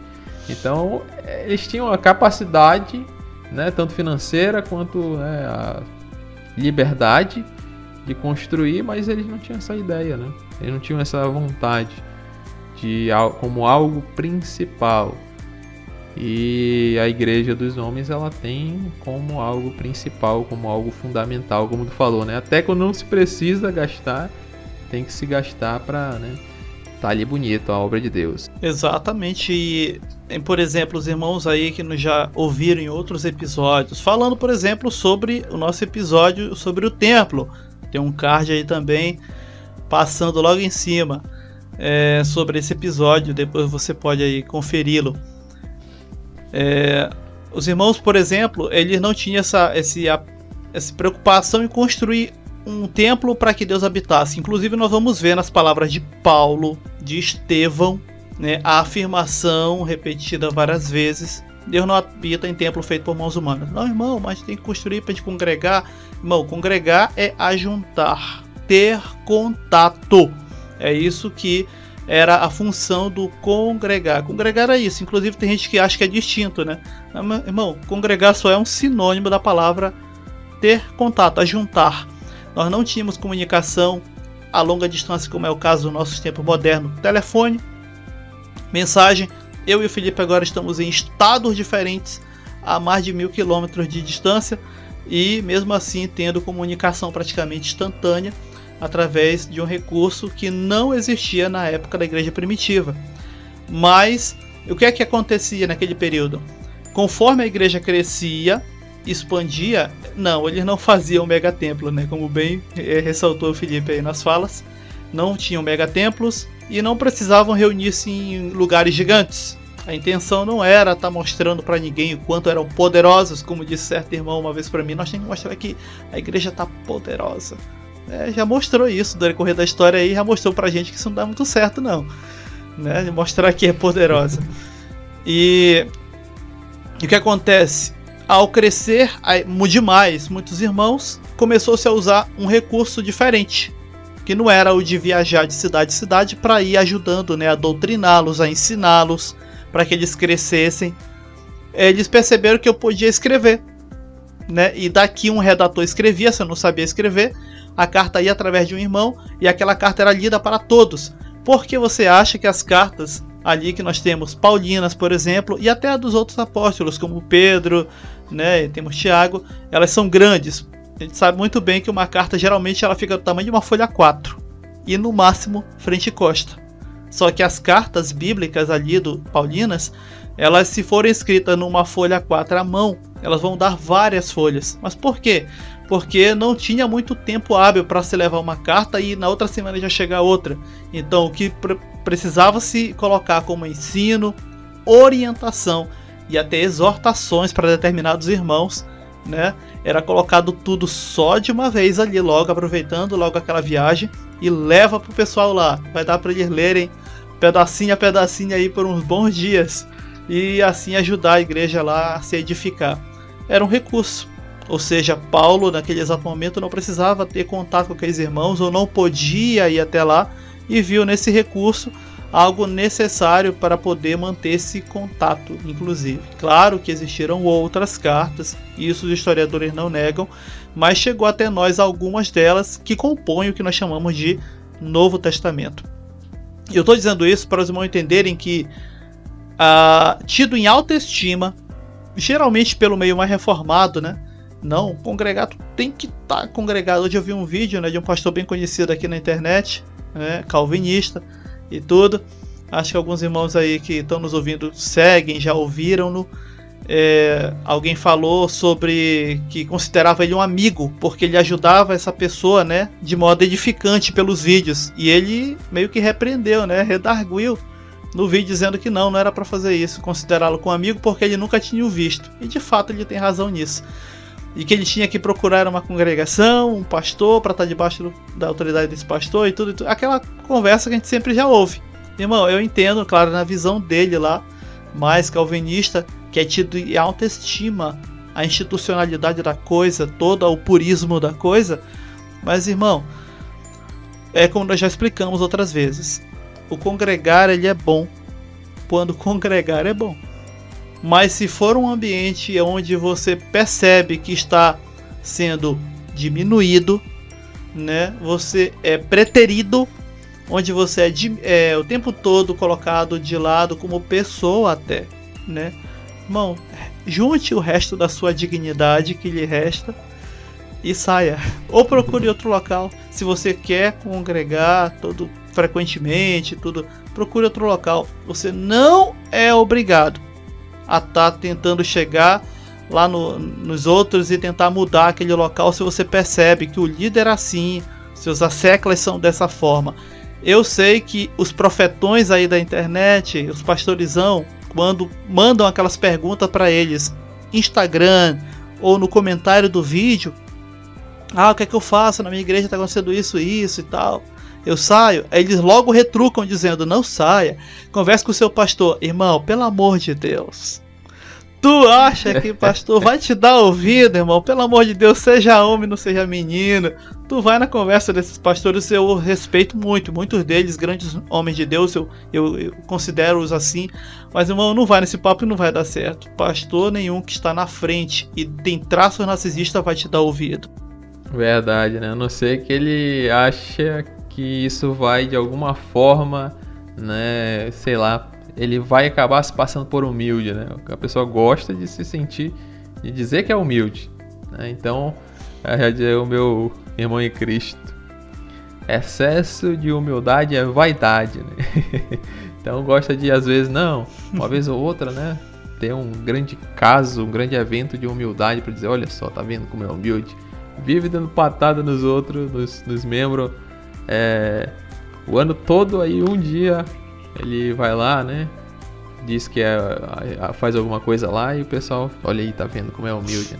Então, 0.49 1.01
eles 1.45 1.67
tinham 1.67 1.91
a 1.91 1.97
capacidade, 1.97 3.05
né, 3.51 3.69
tanto 3.71 3.93
financeira 3.93 4.61
quanto 4.61 5.17
né, 5.17 5.45
a 5.45 5.81
liberdade 6.57 7.45
de 8.07 8.15
construir, 8.15 8.81
mas 8.81 9.07
eles 9.07 9.27
não 9.27 9.37
tinham 9.37 9.57
essa 9.57 9.75
ideia, 9.75 10.17
né? 10.17 10.31
Eles 10.59 10.73
não 10.73 10.79
tinham 10.79 10.99
essa 10.99 11.27
vontade 11.27 11.95
de 12.81 13.09
como 13.39 13.67
algo 13.67 14.01
principal. 14.15 15.15
E 16.15 16.97
a 16.99 17.07
igreja 17.07 17.53
dos 17.53 17.77
homens 17.77 18.09
ela 18.09 18.31
tem 18.31 18.91
como 19.01 19.39
algo 19.39 19.69
principal, 19.71 20.43
como 20.45 20.67
algo 20.67 20.89
fundamental, 20.89 21.67
como 21.67 21.85
tu 21.85 21.91
falou, 21.91 22.25
né? 22.25 22.37
Até 22.37 22.61
quando 22.63 22.79
não 22.79 22.93
se 22.93 23.05
precisa 23.05 23.69
gastar, 23.71 24.31
tem 24.89 25.03
que 25.03 25.13
se 25.13 25.27
gastar 25.27 25.79
para, 25.81 26.13
né? 26.13 26.35
Tá 26.99 27.09
ali 27.09 27.23
bonito 27.23 27.71
a 27.71 27.77
obra 27.77 28.01
de 28.01 28.09
Deus. 28.09 28.49
Exatamente. 28.59 29.53
E, 29.53 30.01
por 30.39 30.57
exemplo, 30.57 30.97
os 30.97 31.07
irmãos 31.07 31.45
aí 31.45 31.71
que 31.71 31.83
já 31.95 32.31
ouviram 32.33 32.81
em 32.81 32.89
outros 32.89 33.23
episódios, 33.23 34.01
falando, 34.01 34.35
por 34.35 34.49
exemplo, 34.49 34.89
sobre 34.89 35.45
o 35.51 35.57
nosso 35.57 35.83
episódio 35.83 36.55
sobre 36.55 36.87
o 36.87 36.89
templo. 36.89 37.47
Tem 37.91 37.99
um 37.99 38.11
card 38.11 38.51
aí 38.51 38.63
também 38.63 39.19
passando 39.89 40.41
logo 40.41 40.59
em 40.59 40.69
cima 40.69 41.23
é, 41.77 42.21
sobre 42.25 42.59
esse 42.59 42.73
episódio. 42.73 43.33
Depois 43.33 43.69
você 43.69 43.93
pode 43.93 44.21
aí 44.23 44.43
conferi-lo. 44.43 45.15
É, 46.51 47.09
os 47.51 47.67
irmãos, 47.67 47.99
por 47.99 48.15
exemplo, 48.15 48.69
eles 48.71 48.99
não 48.99 49.13
tinham 49.13 49.39
essa, 49.39 49.77
esse, 49.77 50.09
a, 50.09 50.21
essa 50.73 50.93
preocupação 50.93 51.63
em 51.63 51.67
construir 51.67 52.33
um 52.65 52.85
templo 52.87 53.35
para 53.35 53.53
que 53.53 53.65
Deus 53.65 53.83
habitasse. 53.83 54.39
Inclusive, 54.39 54.75
nós 54.75 54.91
vamos 54.91 55.21
ver 55.21 55.35
nas 55.35 55.49
palavras 55.49 55.91
de 55.91 56.01
Paulo, 56.21 56.77
de 57.01 57.17
Estevão, 57.17 57.99
né, 58.37 58.59
a 58.63 58.81
afirmação 58.81 59.83
repetida 59.83 60.49
várias 60.49 60.91
vezes 60.91 61.43
Deus 61.67 61.85
não 61.85 61.95
habita 61.95 62.47
em 62.47 62.53
templo 62.53 62.81
feito 62.81 63.03
por 63.03 63.15
mãos 63.15 63.35
humanas. 63.35 63.71
Não, 63.71 63.85
irmão, 63.85 64.19
mas 64.19 64.41
tem 64.41 64.55
que 64.55 64.61
construir 64.61 65.01
para 65.01 65.13
gente 65.13 65.23
congregar. 65.23 65.83
Irmão, 66.19 66.45
congregar 66.45 67.11
é 67.17 67.33
ajuntar, 67.37 68.43
ter 68.67 69.01
contato. 69.25 70.31
É 70.79 70.93
isso 70.93 71.29
que 71.29 71.67
era 72.07 72.37
a 72.37 72.49
função 72.49 73.09
do 73.11 73.27
congregar. 73.41 74.23
Congregar 74.23 74.69
é 74.69 74.77
isso. 74.77 75.03
Inclusive 75.03 75.35
tem 75.35 75.49
gente 75.49 75.69
que 75.69 75.77
acha 75.77 75.97
que 75.97 76.03
é 76.03 76.07
distinto, 76.07 76.63
né? 76.63 76.79
Irmão, 77.45 77.77
congregar 77.87 78.33
só 78.33 78.49
é 78.49 78.57
um 78.57 78.65
sinônimo 78.65 79.29
da 79.29 79.39
palavra 79.39 79.93
ter 80.61 80.81
contato, 80.95 81.41
ajuntar. 81.41 82.07
Nós 82.55 82.71
não 82.71 82.83
tínhamos 82.83 83.17
comunicação 83.17 84.01
a 84.51 84.61
longa 84.61 84.87
distância, 84.87 85.29
como 85.29 85.45
é 85.45 85.49
o 85.49 85.55
caso 85.55 85.83
do 85.83 85.91
nosso 85.91 86.21
tempo 86.21 86.41
moderno, 86.41 86.91
telefone, 87.01 87.59
mensagem. 88.71 89.29
Eu 89.67 89.83
e 89.83 89.85
o 89.85 89.89
Felipe 89.89 90.21
agora 90.21 90.45
estamos 90.45 90.79
em 90.79 90.87
estados 90.87 91.55
diferentes 91.55 92.21
a 92.63 92.79
mais 92.79 93.03
de 93.03 93.11
mil 93.11 93.29
quilômetros 93.29 93.87
de 93.87 94.01
distância 94.01 94.57
e 95.09 95.41
mesmo 95.41 95.73
assim 95.73 96.07
tendo 96.07 96.41
comunicação 96.41 97.11
praticamente 97.11 97.73
instantânea 97.73 98.33
através 98.79 99.45
de 99.45 99.59
um 99.59 99.65
recurso 99.65 100.29
que 100.29 100.49
não 100.49 100.93
existia 100.93 101.49
na 101.49 101.67
época 101.67 101.97
da 101.97 102.05
igreja 102.05 102.31
primitiva. 102.31 102.95
Mas 103.69 104.37
o 104.69 104.75
que 104.75 104.85
é 104.85 104.91
que 104.91 105.03
acontecia 105.03 105.67
naquele 105.67 105.95
período? 105.95 106.41
Conforme 106.93 107.43
a 107.43 107.47
igreja 107.47 107.79
crescia, 107.79 108.63
expandia, 109.05 109.91
não, 110.15 110.47
eles 110.47 110.63
não 110.63 110.77
faziam 110.77 111.25
megatemplo, 111.25 111.91
né? 111.91 112.07
Como 112.09 112.29
bem 112.29 112.61
é, 112.75 112.99
ressaltou 112.99 113.51
o 113.51 113.53
Felipe 113.53 113.91
aí 113.91 114.01
nas 114.01 114.23
falas, 114.23 114.63
não 115.13 115.35
tinham 115.35 115.61
megatemplos 115.61 116.47
e 116.69 116.81
não 116.81 116.97
precisavam 116.97 117.55
reunir-se 117.55 118.09
em 118.09 118.49
lugares 118.49 118.93
gigantes. 118.93 119.56
A 119.87 119.95
intenção 119.95 120.45
não 120.45 120.61
era 120.61 120.91
estar 120.91 121.07
tá 121.07 121.09
mostrando 121.09 121.63
para 121.63 121.79
ninguém 121.79 122.13
o 122.13 122.17
quanto 122.17 122.49
eram 122.49 122.67
poderosos, 122.67 123.41
como 123.41 123.63
disse 123.63 123.85
certo 123.85 124.11
irmão 124.11 124.37
uma 124.37 124.51
vez 124.51 124.67
para 124.67 124.83
mim. 124.83 124.95
Nós 124.95 125.09
temos 125.09 125.23
que 125.23 125.29
mostrar 125.29 125.55
que 125.55 125.77
a 126.11 126.19
igreja 126.19 126.49
está 126.49 126.65
poderosa. 126.85 127.55
É, 128.09 128.29
já 128.33 128.45
mostrou 128.45 128.89
isso 128.89 129.15
no 129.15 129.25
decorrer 129.25 129.55
da 129.55 129.63
história 129.63 129.97
aí, 129.97 130.13
já 130.13 130.25
mostrou 130.25 130.53
pra 130.53 130.69
gente 130.69 130.91
que 130.91 130.97
isso 130.97 131.09
não 131.09 131.15
dá 131.15 131.25
muito 131.25 131.45
certo, 131.45 131.79
não. 131.79 132.05
Né? 132.77 133.09
Mostrar 133.11 133.53
que 133.53 133.65
é 133.65 133.71
poderosa. 133.71 134.41
E, 135.25 135.87
e 137.01 137.05
o 137.05 137.07
que 137.07 137.15
acontece? 137.15 137.93
Ao 138.27 138.49
crescer 138.49 139.09
demais 139.69 140.27
muitos 140.27 140.61
irmãos, 140.61 141.17
começou-se 141.37 141.87
a 141.87 141.91
usar 141.91 142.29
um 142.37 142.45
recurso 142.45 143.01
diferente, 143.01 143.73
que 144.25 144.35
não 144.35 144.51
era 144.51 144.73
o 144.73 144.83
de 144.83 144.97
viajar 144.97 145.47
de 145.47 145.53
cidade 145.53 145.93
em 145.93 145.95
cidade 145.95 146.35
para 146.35 146.61
ir 146.61 146.75
ajudando 146.75 147.37
né, 147.37 147.47
a 147.47 147.55
doutriná-los, 147.55 148.41
a 148.41 148.49
ensiná-los, 148.49 149.33
para 149.77 149.85
que 149.85 149.93
eles 149.93 150.15
crescessem. 150.15 150.95
Eles 151.71 152.07
perceberam 152.07 152.57
que 152.57 152.67
eu 152.67 152.73
podia 152.73 153.07
escrever. 153.07 153.61
Né? 154.49 154.75
E 154.75 154.89
daqui 154.89 155.29
um 155.29 155.37
redator 155.37 155.83
escrevia, 155.83 156.31
se 156.31 156.41
eu 156.41 156.47
não 156.47 156.55
sabia 156.55 156.83
escrever, 156.83 157.31
a 157.75 157.85
carta 157.85 158.19
ia 158.19 158.31
através 158.31 158.67
de 158.67 158.73
um 158.73 158.79
irmão 158.79 159.15
e 159.39 159.47
aquela 159.47 159.75
carta 159.75 160.01
era 160.01 160.11
lida 160.11 160.39
para 160.39 160.57
todos. 160.57 161.13
Por 161.45 161.63
que 161.63 161.77
você 161.77 162.07
acha 162.07 162.39
que 162.39 162.47
as 162.47 162.63
cartas 162.63 163.23
ali 163.43 163.71
que 163.71 163.83
nós 163.83 163.99
temos 163.99 164.33
Paulinas, 164.33 164.95
por 164.95 165.11
exemplo, 165.11 165.59
e 165.59 165.69
até 165.69 165.89
a 165.89 165.95
dos 165.95 166.15
outros 166.15 166.39
apóstolos, 166.39 166.97
como 166.97 167.21
Pedro, 167.21 167.87
né, 168.31 168.67
temos 168.69 168.95
Tiago, 168.95 169.45
elas 169.71 169.91
são 169.91 170.09
grandes. 170.09 170.67
A 170.99 171.03
gente 171.03 171.15
sabe 171.15 171.37
muito 171.37 171.61
bem 171.61 171.81
que 171.81 171.91
uma 171.91 172.07
carta 172.07 172.35
geralmente 172.35 172.83
ela 172.83 172.95
fica 172.95 173.15
do 173.15 173.23
tamanho 173.23 173.45
de 173.45 173.51
uma 173.51 173.61
folha 173.61 173.87
4 173.87 174.41
e 174.87 174.97
no 174.97 175.13
máximo 175.13 175.63
frente 175.77 176.07
e 176.07 176.11
costa. 176.11 176.66
Só 177.09 177.31
que 177.31 177.41
as 177.41 177.59
cartas 177.59 178.11
bíblicas 178.11 178.69
ali 178.69 178.99
do 178.99 179.19
Paulinas, 179.31 179.91
elas 180.37 180.67
se 180.67 180.83
forem 180.83 181.11
escritas 181.11 181.57
numa 181.57 181.85
folha 181.85 182.19
4 182.19 182.59
à 182.59 182.63
mão, 182.63 182.97
elas 183.21 183.41
vão 183.41 183.57
dar 183.57 183.75
várias 183.75 184.31
folhas. 184.31 184.77
Mas 184.81 184.93
por 184.93 185.19
quê? 185.19 185.47
Porque 185.87 186.35
não 186.35 186.53
tinha 186.53 186.87
muito 186.87 187.15
tempo 187.15 187.55
hábil 187.55 187.85
para 187.85 188.03
se 188.03 188.15
levar 188.15 188.39
uma 188.39 188.57
carta 188.57 188.99
e 188.99 189.15
na 189.15 189.29
outra 189.29 189.47
semana 189.47 189.79
já 189.79 189.89
chegar 189.89 190.21
outra. 190.21 190.57
Então 190.93 191.25
o 191.25 191.31
que 191.31 191.49
pre 191.49 191.77
precisava 192.03 192.61
se 192.61 192.93
colocar 192.93 193.41
como 193.41 193.65
ensino, 193.65 194.33
orientação 194.85 195.89
e 196.29 196.37
até 196.37 196.61
exortações 196.61 197.51
para 197.51 197.67
determinados 197.67 198.29
irmãos, 198.29 198.85
né? 199.25 199.53
Era 199.83 200.01
colocado 200.01 200.53
tudo 200.53 200.87
só 200.87 201.37
de 201.37 201.51
uma 201.51 201.69
vez 201.69 201.99
ali, 201.99 202.21
logo 202.21 202.49
aproveitando 202.49 203.17
logo 203.17 203.37
aquela 203.37 203.61
viagem 203.61 204.09
e 204.41 204.49
leva 204.49 204.99
pro 204.99 205.13
pessoal 205.13 205.53
lá. 205.53 205.79
Vai 205.93 206.05
dar 206.05 206.19
para 206.19 206.31
eles 206.31 206.49
lerem 206.49 206.89
pedacinho 207.39 207.93
a 207.93 207.97
pedacinho 207.97 208.55
aí 208.55 208.69
por 208.69 208.85
uns 208.85 209.03
bons 209.03 209.35
dias 209.35 209.87
e 210.27 210.61
assim 210.61 210.95
ajudar 210.95 211.33
a 211.33 211.41
igreja 211.41 211.81
lá 211.81 212.15
a 212.15 212.21
se 212.21 212.35
edificar. 212.35 212.99
Era 213.47 213.63
um 213.63 213.67
recurso. 213.67 214.27
Ou 214.67 214.77
seja, 214.77 215.15
Paulo 215.15 215.71
naquele 215.71 216.01
exato 216.01 216.23
momento 216.23 216.59
não 216.59 216.69
precisava 216.69 217.25
ter 217.25 217.45
contato 217.45 217.87
com 217.87 217.93
aqueles 217.93 218.19
irmãos 218.19 218.59
ou 218.59 218.69
não 218.69 218.85
podia 218.85 219.69
ir 219.69 219.79
até 219.79 220.03
lá 220.03 220.29
e 220.67 220.81
viu 220.81 221.05
nesse 221.05 221.31
recurso 221.31 221.91
algo 222.31 222.67
necessário 222.67 223.53
para 223.53 223.77
poder 223.77 224.17
manter 224.17 224.49
esse 224.49 224.81
contato, 224.81 225.57
inclusive. 225.65 226.21
Claro 226.37 226.79
que 226.79 226.91
existiram 226.91 227.43
outras 227.43 227.97
cartas, 227.97 228.57
isso 228.77 229.05
os 229.05 229.11
historiadores 229.11 229.73
não 229.73 229.89
negam, 229.89 230.27
mas 230.75 230.97
chegou 230.97 231.27
até 231.27 231.49
nós 231.49 231.79
algumas 231.79 232.29
delas 232.29 232.79
que 232.83 232.95
compõem 232.95 233.49
o 233.49 233.53
que 233.53 233.63
nós 233.63 233.75
chamamos 233.75 234.15
de 234.15 234.39
Novo 234.81 235.17
Testamento. 235.17 235.83
Eu 236.71 236.81
estou 236.81 236.95
dizendo 236.95 237.25
isso 237.25 237.47
para 237.47 237.61
os 237.61 237.69
irmãos 237.69 237.85
entenderem 237.85 238.35
que, 238.35 238.67
ah, 239.57 240.19
tido 240.25 240.57
em 240.57 240.67
alta 240.67 240.93
estima, 240.93 241.55
geralmente 242.15 242.75
pelo 242.75 242.97
meio 242.97 243.15
mais 243.15 243.29
reformado, 243.29 244.01
né? 244.01 244.21
Não, 244.61 244.95
congregado 244.95 245.55
tem 245.77 245.91
que 245.91 246.07
estar 246.07 246.41
tá 246.41 246.47
congregado. 246.47 247.03
Hoje 247.03 247.17
eu 247.17 247.21
vi 247.21 247.31
um 247.31 247.45
vídeo 247.45 247.79
né, 247.79 247.89
de 247.89 247.97
um 247.97 248.01
pastor 248.01 248.33
bem 248.33 248.43
conhecido 248.43 248.91
aqui 248.91 249.07
na 249.07 249.15
internet, 249.15 249.85
né, 250.13 250.43
calvinista, 250.47 251.23
e 251.69 251.79
tudo. 251.79 252.21
Acho 252.71 252.91
que 252.91 252.97
alguns 252.97 253.21
irmãos 253.21 253.55
aí 253.55 253.79
que 253.79 253.93
estão 253.93 254.19
nos 254.19 254.33
ouvindo 254.33 254.71
seguem, 254.73 255.39
já 255.39 255.53
ouviram-no. 255.53 256.27
É, 256.89 257.53
alguém 257.65 257.95
falou 257.95 258.47
sobre 258.47 259.41
que 259.49 259.65
considerava 259.65 260.23
ele 260.23 260.33
um 260.33 260.41
amigo, 260.41 260.93
porque 261.01 261.25
ele 261.25 261.37
ajudava 261.37 261.93
essa 261.93 262.13
pessoa, 262.13 262.63
né, 262.63 262.89
de 263.01 263.15
modo 263.15 263.43
edificante 263.43 264.11
pelos 264.13 264.41
vídeos. 264.41 264.91
E 264.97 265.09
ele 265.09 265.57
meio 265.71 265.89
que 265.89 265.99
repreendeu, 265.99 266.65
né, 266.65 266.81
redarguiu 266.83 267.57
no 268.15 268.27
vídeo 268.27 268.47
dizendo 268.47 268.77
que 268.77 268.89
não, 268.89 269.11
não 269.11 269.19
era 269.19 269.31
para 269.31 269.45
fazer 269.45 269.75
isso, 269.75 270.01
considerá-lo 270.01 270.59
como 270.59 270.73
amigo 270.73 270.99
porque 271.01 271.25
ele 271.25 271.37
nunca 271.37 271.59
tinha 271.59 271.85
o 271.85 271.89
visto. 271.89 272.31
E 272.41 272.47
de 272.47 272.59
fato 272.59 272.91
ele 272.91 273.05
tem 273.05 273.17
razão 273.17 273.49
nisso. 273.49 273.83
E 274.57 274.65
que 274.65 274.73
ele 274.73 274.83
tinha 274.83 275.07
que 275.07 275.19
procurar 275.19 275.67
uma 275.67 275.81
congregação, 275.81 276.75
um 276.75 276.83
pastor, 276.83 277.39
para 277.41 277.51
estar 277.51 277.63
tá 277.63 277.67
debaixo 277.67 278.03
do, 278.03 278.13
da 278.35 278.47
autoridade 278.47 278.87
desse 278.87 279.05
pastor 279.05 279.47
e 279.47 279.51
tudo, 279.51 279.69
e 279.69 279.73
tudo. 279.75 279.87
Aquela 279.87 280.19
conversa 280.47 280.89
que 280.89 280.95
a 280.95 280.97
gente 280.97 281.07
sempre 281.07 281.33
já 281.33 281.47
ouve. 281.47 281.79
Irmão, 282.17 282.49
eu 282.49 282.59
entendo, 282.59 283.05
claro, 283.05 283.29
na 283.29 283.43
visão 283.43 283.79
dele 283.79 284.17
lá, 284.17 284.43
mais 284.95 285.29
calvinista, 285.29 286.03
que 286.31 286.39
é 286.39 286.45
tido 286.45 286.75
em 286.75 286.97
alta 286.97 287.23
estima 287.23 287.99
a 288.33 288.43
institucionalidade 288.43 289.43
da 289.43 289.53
coisa, 289.53 290.07
todo 290.07 290.45
o 290.51 290.57
purismo 290.57 291.19
da 291.19 291.33
coisa. 291.33 291.81
Mas, 292.43 292.67
irmão, 292.67 293.03
é 294.33 294.47
como 294.47 294.65
nós 294.65 294.79
já 294.79 294.87
explicamos 294.87 295.41
outras 295.41 295.71
vezes. 295.71 296.21
O 296.69 296.77
congregar 296.77 297.49
ele 297.49 297.67
é 297.67 297.73
bom 297.73 298.07
quando 298.87 299.13
congregar 299.15 299.85
é 299.85 299.93
bom. 299.93 300.15
Mas 301.07 301.31
se 301.31 301.47
for 301.47 301.77
um 301.77 301.87
ambiente 301.87 302.59
onde 302.59 302.93
você 302.97 303.33
percebe 303.33 304.17
que 304.17 304.33
está 304.33 304.77
sendo 305.23 305.79
diminuído, 306.13 307.01
né? 307.73 308.13
Você 308.21 308.73
é 308.83 308.97
preterido, 308.97 309.87
onde 310.49 310.73
você 310.73 311.03
é, 311.03 311.09
de, 311.09 311.37
é 311.43 311.77
o 311.77 311.83
tempo 311.85 312.11
todo 312.11 312.53
colocado 312.53 313.17
de 313.17 313.37
lado 313.37 313.77
como 313.77 314.01
pessoa 314.01 314.73
até, 314.73 315.05
né? 315.47 315.71
Irmão, 316.25 316.57
junte 317.05 317.55
o 317.55 317.59
resto 317.59 317.95
da 317.95 318.09
sua 318.09 318.33
dignidade 318.33 319.13
que 319.13 319.29
lhe 319.29 319.45
resta 319.45 319.95
e 320.83 320.93
saia. 320.93 321.39
Ou 321.69 321.85
procure 321.85 322.27
outro 322.27 322.49
local. 322.49 322.91
Se 323.09 323.23
você 323.23 323.53
quer 323.53 323.93
congregar 323.93 324.99
todo 324.99 325.29
frequentemente, 325.53 326.57
tudo, 326.57 326.85
procure 327.15 327.45
outro 327.45 327.65
local. 327.65 328.05
Você 328.27 328.51
não 328.51 329.15
é 329.31 329.53
obrigado 329.53 330.26
a 330.87 330.97
estar 330.97 331.31
tá 331.31 331.31
tentando 331.31 331.83
chegar 331.83 332.43
lá 332.89 333.07
no, 333.07 333.37
nos 333.37 333.85
outros 333.85 334.31
e 334.31 334.37
tentar 334.37 334.69
mudar 334.69 335.09
aquele 335.09 335.33
local 335.33 335.73
se 335.73 335.83
você 335.83 336.03
percebe 336.03 336.67
que 336.67 336.79
o 336.79 336.85
líder 336.85 337.27
é 337.27 337.31
assim, 337.31 337.83
seus 338.13 338.41
asseclas 338.41 338.99
são 338.99 339.19
dessa 339.19 339.47
forma. 339.47 339.93
Eu 340.43 340.63
sei 340.63 341.01
que 341.01 341.29
os 341.37 341.51
profetões 341.51 342.31
aí 342.31 342.47
da 342.47 342.59
internet, 342.59 343.47
os 343.49 343.61
pastorizão, 343.61 344.45
quando 344.69 345.09
mandam 345.27 345.65
aquelas 345.65 345.97
perguntas 345.97 346.49
para 346.49 346.69
eles, 346.71 347.13
Instagram 347.51 348.37
ou 348.79 348.97
no 348.97 349.07
comentário 349.07 349.67
do 349.67 349.81
vídeo, 349.81 350.33
ah, 351.35 351.51
o 351.51 351.55
que 351.55 351.63
é 351.63 351.65
que 351.65 351.75
eu 351.75 351.81
faço? 351.81 352.23
Na 352.23 352.29
minha 352.29 352.41
igreja 352.41 352.65
está 352.65 352.77
acontecendo 352.77 353.11
isso, 353.11 353.37
isso 353.37 353.81
e 353.81 353.83
tal. 353.83 354.23
Eu 354.65 354.75
saio, 354.75 355.25
aí 355.31 355.41
eles 355.41 355.59
logo 355.59 355.91
retrucam 355.91 356.45
dizendo: 356.45 356.85
não 356.85 357.01
saia. 357.01 357.57
Converse 357.91 358.23
com 358.23 358.31
o 358.31 358.33
seu 358.33 358.49
pastor, 358.49 358.97
irmão, 359.01 359.41
pelo 359.41 359.63
amor 359.63 359.97
de 359.97 360.13
Deus. 360.13 360.81
Tu 361.59 361.87
acha 361.87 362.39
que 362.39 362.53
pastor 362.53 363.01
vai 363.01 363.17
te 363.17 363.33
dar 363.33 363.57
ouvido, 363.57 364.15
irmão? 364.15 364.41
Pelo 364.41 364.61
amor 364.61 364.85
de 364.85 364.93
Deus, 364.93 365.17
seja 365.17 365.63
homem, 365.65 365.89
não 365.89 365.97
seja 365.97 366.27
menino. 366.27 366.91
Tu 367.27 367.41
vai 367.41 367.57
na 367.57 367.65
conversa 367.65 368.13
desses 368.13 368.37
pastores, 368.37 368.89
eu 368.91 369.15
respeito 369.15 369.75
muito, 369.75 370.13
muitos 370.13 370.43
deles, 370.43 370.77
grandes 370.77 371.17
homens 371.29 371.57
de 371.57 371.65
Deus, 371.65 371.95
eu, 371.95 372.07
eu, 372.31 372.59
eu 372.59 372.71
considero-os 372.85 373.51
assim. 373.51 373.89
Mas, 374.33 374.49
irmão, 374.49 374.73
não 374.73 374.85
vai 374.85 375.01
nesse 375.01 375.17
papo 375.17 375.43
e 375.43 375.47
não 375.47 375.55
vai 375.55 375.71
dar 375.71 375.83
certo. 375.83 376.29
Pastor 376.37 376.91
nenhum 376.91 377.21
que 377.21 377.31
está 377.31 377.53
na 377.53 377.65
frente 377.65 378.29
e 378.35 378.45
tem 378.45 378.79
traços 378.79 379.25
narcisistas 379.25 379.83
vai 379.83 379.95
te 379.95 380.07
dar 380.07 380.21
ouvido. 380.21 380.69
Verdade, 381.33 381.99
né? 381.99 382.11
A 382.11 382.15
não 382.15 382.29
ser 382.29 382.63
que 382.63 382.71
ele 382.71 383.29
acha 383.29 384.05
que 384.37 384.43
isso 384.43 384.93
vai 384.93 385.25
de 385.25 385.35
alguma 385.35 385.73
forma, 385.73 386.55
né, 386.95 387.71
sei 387.71 387.97
lá, 387.97 388.29
ele 388.55 388.77
vai 388.77 389.07
acabar 389.07 389.41
se 389.41 389.51
passando 389.51 389.87
por 389.87 390.03
humilde, 390.03 390.53
né? 390.53 390.67
A 390.91 390.95
pessoa 390.95 391.25
gosta 391.25 391.73
de 391.73 391.87
se 391.87 392.05
sentir, 392.05 392.53
de 393.01 393.09
dizer 393.09 393.41
que 393.41 393.51
é 393.51 393.55
humilde. 393.55 394.11
Né? 394.51 394.69
Então, 394.69 395.15
é 395.63 396.15
o 396.15 396.23
meu 396.23 396.71
irmão 396.95 397.19
em 397.19 397.31
Cristo. 397.31 397.79
Excesso 398.87 399.75
de 399.75 399.91
humildade 399.91 400.55
é 400.55 400.63
vaidade, 400.63 401.39
né? 401.39 402.19
então 402.61 402.83
gosta 402.83 403.17
de 403.17 403.31
às 403.31 403.47
vezes 403.47 403.69
não, 403.69 404.05
uma 404.31 404.47
vez 404.47 404.67
ou 404.67 404.79
outra, 404.79 405.09
né? 405.09 405.39
Ter 405.79 405.95
um 405.95 406.11
grande 406.11 406.55
caso, 406.75 407.25
um 407.25 407.31
grande 407.31 407.55
evento 407.55 407.97
de 407.97 408.05
humildade 408.05 408.61
para 408.61 408.71
dizer, 408.71 408.85
olha 408.85 409.07
só, 409.07 409.31
tá 409.31 409.41
vendo 409.41 409.65
como 409.65 409.83
é 409.83 409.87
humilde? 409.87 410.37
Vive 410.85 411.09
dando 411.09 411.27
patada 411.27 411.81
nos 411.81 412.03
outros, 412.03 412.51
nos, 412.51 412.83
nos 412.85 413.03
membros, 413.03 413.49
é, 414.07 414.69
o 415.27 415.37
ano 415.37 415.53
todo 415.53 416.01
aí 416.01 416.21
um 416.23 416.37
dia 416.37 416.85
ele 417.39 417.73
vai 417.73 417.93
lá, 417.93 418.23
né? 418.23 418.47
Diz 419.25 419.47
que 419.47 419.61
é, 419.61 419.77
faz 420.53 420.75
alguma 420.75 420.99
coisa 420.99 421.29
lá 421.29 421.55
e 421.55 421.61
o 421.61 421.65
pessoal, 421.65 422.09
olha 422.23 422.41
aí, 422.41 422.53
tá 422.53 422.65
vendo 422.65 422.91
como 422.91 423.07
é 423.07 423.13
humilde. 423.13 423.53
Né? 423.53 423.59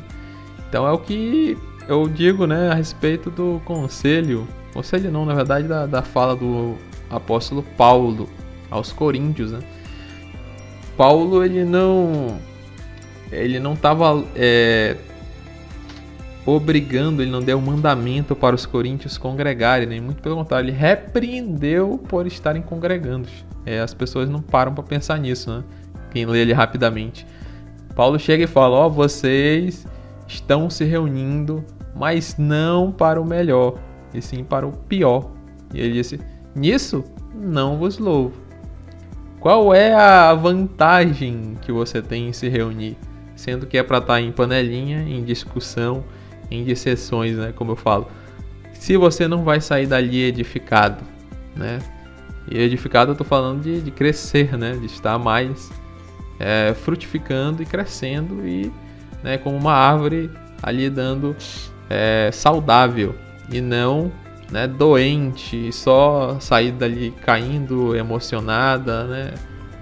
Então 0.70 0.88
é 0.88 0.92
o 0.92 0.98
que 0.98 1.58
eu 1.88 2.08
digo, 2.08 2.46
né, 2.46 2.70
a 2.70 2.74
respeito 2.74 3.30
do 3.30 3.62
conselho, 3.66 4.48
conselho 4.74 5.12
não, 5.12 5.26
na 5.26 5.34
verdade, 5.34 5.68
da, 5.68 5.86
da 5.86 6.02
fala 6.02 6.36
do 6.36 6.76
apóstolo 7.10 7.64
Paulo 7.78 8.30
aos 8.70 8.92
Coríntios, 8.92 9.52
né? 9.52 9.60
Paulo, 10.98 11.44
ele 11.44 11.64
não, 11.64 12.40
ele 13.32 13.60
não 13.60 13.74
estava 13.74 14.24
é, 14.36 14.98
obrigando, 16.48 17.22
ele 17.22 17.30
não 17.30 17.42
deu 17.42 17.60
mandamento 17.60 18.34
para 18.34 18.56
os 18.56 18.66
coríntios 18.66 19.18
congregarem, 19.18 19.86
nem 19.86 20.00
muito 20.00 20.22
pelo 20.22 20.38
contrário, 20.38 20.70
ele 20.70 20.78
repreendeu 20.78 22.00
por 22.08 22.26
estarem 22.26 22.62
congregando. 22.62 23.28
É, 23.66 23.82
as 23.82 23.94
pessoas 23.94 24.30
não 24.30 24.42
param 24.42 24.74
para 24.74 24.84
pensar 24.84 25.20
nisso, 25.20 25.52
né? 25.52 25.64
Quem 26.10 26.26
lê 26.26 26.40
ele 26.40 26.54
rapidamente. 26.54 27.28
Paulo 27.94 28.18
chega 28.18 28.46
e 28.46 28.48
fala: 28.48 28.78
Ó, 28.78 28.88
oh, 28.88 28.90
vocês 28.90 29.86
estão 30.26 30.70
se 30.70 30.86
reunindo, 30.86 31.66
mas 31.94 32.38
não 32.38 32.94
para 32.94 33.22
o 33.22 33.26
melhor, 33.26 33.78
e 34.14 34.22
sim 34.22 34.44
para 34.44 34.66
o 34.66 34.72
pior. 34.72 35.32
E 35.74 35.82
ele 35.82 35.94
disse: 35.94 36.18
Nisso 36.56 37.04
não 37.36 37.78
vos 37.78 37.98
louvo. 37.98 38.48
Qual 39.42 39.74
é 39.74 39.94
a 39.94 40.34
vantagem 40.34 41.58
que 41.62 41.72
você 41.74 42.02
tem 42.02 42.30
em 42.30 42.34
se 42.34 42.48
reunir? 42.48 42.98
Sendo 43.36 43.68
que 43.68 43.78
é 43.78 43.84
para 43.84 43.98
estar 43.98 44.14
tá 44.14 44.22
em 44.22 44.32
panelinha, 44.32 45.02
em 45.02 45.24
discussão, 45.24 46.04
em 46.50 46.64
dissessões, 46.64 47.38
né? 47.38 47.54
Como 47.56 47.72
eu 47.72 47.76
falo. 47.76 48.08
Se 48.74 48.96
você 48.96 49.28
não 49.28 49.44
vai 49.44 49.60
sair 49.60 49.88
dali 49.88 50.24
edificado, 50.24 51.04
né? 51.56 51.80
E 52.50 52.60
edificado 52.60 53.12
eu 53.12 53.16
tô 53.16 53.24
falando 53.24 53.62
de, 53.62 53.82
de 53.82 53.92
crescer, 53.92 54.58
né? 54.58 54.74
De 54.74 54.86
estar 54.86 55.18
mais 55.18 55.72
é, 56.40 56.74
frutificando 56.74 57.64
e 57.64 57.66
crescendo 57.66 58.48
e 58.48 58.72
né, 59.24 59.38
como 59.38 59.58
uma 59.58 59.74
árvore 59.74 60.30
ali 60.62 60.90
dando 60.90 61.36
é, 61.90 62.30
saudável 62.32 63.16
e 63.52 63.62
não 63.62 64.12
né, 64.52 64.68
doente, 64.68 65.72
só 65.74 66.40
sair 66.40 66.72
dali 66.72 67.12
caindo, 67.24 67.96
emocionada, 67.96 69.04
né, 69.06 69.34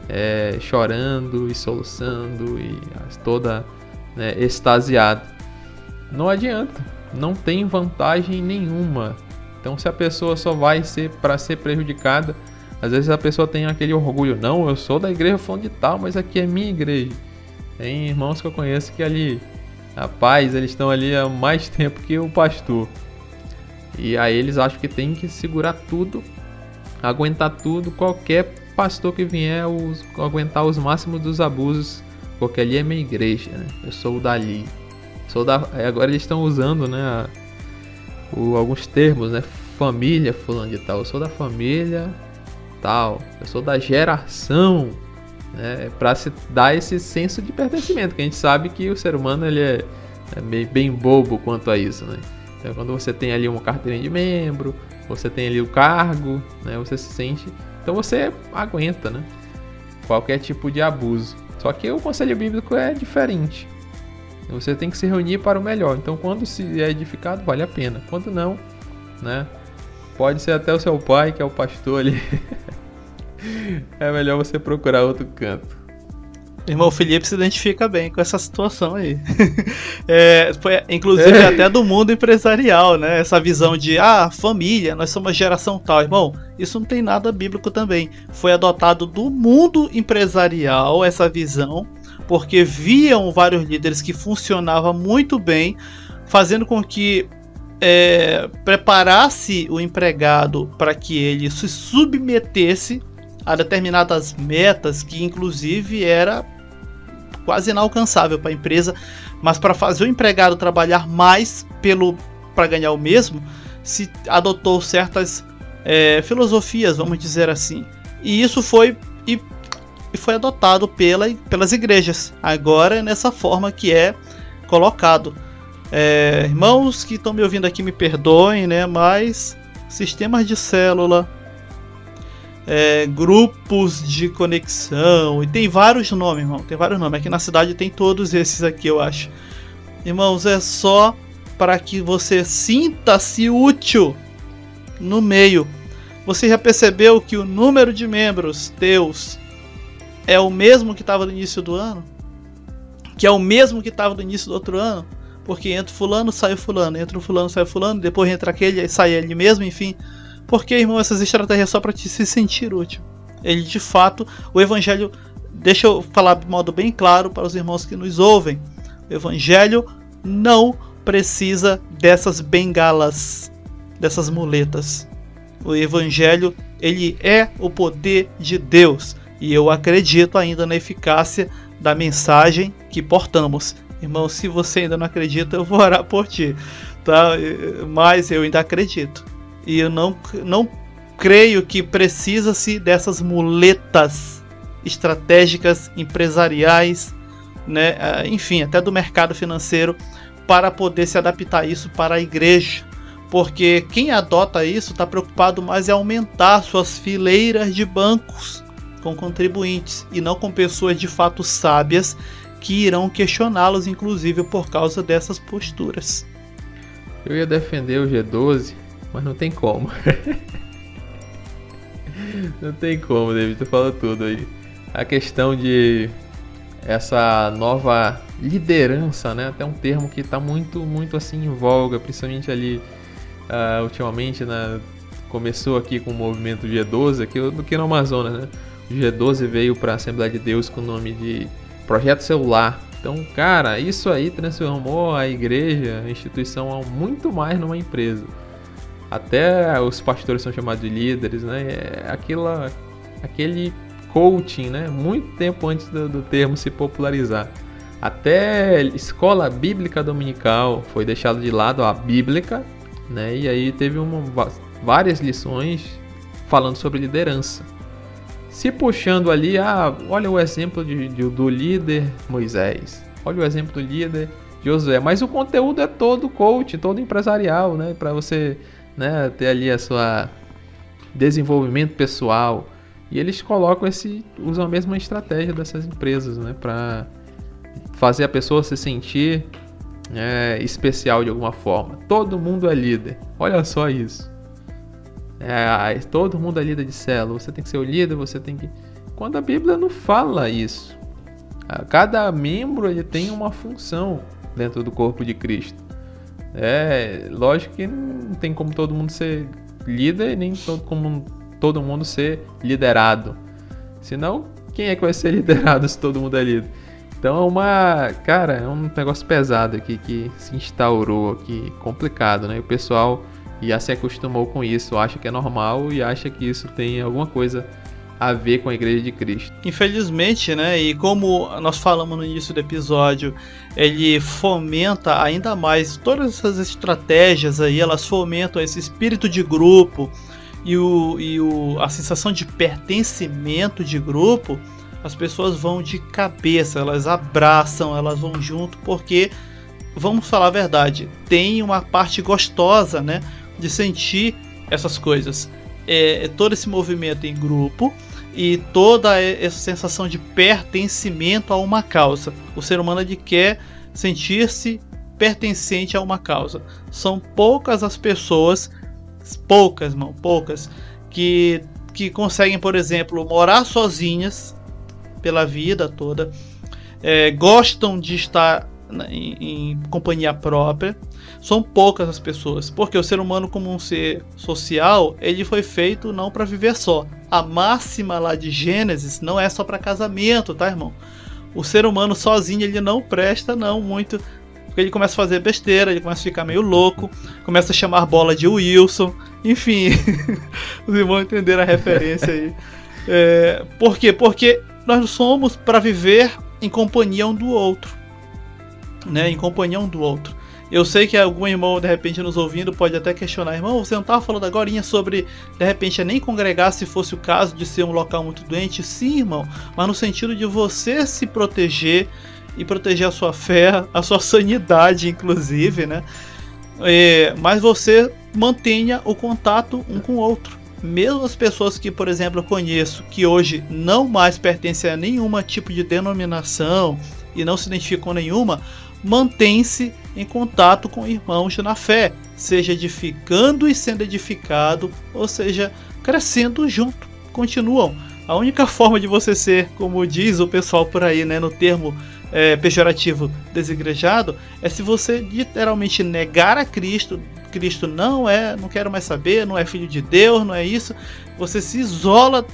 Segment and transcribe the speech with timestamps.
[0.10, 2.80] é, chorando e soluçando e
[3.24, 3.66] toda
[4.16, 5.35] né, extasiada.
[6.12, 6.82] Não adianta,
[7.14, 9.16] não tem vantagem nenhuma.
[9.60, 12.36] Então, se a pessoa só vai ser para ser prejudicada,
[12.82, 16.16] às vezes a pessoa tem aquele orgulho, não, eu sou da igreja falando tal, mas
[16.16, 17.12] aqui é minha igreja.
[17.78, 19.42] Tem irmãos que eu conheço que ali,
[19.96, 22.88] rapaz, eles estão ali há mais tempo que o pastor.
[23.98, 26.24] E aí eles acham que tem que segurar tudo,
[27.02, 32.04] aguentar tudo, qualquer pastor que vier os, aguentar os máximos dos abusos,
[32.38, 33.66] porque ali é minha igreja, né?
[33.84, 34.66] Eu sou dali.
[35.44, 37.28] Da, agora eles estão usando, né,
[38.32, 39.44] o, alguns termos, né?
[39.78, 41.00] Família fulano de tal.
[41.00, 42.10] Eu sou da família
[42.82, 44.92] tal, eu sou da geração,
[45.56, 49.16] né, para se dar esse senso de pertencimento, que a gente sabe que o ser
[49.16, 49.84] humano ele é,
[50.36, 52.20] é bem, bem, bobo quanto a isso, né?
[52.60, 54.76] Então quando você tem ali uma carteirinha de membro,
[55.10, 57.48] você tem ali o cargo, né, você se sente,
[57.82, 59.24] então você aguenta, né?
[60.06, 61.36] Qualquer tipo de abuso.
[61.58, 63.68] Só que o conselho bíblico é diferente.
[64.50, 65.98] Você tem que se reunir para o melhor.
[65.98, 68.02] Então, quando se é edificado, vale a pena.
[68.10, 68.58] Quando não,
[69.22, 69.48] né?
[70.18, 72.22] Pode ser até o seu pai, que é o pastor ali.
[74.00, 75.86] é melhor você procurar outro canto.
[76.68, 79.20] Irmão Felipe se identifica bem com essa situação aí.
[80.08, 81.46] é, foi, inclusive é.
[81.46, 83.20] até do mundo empresarial, né?
[83.20, 86.02] Essa visão de ah, família, nós somos geração tal.
[86.02, 88.10] Irmão, isso não tem nada bíblico também.
[88.30, 91.86] Foi adotado do mundo empresarial essa visão,
[92.28, 95.78] porque viam vários líderes que funcionava muito bem,
[96.26, 97.28] fazendo com que
[97.80, 103.02] é, preparasse o empregado para que ele se submetesse
[103.46, 106.44] a determinadas metas que inclusive era
[107.46, 108.96] quase inalcançável para a empresa,
[109.42, 112.18] mas para fazer o empregado trabalhar mais pelo
[112.56, 113.44] para ganhar o mesmo,
[113.84, 115.46] se adotou certas
[115.84, 117.86] é, filosofias, vamos dizer assim.
[118.24, 118.98] E isso foi
[119.28, 119.40] e,
[120.16, 122.34] e foi adotado pela, pelas igrejas.
[122.42, 124.16] Agora é nessa forma que é
[124.68, 125.36] colocado.
[125.92, 128.86] É, irmãos que estão me ouvindo aqui me perdoem, né?
[128.86, 129.56] Mas
[129.88, 131.30] sistemas de célula,
[132.66, 136.60] é, grupos de conexão e tem vários nomes, irmão.
[136.60, 137.20] Tem vários nomes.
[137.20, 139.30] Aqui na cidade tem todos esses aqui, eu acho.
[140.06, 141.16] Irmãos, é só
[141.58, 144.16] para que você sinta-se útil
[145.00, 145.68] no meio.
[146.26, 149.38] Você já percebeu que o número de membros teus
[150.28, 152.04] é o mesmo que estava no início do ano?
[153.18, 155.06] Que é o mesmo que estava no início do outro ano?
[155.44, 159.64] Porque entra fulano, sai fulano, entra fulano, sai fulano, depois entra aquele, sai ele mesmo,
[159.64, 159.96] enfim.
[160.48, 163.02] Porque, irmão, essas estratégias só para te se sentir útil.
[163.44, 165.12] Ele, de fato, o evangelho,
[165.54, 168.60] deixa eu falar de modo bem claro para os irmãos que nos ouvem.
[169.10, 169.86] O evangelho
[170.24, 173.52] não precisa dessas bengalas,
[174.00, 175.08] dessas muletas.
[175.64, 181.94] O evangelho, ele é o poder de Deus, e eu acredito ainda na eficácia da
[181.94, 183.76] mensagem que portamos.
[184.02, 186.56] Irmão, se você ainda não acredita, eu vou orar por ti,
[187.04, 187.32] tá?
[187.88, 189.26] Mas eu ainda acredito.
[189.66, 190.70] E eu não, não
[191.18, 194.44] creio que precisa-se dessas muletas
[194.86, 197.14] estratégicas, empresariais,
[197.68, 199.96] né, ah, enfim, até do mercado financeiro,
[200.46, 202.86] para poder se adaptar isso para a igreja.
[203.32, 208.64] Porque quem adota isso está preocupado mais em aumentar suas fileiras de bancos
[209.06, 212.18] com contribuintes e não com pessoas de fato sábias
[212.60, 216.26] que irão questioná-los, inclusive por causa dessas posturas.
[217.24, 218.74] Eu ia defender o G12,
[219.14, 219.92] mas não tem como.
[222.60, 224.48] não tem como, David, tu fala tudo aí.
[224.92, 226.10] A questão de
[226.84, 229.50] essa nova liderança, né?
[229.50, 234.80] Até um termo que está muito, muito assim em voga, principalmente ali uh, ultimamente, né?
[235.30, 238.50] Começou aqui com o movimento G12 aqui, aqui no Amazonas, né?
[238.90, 241.48] O G12 veio para a Assembleia de Deus com o nome de
[241.88, 242.80] Projeto Celular.
[243.00, 248.26] Então, cara, isso aí transformou a igreja, a instituição, muito mais numa empresa.
[249.10, 251.68] Até os pastores são chamados de líderes, né?
[251.68, 252.72] É aquela,
[253.22, 253.72] aquele
[254.12, 254.88] coaching, né?
[254.88, 257.50] Muito tempo antes do, do termo se popularizar.
[258.02, 262.66] Até escola bíblica dominical foi deixado de lado a bíblica,
[263.10, 263.36] né?
[263.36, 264.24] E aí teve uma,
[264.84, 266.00] várias lições
[266.48, 267.64] falando sobre liderança.
[268.56, 273.74] Se puxando ali, ah, olha o exemplo de, de, do líder Moisés, olha o exemplo
[273.74, 274.30] do líder
[274.64, 277.94] Josué, mas o conteúdo é todo coach, todo empresarial, né?
[277.94, 278.58] Para você
[278.96, 280.30] né, ter ali a sua
[281.14, 282.66] desenvolvimento pessoal.
[283.12, 287.06] E eles colocam esse, usam a mesma estratégia dessas empresas, né, para
[287.96, 289.46] fazer a pessoa se sentir
[290.14, 292.00] é, especial de alguma forma.
[292.08, 293.18] Todo mundo é líder.
[293.38, 294.34] Olha só isso.
[295.48, 297.40] É, todo mundo é líder de célula.
[297.40, 298.68] Você tem que ser o líder, você tem que.
[299.16, 300.98] Quando a Bíblia não fala isso.
[301.90, 304.22] Cada membro ele tem uma função
[304.56, 305.84] dentro do corpo de Cristo.
[306.54, 309.48] É, lógico que não tem como todo mundo ser
[309.86, 311.26] líder, nem todo, como
[311.60, 313.38] todo mundo ser liderado.
[314.02, 316.70] Senão, quem é que vai ser liderado se todo mundo é líder?
[317.20, 318.10] Então é uma.
[318.24, 322.58] Cara, é um negócio pesado aqui que se instaurou aqui, complicado, né?
[322.58, 323.24] E o pessoal
[323.68, 327.28] já se acostumou com isso, acha que é normal e acha que isso tem alguma
[327.28, 327.66] coisa
[328.20, 329.54] a ver com a Igreja de Cristo.
[329.66, 330.80] Infelizmente, né?
[330.80, 333.36] E como nós falamos no início do episódio,
[333.76, 340.10] ele fomenta ainda mais todas essas estratégias aí, elas fomentam esse espírito de grupo
[340.64, 344.60] e, o, e o, a sensação de pertencimento de grupo.
[345.04, 349.30] As pessoas vão de cabeça, elas abraçam, elas vão junto, porque
[349.96, 353.22] vamos falar a verdade, tem uma parte gostosa, né,
[353.60, 354.36] de sentir
[354.70, 355.50] essas coisas
[355.88, 357.94] é, todo esse movimento em grupo
[358.34, 362.34] e toda essa sensação de pertencimento a uma causa.
[362.56, 363.60] O ser humano quer
[363.94, 364.80] sentir-se
[365.18, 366.62] pertencente a uma causa.
[366.92, 368.70] São poucas as pessoas,
[369.48, 370.70] poucas, não, poucas,
[371.10, 371.62] que,
[371.94, 374.54] que conseguem, por exemplo, morar sozinhas
[375.22, 376.30] pela vida toda,
[377.02, 378.70] é, gostam de estar
[379.10, 380.96] em, em companhia própria,
[381.42, 386.12] são poucas as pessoas, porque o ser humano como um ser social, ele foi feito
[386.12, 387.06] não para viver só.
[387.30, 390.94] A máxima lá de Gênesis não é só para casamento, tá, irmão?
[391.54, 394.20] O ser humano sozinho ele não presta não muito,
[394.66, 397.10] porque ele começa a fazer besteira, ele começa a ficar meio louco,
[397.46, 399.90] começa a chamar bola de Wilson, enfim,
[400.86, 402.54] os irmãos entenderam a referência aí.
[403.08, 404.12] É, por quê?
[404.12, 406.32] Porque nós somos para viver
[406.62, 407.96] em companhia um do outro,
[409.06, 409.30] né?
[409.30, 410.36] Em companhia um do outro.
[410.72, 414.02] Eu sei que algum irmão, de repente, nos ouvindo, pode até questionar: irmão, você não
[414.02, 415.28] estava falando agora sobre,
[415.58, 418.82] de repente, nem congregar se fosse o caso de ser um local muito doente?
[418.82, 419.48] Sim, irmão,
[419.78, 422.08] mas no sentido de você se proteger
[422.58, 426.04] e proteger a sua fé, a sua sanidade, inclusive, né?
[426.80, 430.58] É, mas você mantenha o contato um com o outro.
[430.82, 435.42] Mesmo as pessoas que, por exemplo, eu conheço que hoje não mais pertencem a nenhuma
[435.42, 437.00] tipo de denominação
[437.36, 438.62] e não se identificam com nenhuma,
[439.06, 445.72] mantém-se em contato com irmãos na fé, seja edificando e sendo edificado, ou seja,
[446.04, 447.08] crescendo junto.
[447.32, 447.96] Continuam.
[448.28, 451.96] A única forma de você ser, como diz o pessoal por aí, né, no termo
[452.32, 458.90] é, pejorativo desigrejado, é se você literalmente negar a Cristo, Cristo não é, não quero
[458.90, 460.96] mais saber, não é filho de Deus, não é isso,
[461.38, 462.46] você se isola,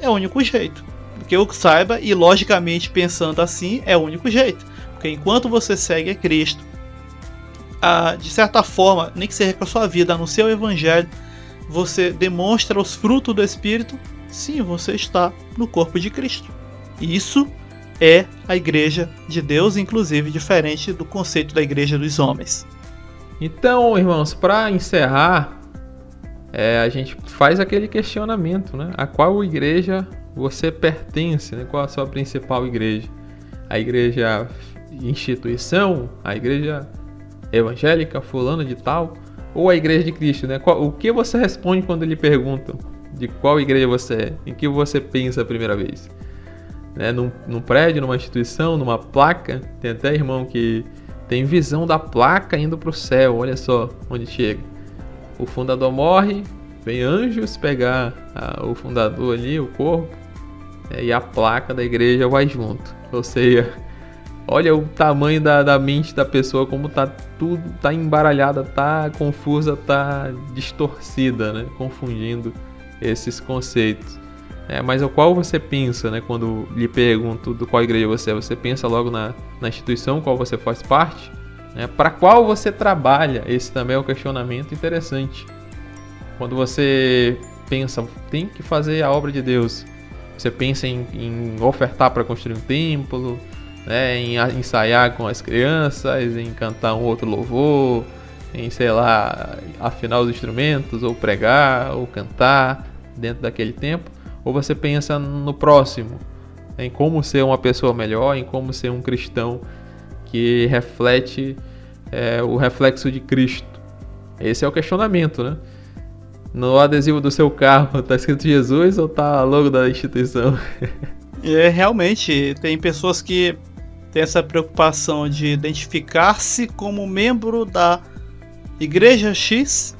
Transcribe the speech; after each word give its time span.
é 0.00 0.08
o 0.08 0.12
único 0.12 0.42
jeito. 0.42 0.84
Que 1.26 1.36
eu 1.36 1.46
saiba, 1.52 2.00
e 2.00 2.14
logicamente 2.14 2.88
pensando 2.88 3.42
assim, 3.42 3.82
é 3.84 3.96
o 3.96 4.00
único 4.00 4.30
jeito. 4.30 4.64
Porque 4.98 5.10
enquanto 5.10 5.48
você 5.48 5.76
segue 5.76 6.10
a 6.10 6.14
Cristo, 6.16 6.60
a, 7.80 8.16
de 8.16 8.28
certa 8.28 8.64
forma, 8.64 9.12
nem 9.14 9.28
que 9.28 9.34
seja 9.34 9.52
com 9.52 9.62
a 9.62 9.66
sua 9.66 9.86
vida, 9.86 10.18
no 10.18 10.26
seu 10.26 10.50
evangelho, 10.50 11.08
você 11.68 12.10
demonstra 12.10 12.80
os 12.80 12.96
frutos 12.96 13.32
do 13.32 13.40
Espírito, 13.40 13.96
sim, 14.28 14.60
você 14.60 14.96
está 14.96 15.32
no 15.56 15.68
corpo 15.68 16.00
de 16.00 16.10
Cristo. 16.10 16.50
Isso 17.00 17.46
é 18.00 18.24
a 18.48 18.56
igreja 18.56 19.08
de 19.28 19.40
Deus, 19.40 19.76
inclusive 19.76 20.32
diferente 20.32 20.92
do 20.92 21.04
conceito 21.04 21.54
da 21.54 21.62
igreja 21.62 21.96
dos 21.96 22.18
homens. 22.18 22.66
Então, 23.40 23.96
irmãos, 23.96 24.34
para 24.34 24.68
encerrar, 24.68 25.60
é, 26.52 26.80
a 26.80 26.88
gente 26.88 27.16
faz 27.24 27.60
aquele 27.60 27.86
questionamento, 27.86 28.76
né? 28.76 28.90
A 28.96 29.06
qual 29.06 29.44
igreja 29.44 30.08
você 30.34 30.72
pertence, 30.72 31.54
né? 31.54 31.64
Qual 31.70 31.84
a 31.84 31.86
sua 31.86 32.04
principal 32.04 32.66
igreja? 32.66 33.08
A 33.70 33.78
igreja 33.78 34.48
instituição, 35.02 36.08
a 36.24 36.34
igreja 36.34 36.88
evangélica, 37.52 38.20
fulano 38.20 38.64
de 38.64 38.74
tal, 38.74 39.14
ou 39.54 39.70
a 39.70 39.76
igreja 39.76 40.04
de 40.04 40.12
Cristo, 40.12 40.46
né? 40.46 40.60
o 40.64 40.92
que 40.92 41.10
você 41.10 41.38
responde 41.38 41.82
quando 41.82 42.04
lhe 42.04 42.16
perguntam 42.16 42.78
de 43.14 43.28
qual 43.28 43.60
igreja 43.60 43.86
você 43.86 44.14
é? 44.14 44.32
Em 44.46 44.54
que 44.54 44.68
você 44.68 45.00
pensa 45.00 45.42
a 45.42 45.44
primeira 45.44 45.76
vez? 45.76 46.08
Né? 46.94 47.12
Num, 47.12 47.30
num 47.46 47.60
prédio, 47.60 48.00
numa 48.00 48.16
instituição, 48.16 48.76
numa 48.76 48.98
placa? 48.98 49.60
Tem 49.80 49.90
até 49.90 50.14
irmão 50.14 50.44
que 50.44 50.84
tem 51.26 51.44
visão 51.44 51.86
da 51.86 51.98
placa 51.98 52.56
indo 52.56 52.78
para 52.78 52.90
o 52.90 52.92
céu, 52.92 53.36
olha 53.36 53.56
só 53.56 53.88
onde 54.08 54.26
chega. 54.26 54.60
O 55.38 55.46
fundador 55.46 55.92
morre, 55.92 56.42
vem 56.84 57.02
anjos 57.02 57.56
pegar 57.56 58.14
a, 58.34 58.64
o 58.66 58.74
fundador 58.74 59.34
ali, 59.34 59.58
o 59.60 59.66
corpo, 59.68 60.08
né? 60.90 61.04
e 61.04 61.12
a 61.12 61.20
placa 61.20 61.74
da 61.74 61.82
igreja 61.84 62.28
vai 62.28 62.48
junto. 62.48 62.94
Ou 63.12 63.22
seja, 63.22 63.72
Olha 64.50 64.74
o 64.74 64.82
tamanho 64.82 65.40
da, 65.42 65.62
da 65.62 65.78
mente 65.78 66.14
da 66.14 66.24
pessoa, 66.24 66.66
como 66.66 66.88
tá 66.88 67.06
tudo, 67.38 67.62
tá 67.82 67.92
embaralhada, 67.92 68.64
tá 68.64 69.10
confusa, 69.18 69.76
tá 69.76 70.30
distorcida, 70.54 71.52
né? 71.52 71.66
Confundindo 71.76 72.54
esses 73.00 73.38
conceitos. 73.40 74.18
É, 74.66 74.80
mas 74.80 75.02
o 75.02 75.08
qual 75.08 75.34
você 75.34 75.58
pensa, 75.58 76.10
né? 76.10 76.22
Quando 76.26 76.66
lhe 76.74 76.88
pergunto 76.88 77.52
do 77.52 77.66
qual 77.66 77.82
igreja 77.82 78.06
você 78.06 78.30
é, 78.30 78.34
você 78.34 78.56
pensa 78.56 78.88
logo 78.88 79.10
na, 79.10 79.34
na 79.60 79.68
instituição 79.68 80.20
qual 80.22 80.36
você 80.36 80.56
faz 80.56 80.82
parte? 80.82 81.30
Né? 81.74 81.86
Para 81.86 82.10
qual 82.10 82.46
você 82.46 82.72
trabalha? 82.72 83.44
Esse 83.46 83.70
também 83.70 83.96
é 83.96 83.98
um 83.98 84.02
questionamento 84.02 84.72
interessante. 84.72 85.46
Quando 86.38 86.56
você 86.56 87.36
pensa, 87.68 88.06
tem 88.30 88.46
que 88.46 88.62
fazer 88.62 89.02
a 89.02 89.10
obra 89.10 89.30
de 89.30 89.42
Deus. 89.42 89.84
Você 90.38 90.50
pensa 90.50 90.86
em, 90.86 91.06
em 91.12 91.56
ofertar 91.60 92.10
para 92.12 92.24
construir 92.24 92.54
um 92.54 92.60
templo, 92.60 93.38
né, 93.88 94.18
em 94.18 94.36
ensaiar 94.58 95.16
com 95.16 95.26
as 95.26 95.40
crianças, 95.40 96.36
em 96.36 96.52
cantar 96.52 96.94
um 96.94 97.02
outro 97.04 97.26
louvor, 97.26 98.04
em 98.52 98.68
sei 98.68 98.90
lá, 98.90 99.56
afinar 99.80 100.20
os 100.20 100.28
instrumentos, 100.28 101.02
ou 101.02 101.14
pregar, 101.14 101.94
ou 101.94 102.06
cantar 102.06 102.86
dentro 103.16 103.42
daquele 103.42 103.72
tempo, 103.72 104.10
ou 104.44 104.52
você 104.52 104.74
pensa 104.74 105.18
no 105.18 105.54
próximo, 105.54 106.18
em 106.76 106.90
como 106.90 107.24
ser 107.24 107.42
uma 107.42 107.56
pessoa 107.56 107.94
melhor, 107.94 108.36
em 108.36 108.44
como 108.44 108.74
ser 108.74 108.90
um 108.90 109.00
cristão 109.00 109.62
que 110.26 110.66
reflete 110.66 111.56
é, 112.12 112.42
o 112.42 112.56
reflexo 112.56 113.10
de 113.10 113.20
Cristo. 113.20 113.80
Esse 114.38 114.66
é 114.66 114.68
o 114.68 114.72
questionamento, 114.72 115.42
né? 115.42 115.56
No 116.52 116.78
adesivo 116.78 117.22
do 117.22 117.30
seu 117.30 117.50
carro 117.50 118.00
tá 118.04 118.16
escrito 118.16 118.42
Jesus 118.42 118.98
ou 118.98 119.08
tá 119.08 119.42
logo 119.44 119.70
da 119.70 119.88
instituição? 119.88 120.58
É, 121.42 121.68
realmente, 121.68 122.56
tem 122.60 122.76
pessoas 122.76 123.22
que 123.22 123.56
tem 124.12 124.22
essa 124.22 124.42
preocupação 124.42 125.28
de 125.28 125.46
identificar-se 125.46 126.66
como 126.66 127.06
membro 127.06 127.64
da 127.64 128.00
Igreja 128.80 129.34
X 129.34 129.96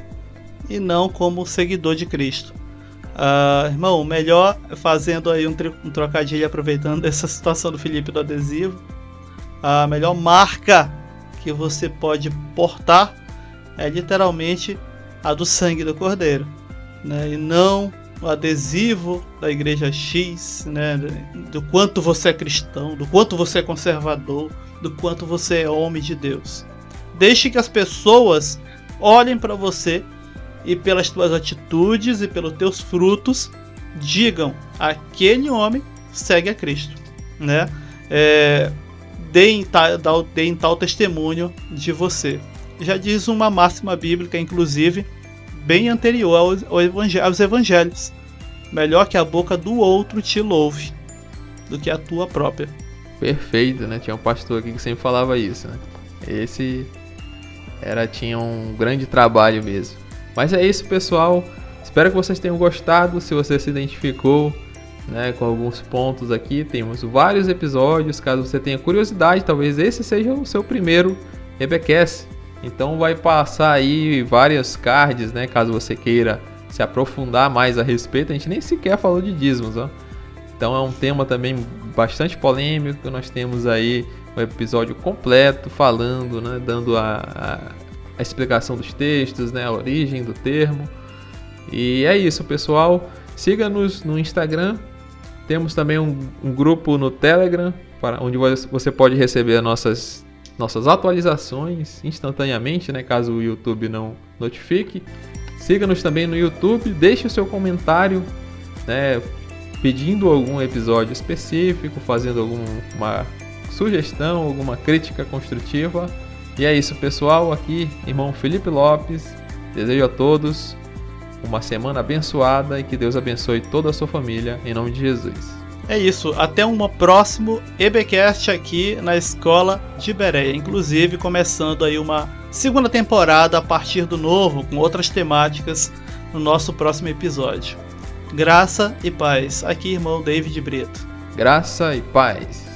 e 0.68 0.78
não 0.78 1.08
como 1.08 1.46
seguidor 1.46 1.94
de 1.94 2.06
Cristo. 2.06 2.54
Uh, 3.14 3.66
irmão, 3.66 4.04
melhor 4.04 4.56
fazendo 4.76 5.30
aí 5.30 5.46
um, 5.46 5.56
um, 5.84 5.90
trocadilho 5.90 6.46
aproveitando 6.46 7.04
essa 7.06 7.26
situação 7.26 7.72
do 7.72 7.78
Felipe 7.78 8.12
do 8.12 8.20
adesivo. 8.20 8.80
A 9.62 9.86
melhor 9.88 10.14
marca 10.14 10.90
que 11.42 11.52
você 11.52 11.88
pode 11.88 12.30
portar 12.54 13.12
é 13.76 13.88
literalmente 13.88 14.78
a 15.22 15.34
do 15.34 15.44
sangue 15.44 15.82
do 15.82 15.94
Cordeiro, 15.94 16.46
né? 17.04 17.30
E 17.30 17.36
não 17.36 17.92
o 18.20 18.28
adesivo 18.28 19.24
da 19.40 19.50
igreja 19.50 19.92
X, 19.92 20.66
né, 20.66 20.96
do 21.50 21.62
quanto 21.62 22.02
você 22.02 22.30
é 22.30 22.32
cristão, 22.32 22.96
do 22.96 23.06
quanto 23.06 23.36
você 23.36 23.60
é 23.60 23.62
conservador, 23.62 24.50
do 24.82 24.90
quanto 24.92 25.24
você 25.24 25.62
é 25.62 25.70
homem 25.70 26.02
de 26.02 26.14
Deus. 26.14 26.66
Deixe 27.18 27.50
que 27.50 27.58
as 27.58 27.68
pessoas 27.68 28.60
olhem 29.00 29.38
para 29.38 29.54
você 29.54 30.02
e 30.64 30.74
pelas 30.74 31.10
tuas 31.10 31.32
atitudes 31.32 32.20
e 32.20 32.28
pelos 32.28 32.52
teus 32.54 32.80
frutos 32.80 33.50
digam 34.00 34.54
aquele 34.78 35.48
homem 35.50 35.82
segue 36.12 36.48
a 36.48 36.54
Cristo, 36.54 36.94
né? 37.38 37.68
É, 38.10 38.72
deem, 39.30 39.64
tal, 39.64 40.22
deem 40.22 40.54
tal 40.54 40.76
testemunho 40.76 41.52
de 41.70 41.92
você. 41.92 42.40
Já 42.80 42.96
diz 42.96 43.28
uma 43.28 43.50
máxima 43.50 43.96
bíblica, 43.96 44.38
inclusive, 44.38 45.04
bem 45.68 45.90
anterior 45.90 46.34
aos, 46.70 47.40
evangelhos. 47.40 48.10
Melhor 48.72 49.06
que 49.06 49.18
a 49.18 49.24
boca 49.24 49.54
do 49.54 49.76
outro 49.76 50.22
te 50.22 50.40
louve 50.40 50.94
do 51.68 51.78
que 51.78 51.90
a 51.90 51.98
tua 51.98 52.26
própria. 52.26 52.66
Perfeito, 53.20 53.86
né? 53.86 53.98
Tinha 53.98 54.16
um 54.16 54.18
pastor 54.18 54.60
aqui 54.60 54.72
que 54.72 54.80
sempre 54.80 55.02
falava 55.02 55.36
isso, 55.36 55.68
né? 55.68 55.78
Esse 56.26 56.86
era 57.82 58.06
tinha 58.06 58.38
um 58.38 58.74
grande 58.78 59.04
trabalho 59.04 59.62
mesmo. 59.62 59.98
Mas 60.34 60.54
é 60.54 60.64
isso, 60.64 60.86
pessoal. 60.86 61.44
Espero 61.84 62.08
que 62.08 62.16
vocês 62.16 62.38
tenham 62.38 62.56
gostado. 62.56 63.20
Se 63.20 63.34
você 63.34 63.58
se 63.58 63.68
identificou 63.68 64.54
né, 65.06 65.32
com 65.32 65.44
alguns 65.44 65.82
pontos 65.82 66.30
aqui, 66.30 66.64
temos 66.64 67.02
vários 67.02 67.46
episódios. 67.46 68.20
Caso 68.20 68.42
você 68.42 68.58
tenha 68.58 68.78
curiosidade, 68.78 69.44
talvez 69.44 69.78
esse 69.78 70.02
seja 70.02 70.32
o 70.32 70.46
seu 70.46 70.64
primeiro 70.64 71.14
Rebecast. 71.58 72.26
Então 72.62 72.98
vai 72.98 73.14
passar 73.14 73.72
aí 73.72 74.22
várias 74.22 74.76
cards, 74.76 75.32
né? 75.32 75.46
Caso 75.46 75.72
você 75.72 75.94
queira 75.94 76.40
se 76.68 76.82
aprofundar 76.82 77.48
mais 77.48 77.78
a 77.78 77.82
respeito, 77.82 78.30
a 78.30 78.34
gente 78.34 78.48
nem 78.48 78.60
sequer 78.60 78.98
falou 78.98 79.22
de 79.22 79.32
dízimos, 79.32 79.76
ó. 79.76 79.88
Então 80.56 80.74
é 80.74 80.80
um 80.80 80.92
tema 80.92 81.24
também 81.24 81.56
bastante 81.96 82.36
polêmico. 82.36 83.08
Nós 83.10 83.30
temos 83.30 83.66
aí 83.66 84.04
um 84.36 84.40
episódio 84.40 84.94
completo 84.94 85.70
falando, 85.70 86.40
né, 86.40 86.60
dando 86.64 86.96
a, 86.96 87.72
a, 88.18 88.22
explicação 88.22 88.76
dos 88.76 88.92
textos, 88.92 89.52
né, 89.52 89.64
a 89.64 89.70
origem 89.70 90.24
do 90.24 90.32
termo. 90.32 90.88
E 91.72 92.04
é 92.04 92.16
isso, 92.16 92.42
pessoal. 92.42 93.08
Siga-nos 93.36 94.02
no 94.02 94.18
Instagram. 94.18 94.76
Temos 95.46 95.74
também 95.74 95.98
um, 95.98 96.18
um 96.42 96.52
grupo 96.52 96.98
no 96.98 97.10
Telegram, 97.10 97.72
para, 98.00 98.22
onde 98.22 98.36
você 98.36 98.90
pode 98.90 99.14
receber 99.14 99.60
nossas 99.60 100.26
nossas 100.58 100.86
atualizações 100.86 102.04
instantaneamente, 102.04 102.90
né, 102.90 103.02
caso 103.02 103.32
o 103.32 103.42
YouTube 103.42 103.88
não 103.88 104.14
notifique. 104.38 105.02
Siga-nos 105.58 106.02
também 106.02 106.26
no 106.26 106.36
YouTube, 106.36 106.90
deixe 106.90 107.26
o 107.26 107.30
seu 107.30 107.46
comentário, 107.46 108.22
né, 108.86 109.22
pedindo 109.80 110.28
algum 110.28 110.60
episódio 110.60 111.12
específico, 111.12 112.00
fazendo 112.00 112.40
alguma 112.40 113.26
sugestão, 113.70 114.42
alguma 114.42 114.76
crítica 114.76 115.24
construtiva. 115.24 116.06
E 116.58 116.64
é 116.64 116.74
isso, 116.74 116.94
pessoal. 116.96 117.52
Aqui, 117.52 117.88
irmão 118.06 118.32
Felipe 118.32 118.68
Lopes. 118.68 119.32
Desejo 119.74 120.04
a 120.04 120.08
todos 120.08 120.76
uma 121.44 121.62
semana 121.62 122.00
abençoada 122.00 122.80
e 122.80 122.82
que 122.82 122.96
Deus 122.96 123.14
abençoe 123.14 123.60
toda 123.60 123.90
a 123.90 123.92
sua 123.92 124.08
família, 124.08 124.58
em 124.64 124.74
nome 124.74 124.90
de 124.90 125.00
Jesus. 125.00 125.67
É 125.88 125.98
isso, 125.98 126.34
até 126.36 126.66
um 126.66 126.76
próximo 126.86 127.62
EBcast 127.78 128.50
aqui 128.50 128.96
na 128.96 129.16
Escola 129.16 129.80
de 129.98 130.12
Bereia. 130.12 130.54
Inclusive, 130.54 131.16
começando 131.16 131.82
aí 131.82 131.98
uma 131.98 132.28
segunda 132.50 132.90
temporada 132.90 133.56
a 133.56 133.62
partir 133.62 134.04
do 134.04 134.18
novo, 134.18 134.64
com 134.64 134.76
outras 134.76 135.08
temáticas 135.08 135.90
no 136.32 136.38
nosso 136.38 136.74
próximo 136.74 137.08
episódio. 137.08 137.78
Graça 138.34 138.94
e 139.02 139.10
paz. 139.10 139.64
Aqui, 139.64 139.94
irmão 139.94 140.22
David 140.22 140.60
Brito. 140.60 141.08
Graça 141.34 141.96
e 141.96 142.02
paz. 142.02 142.67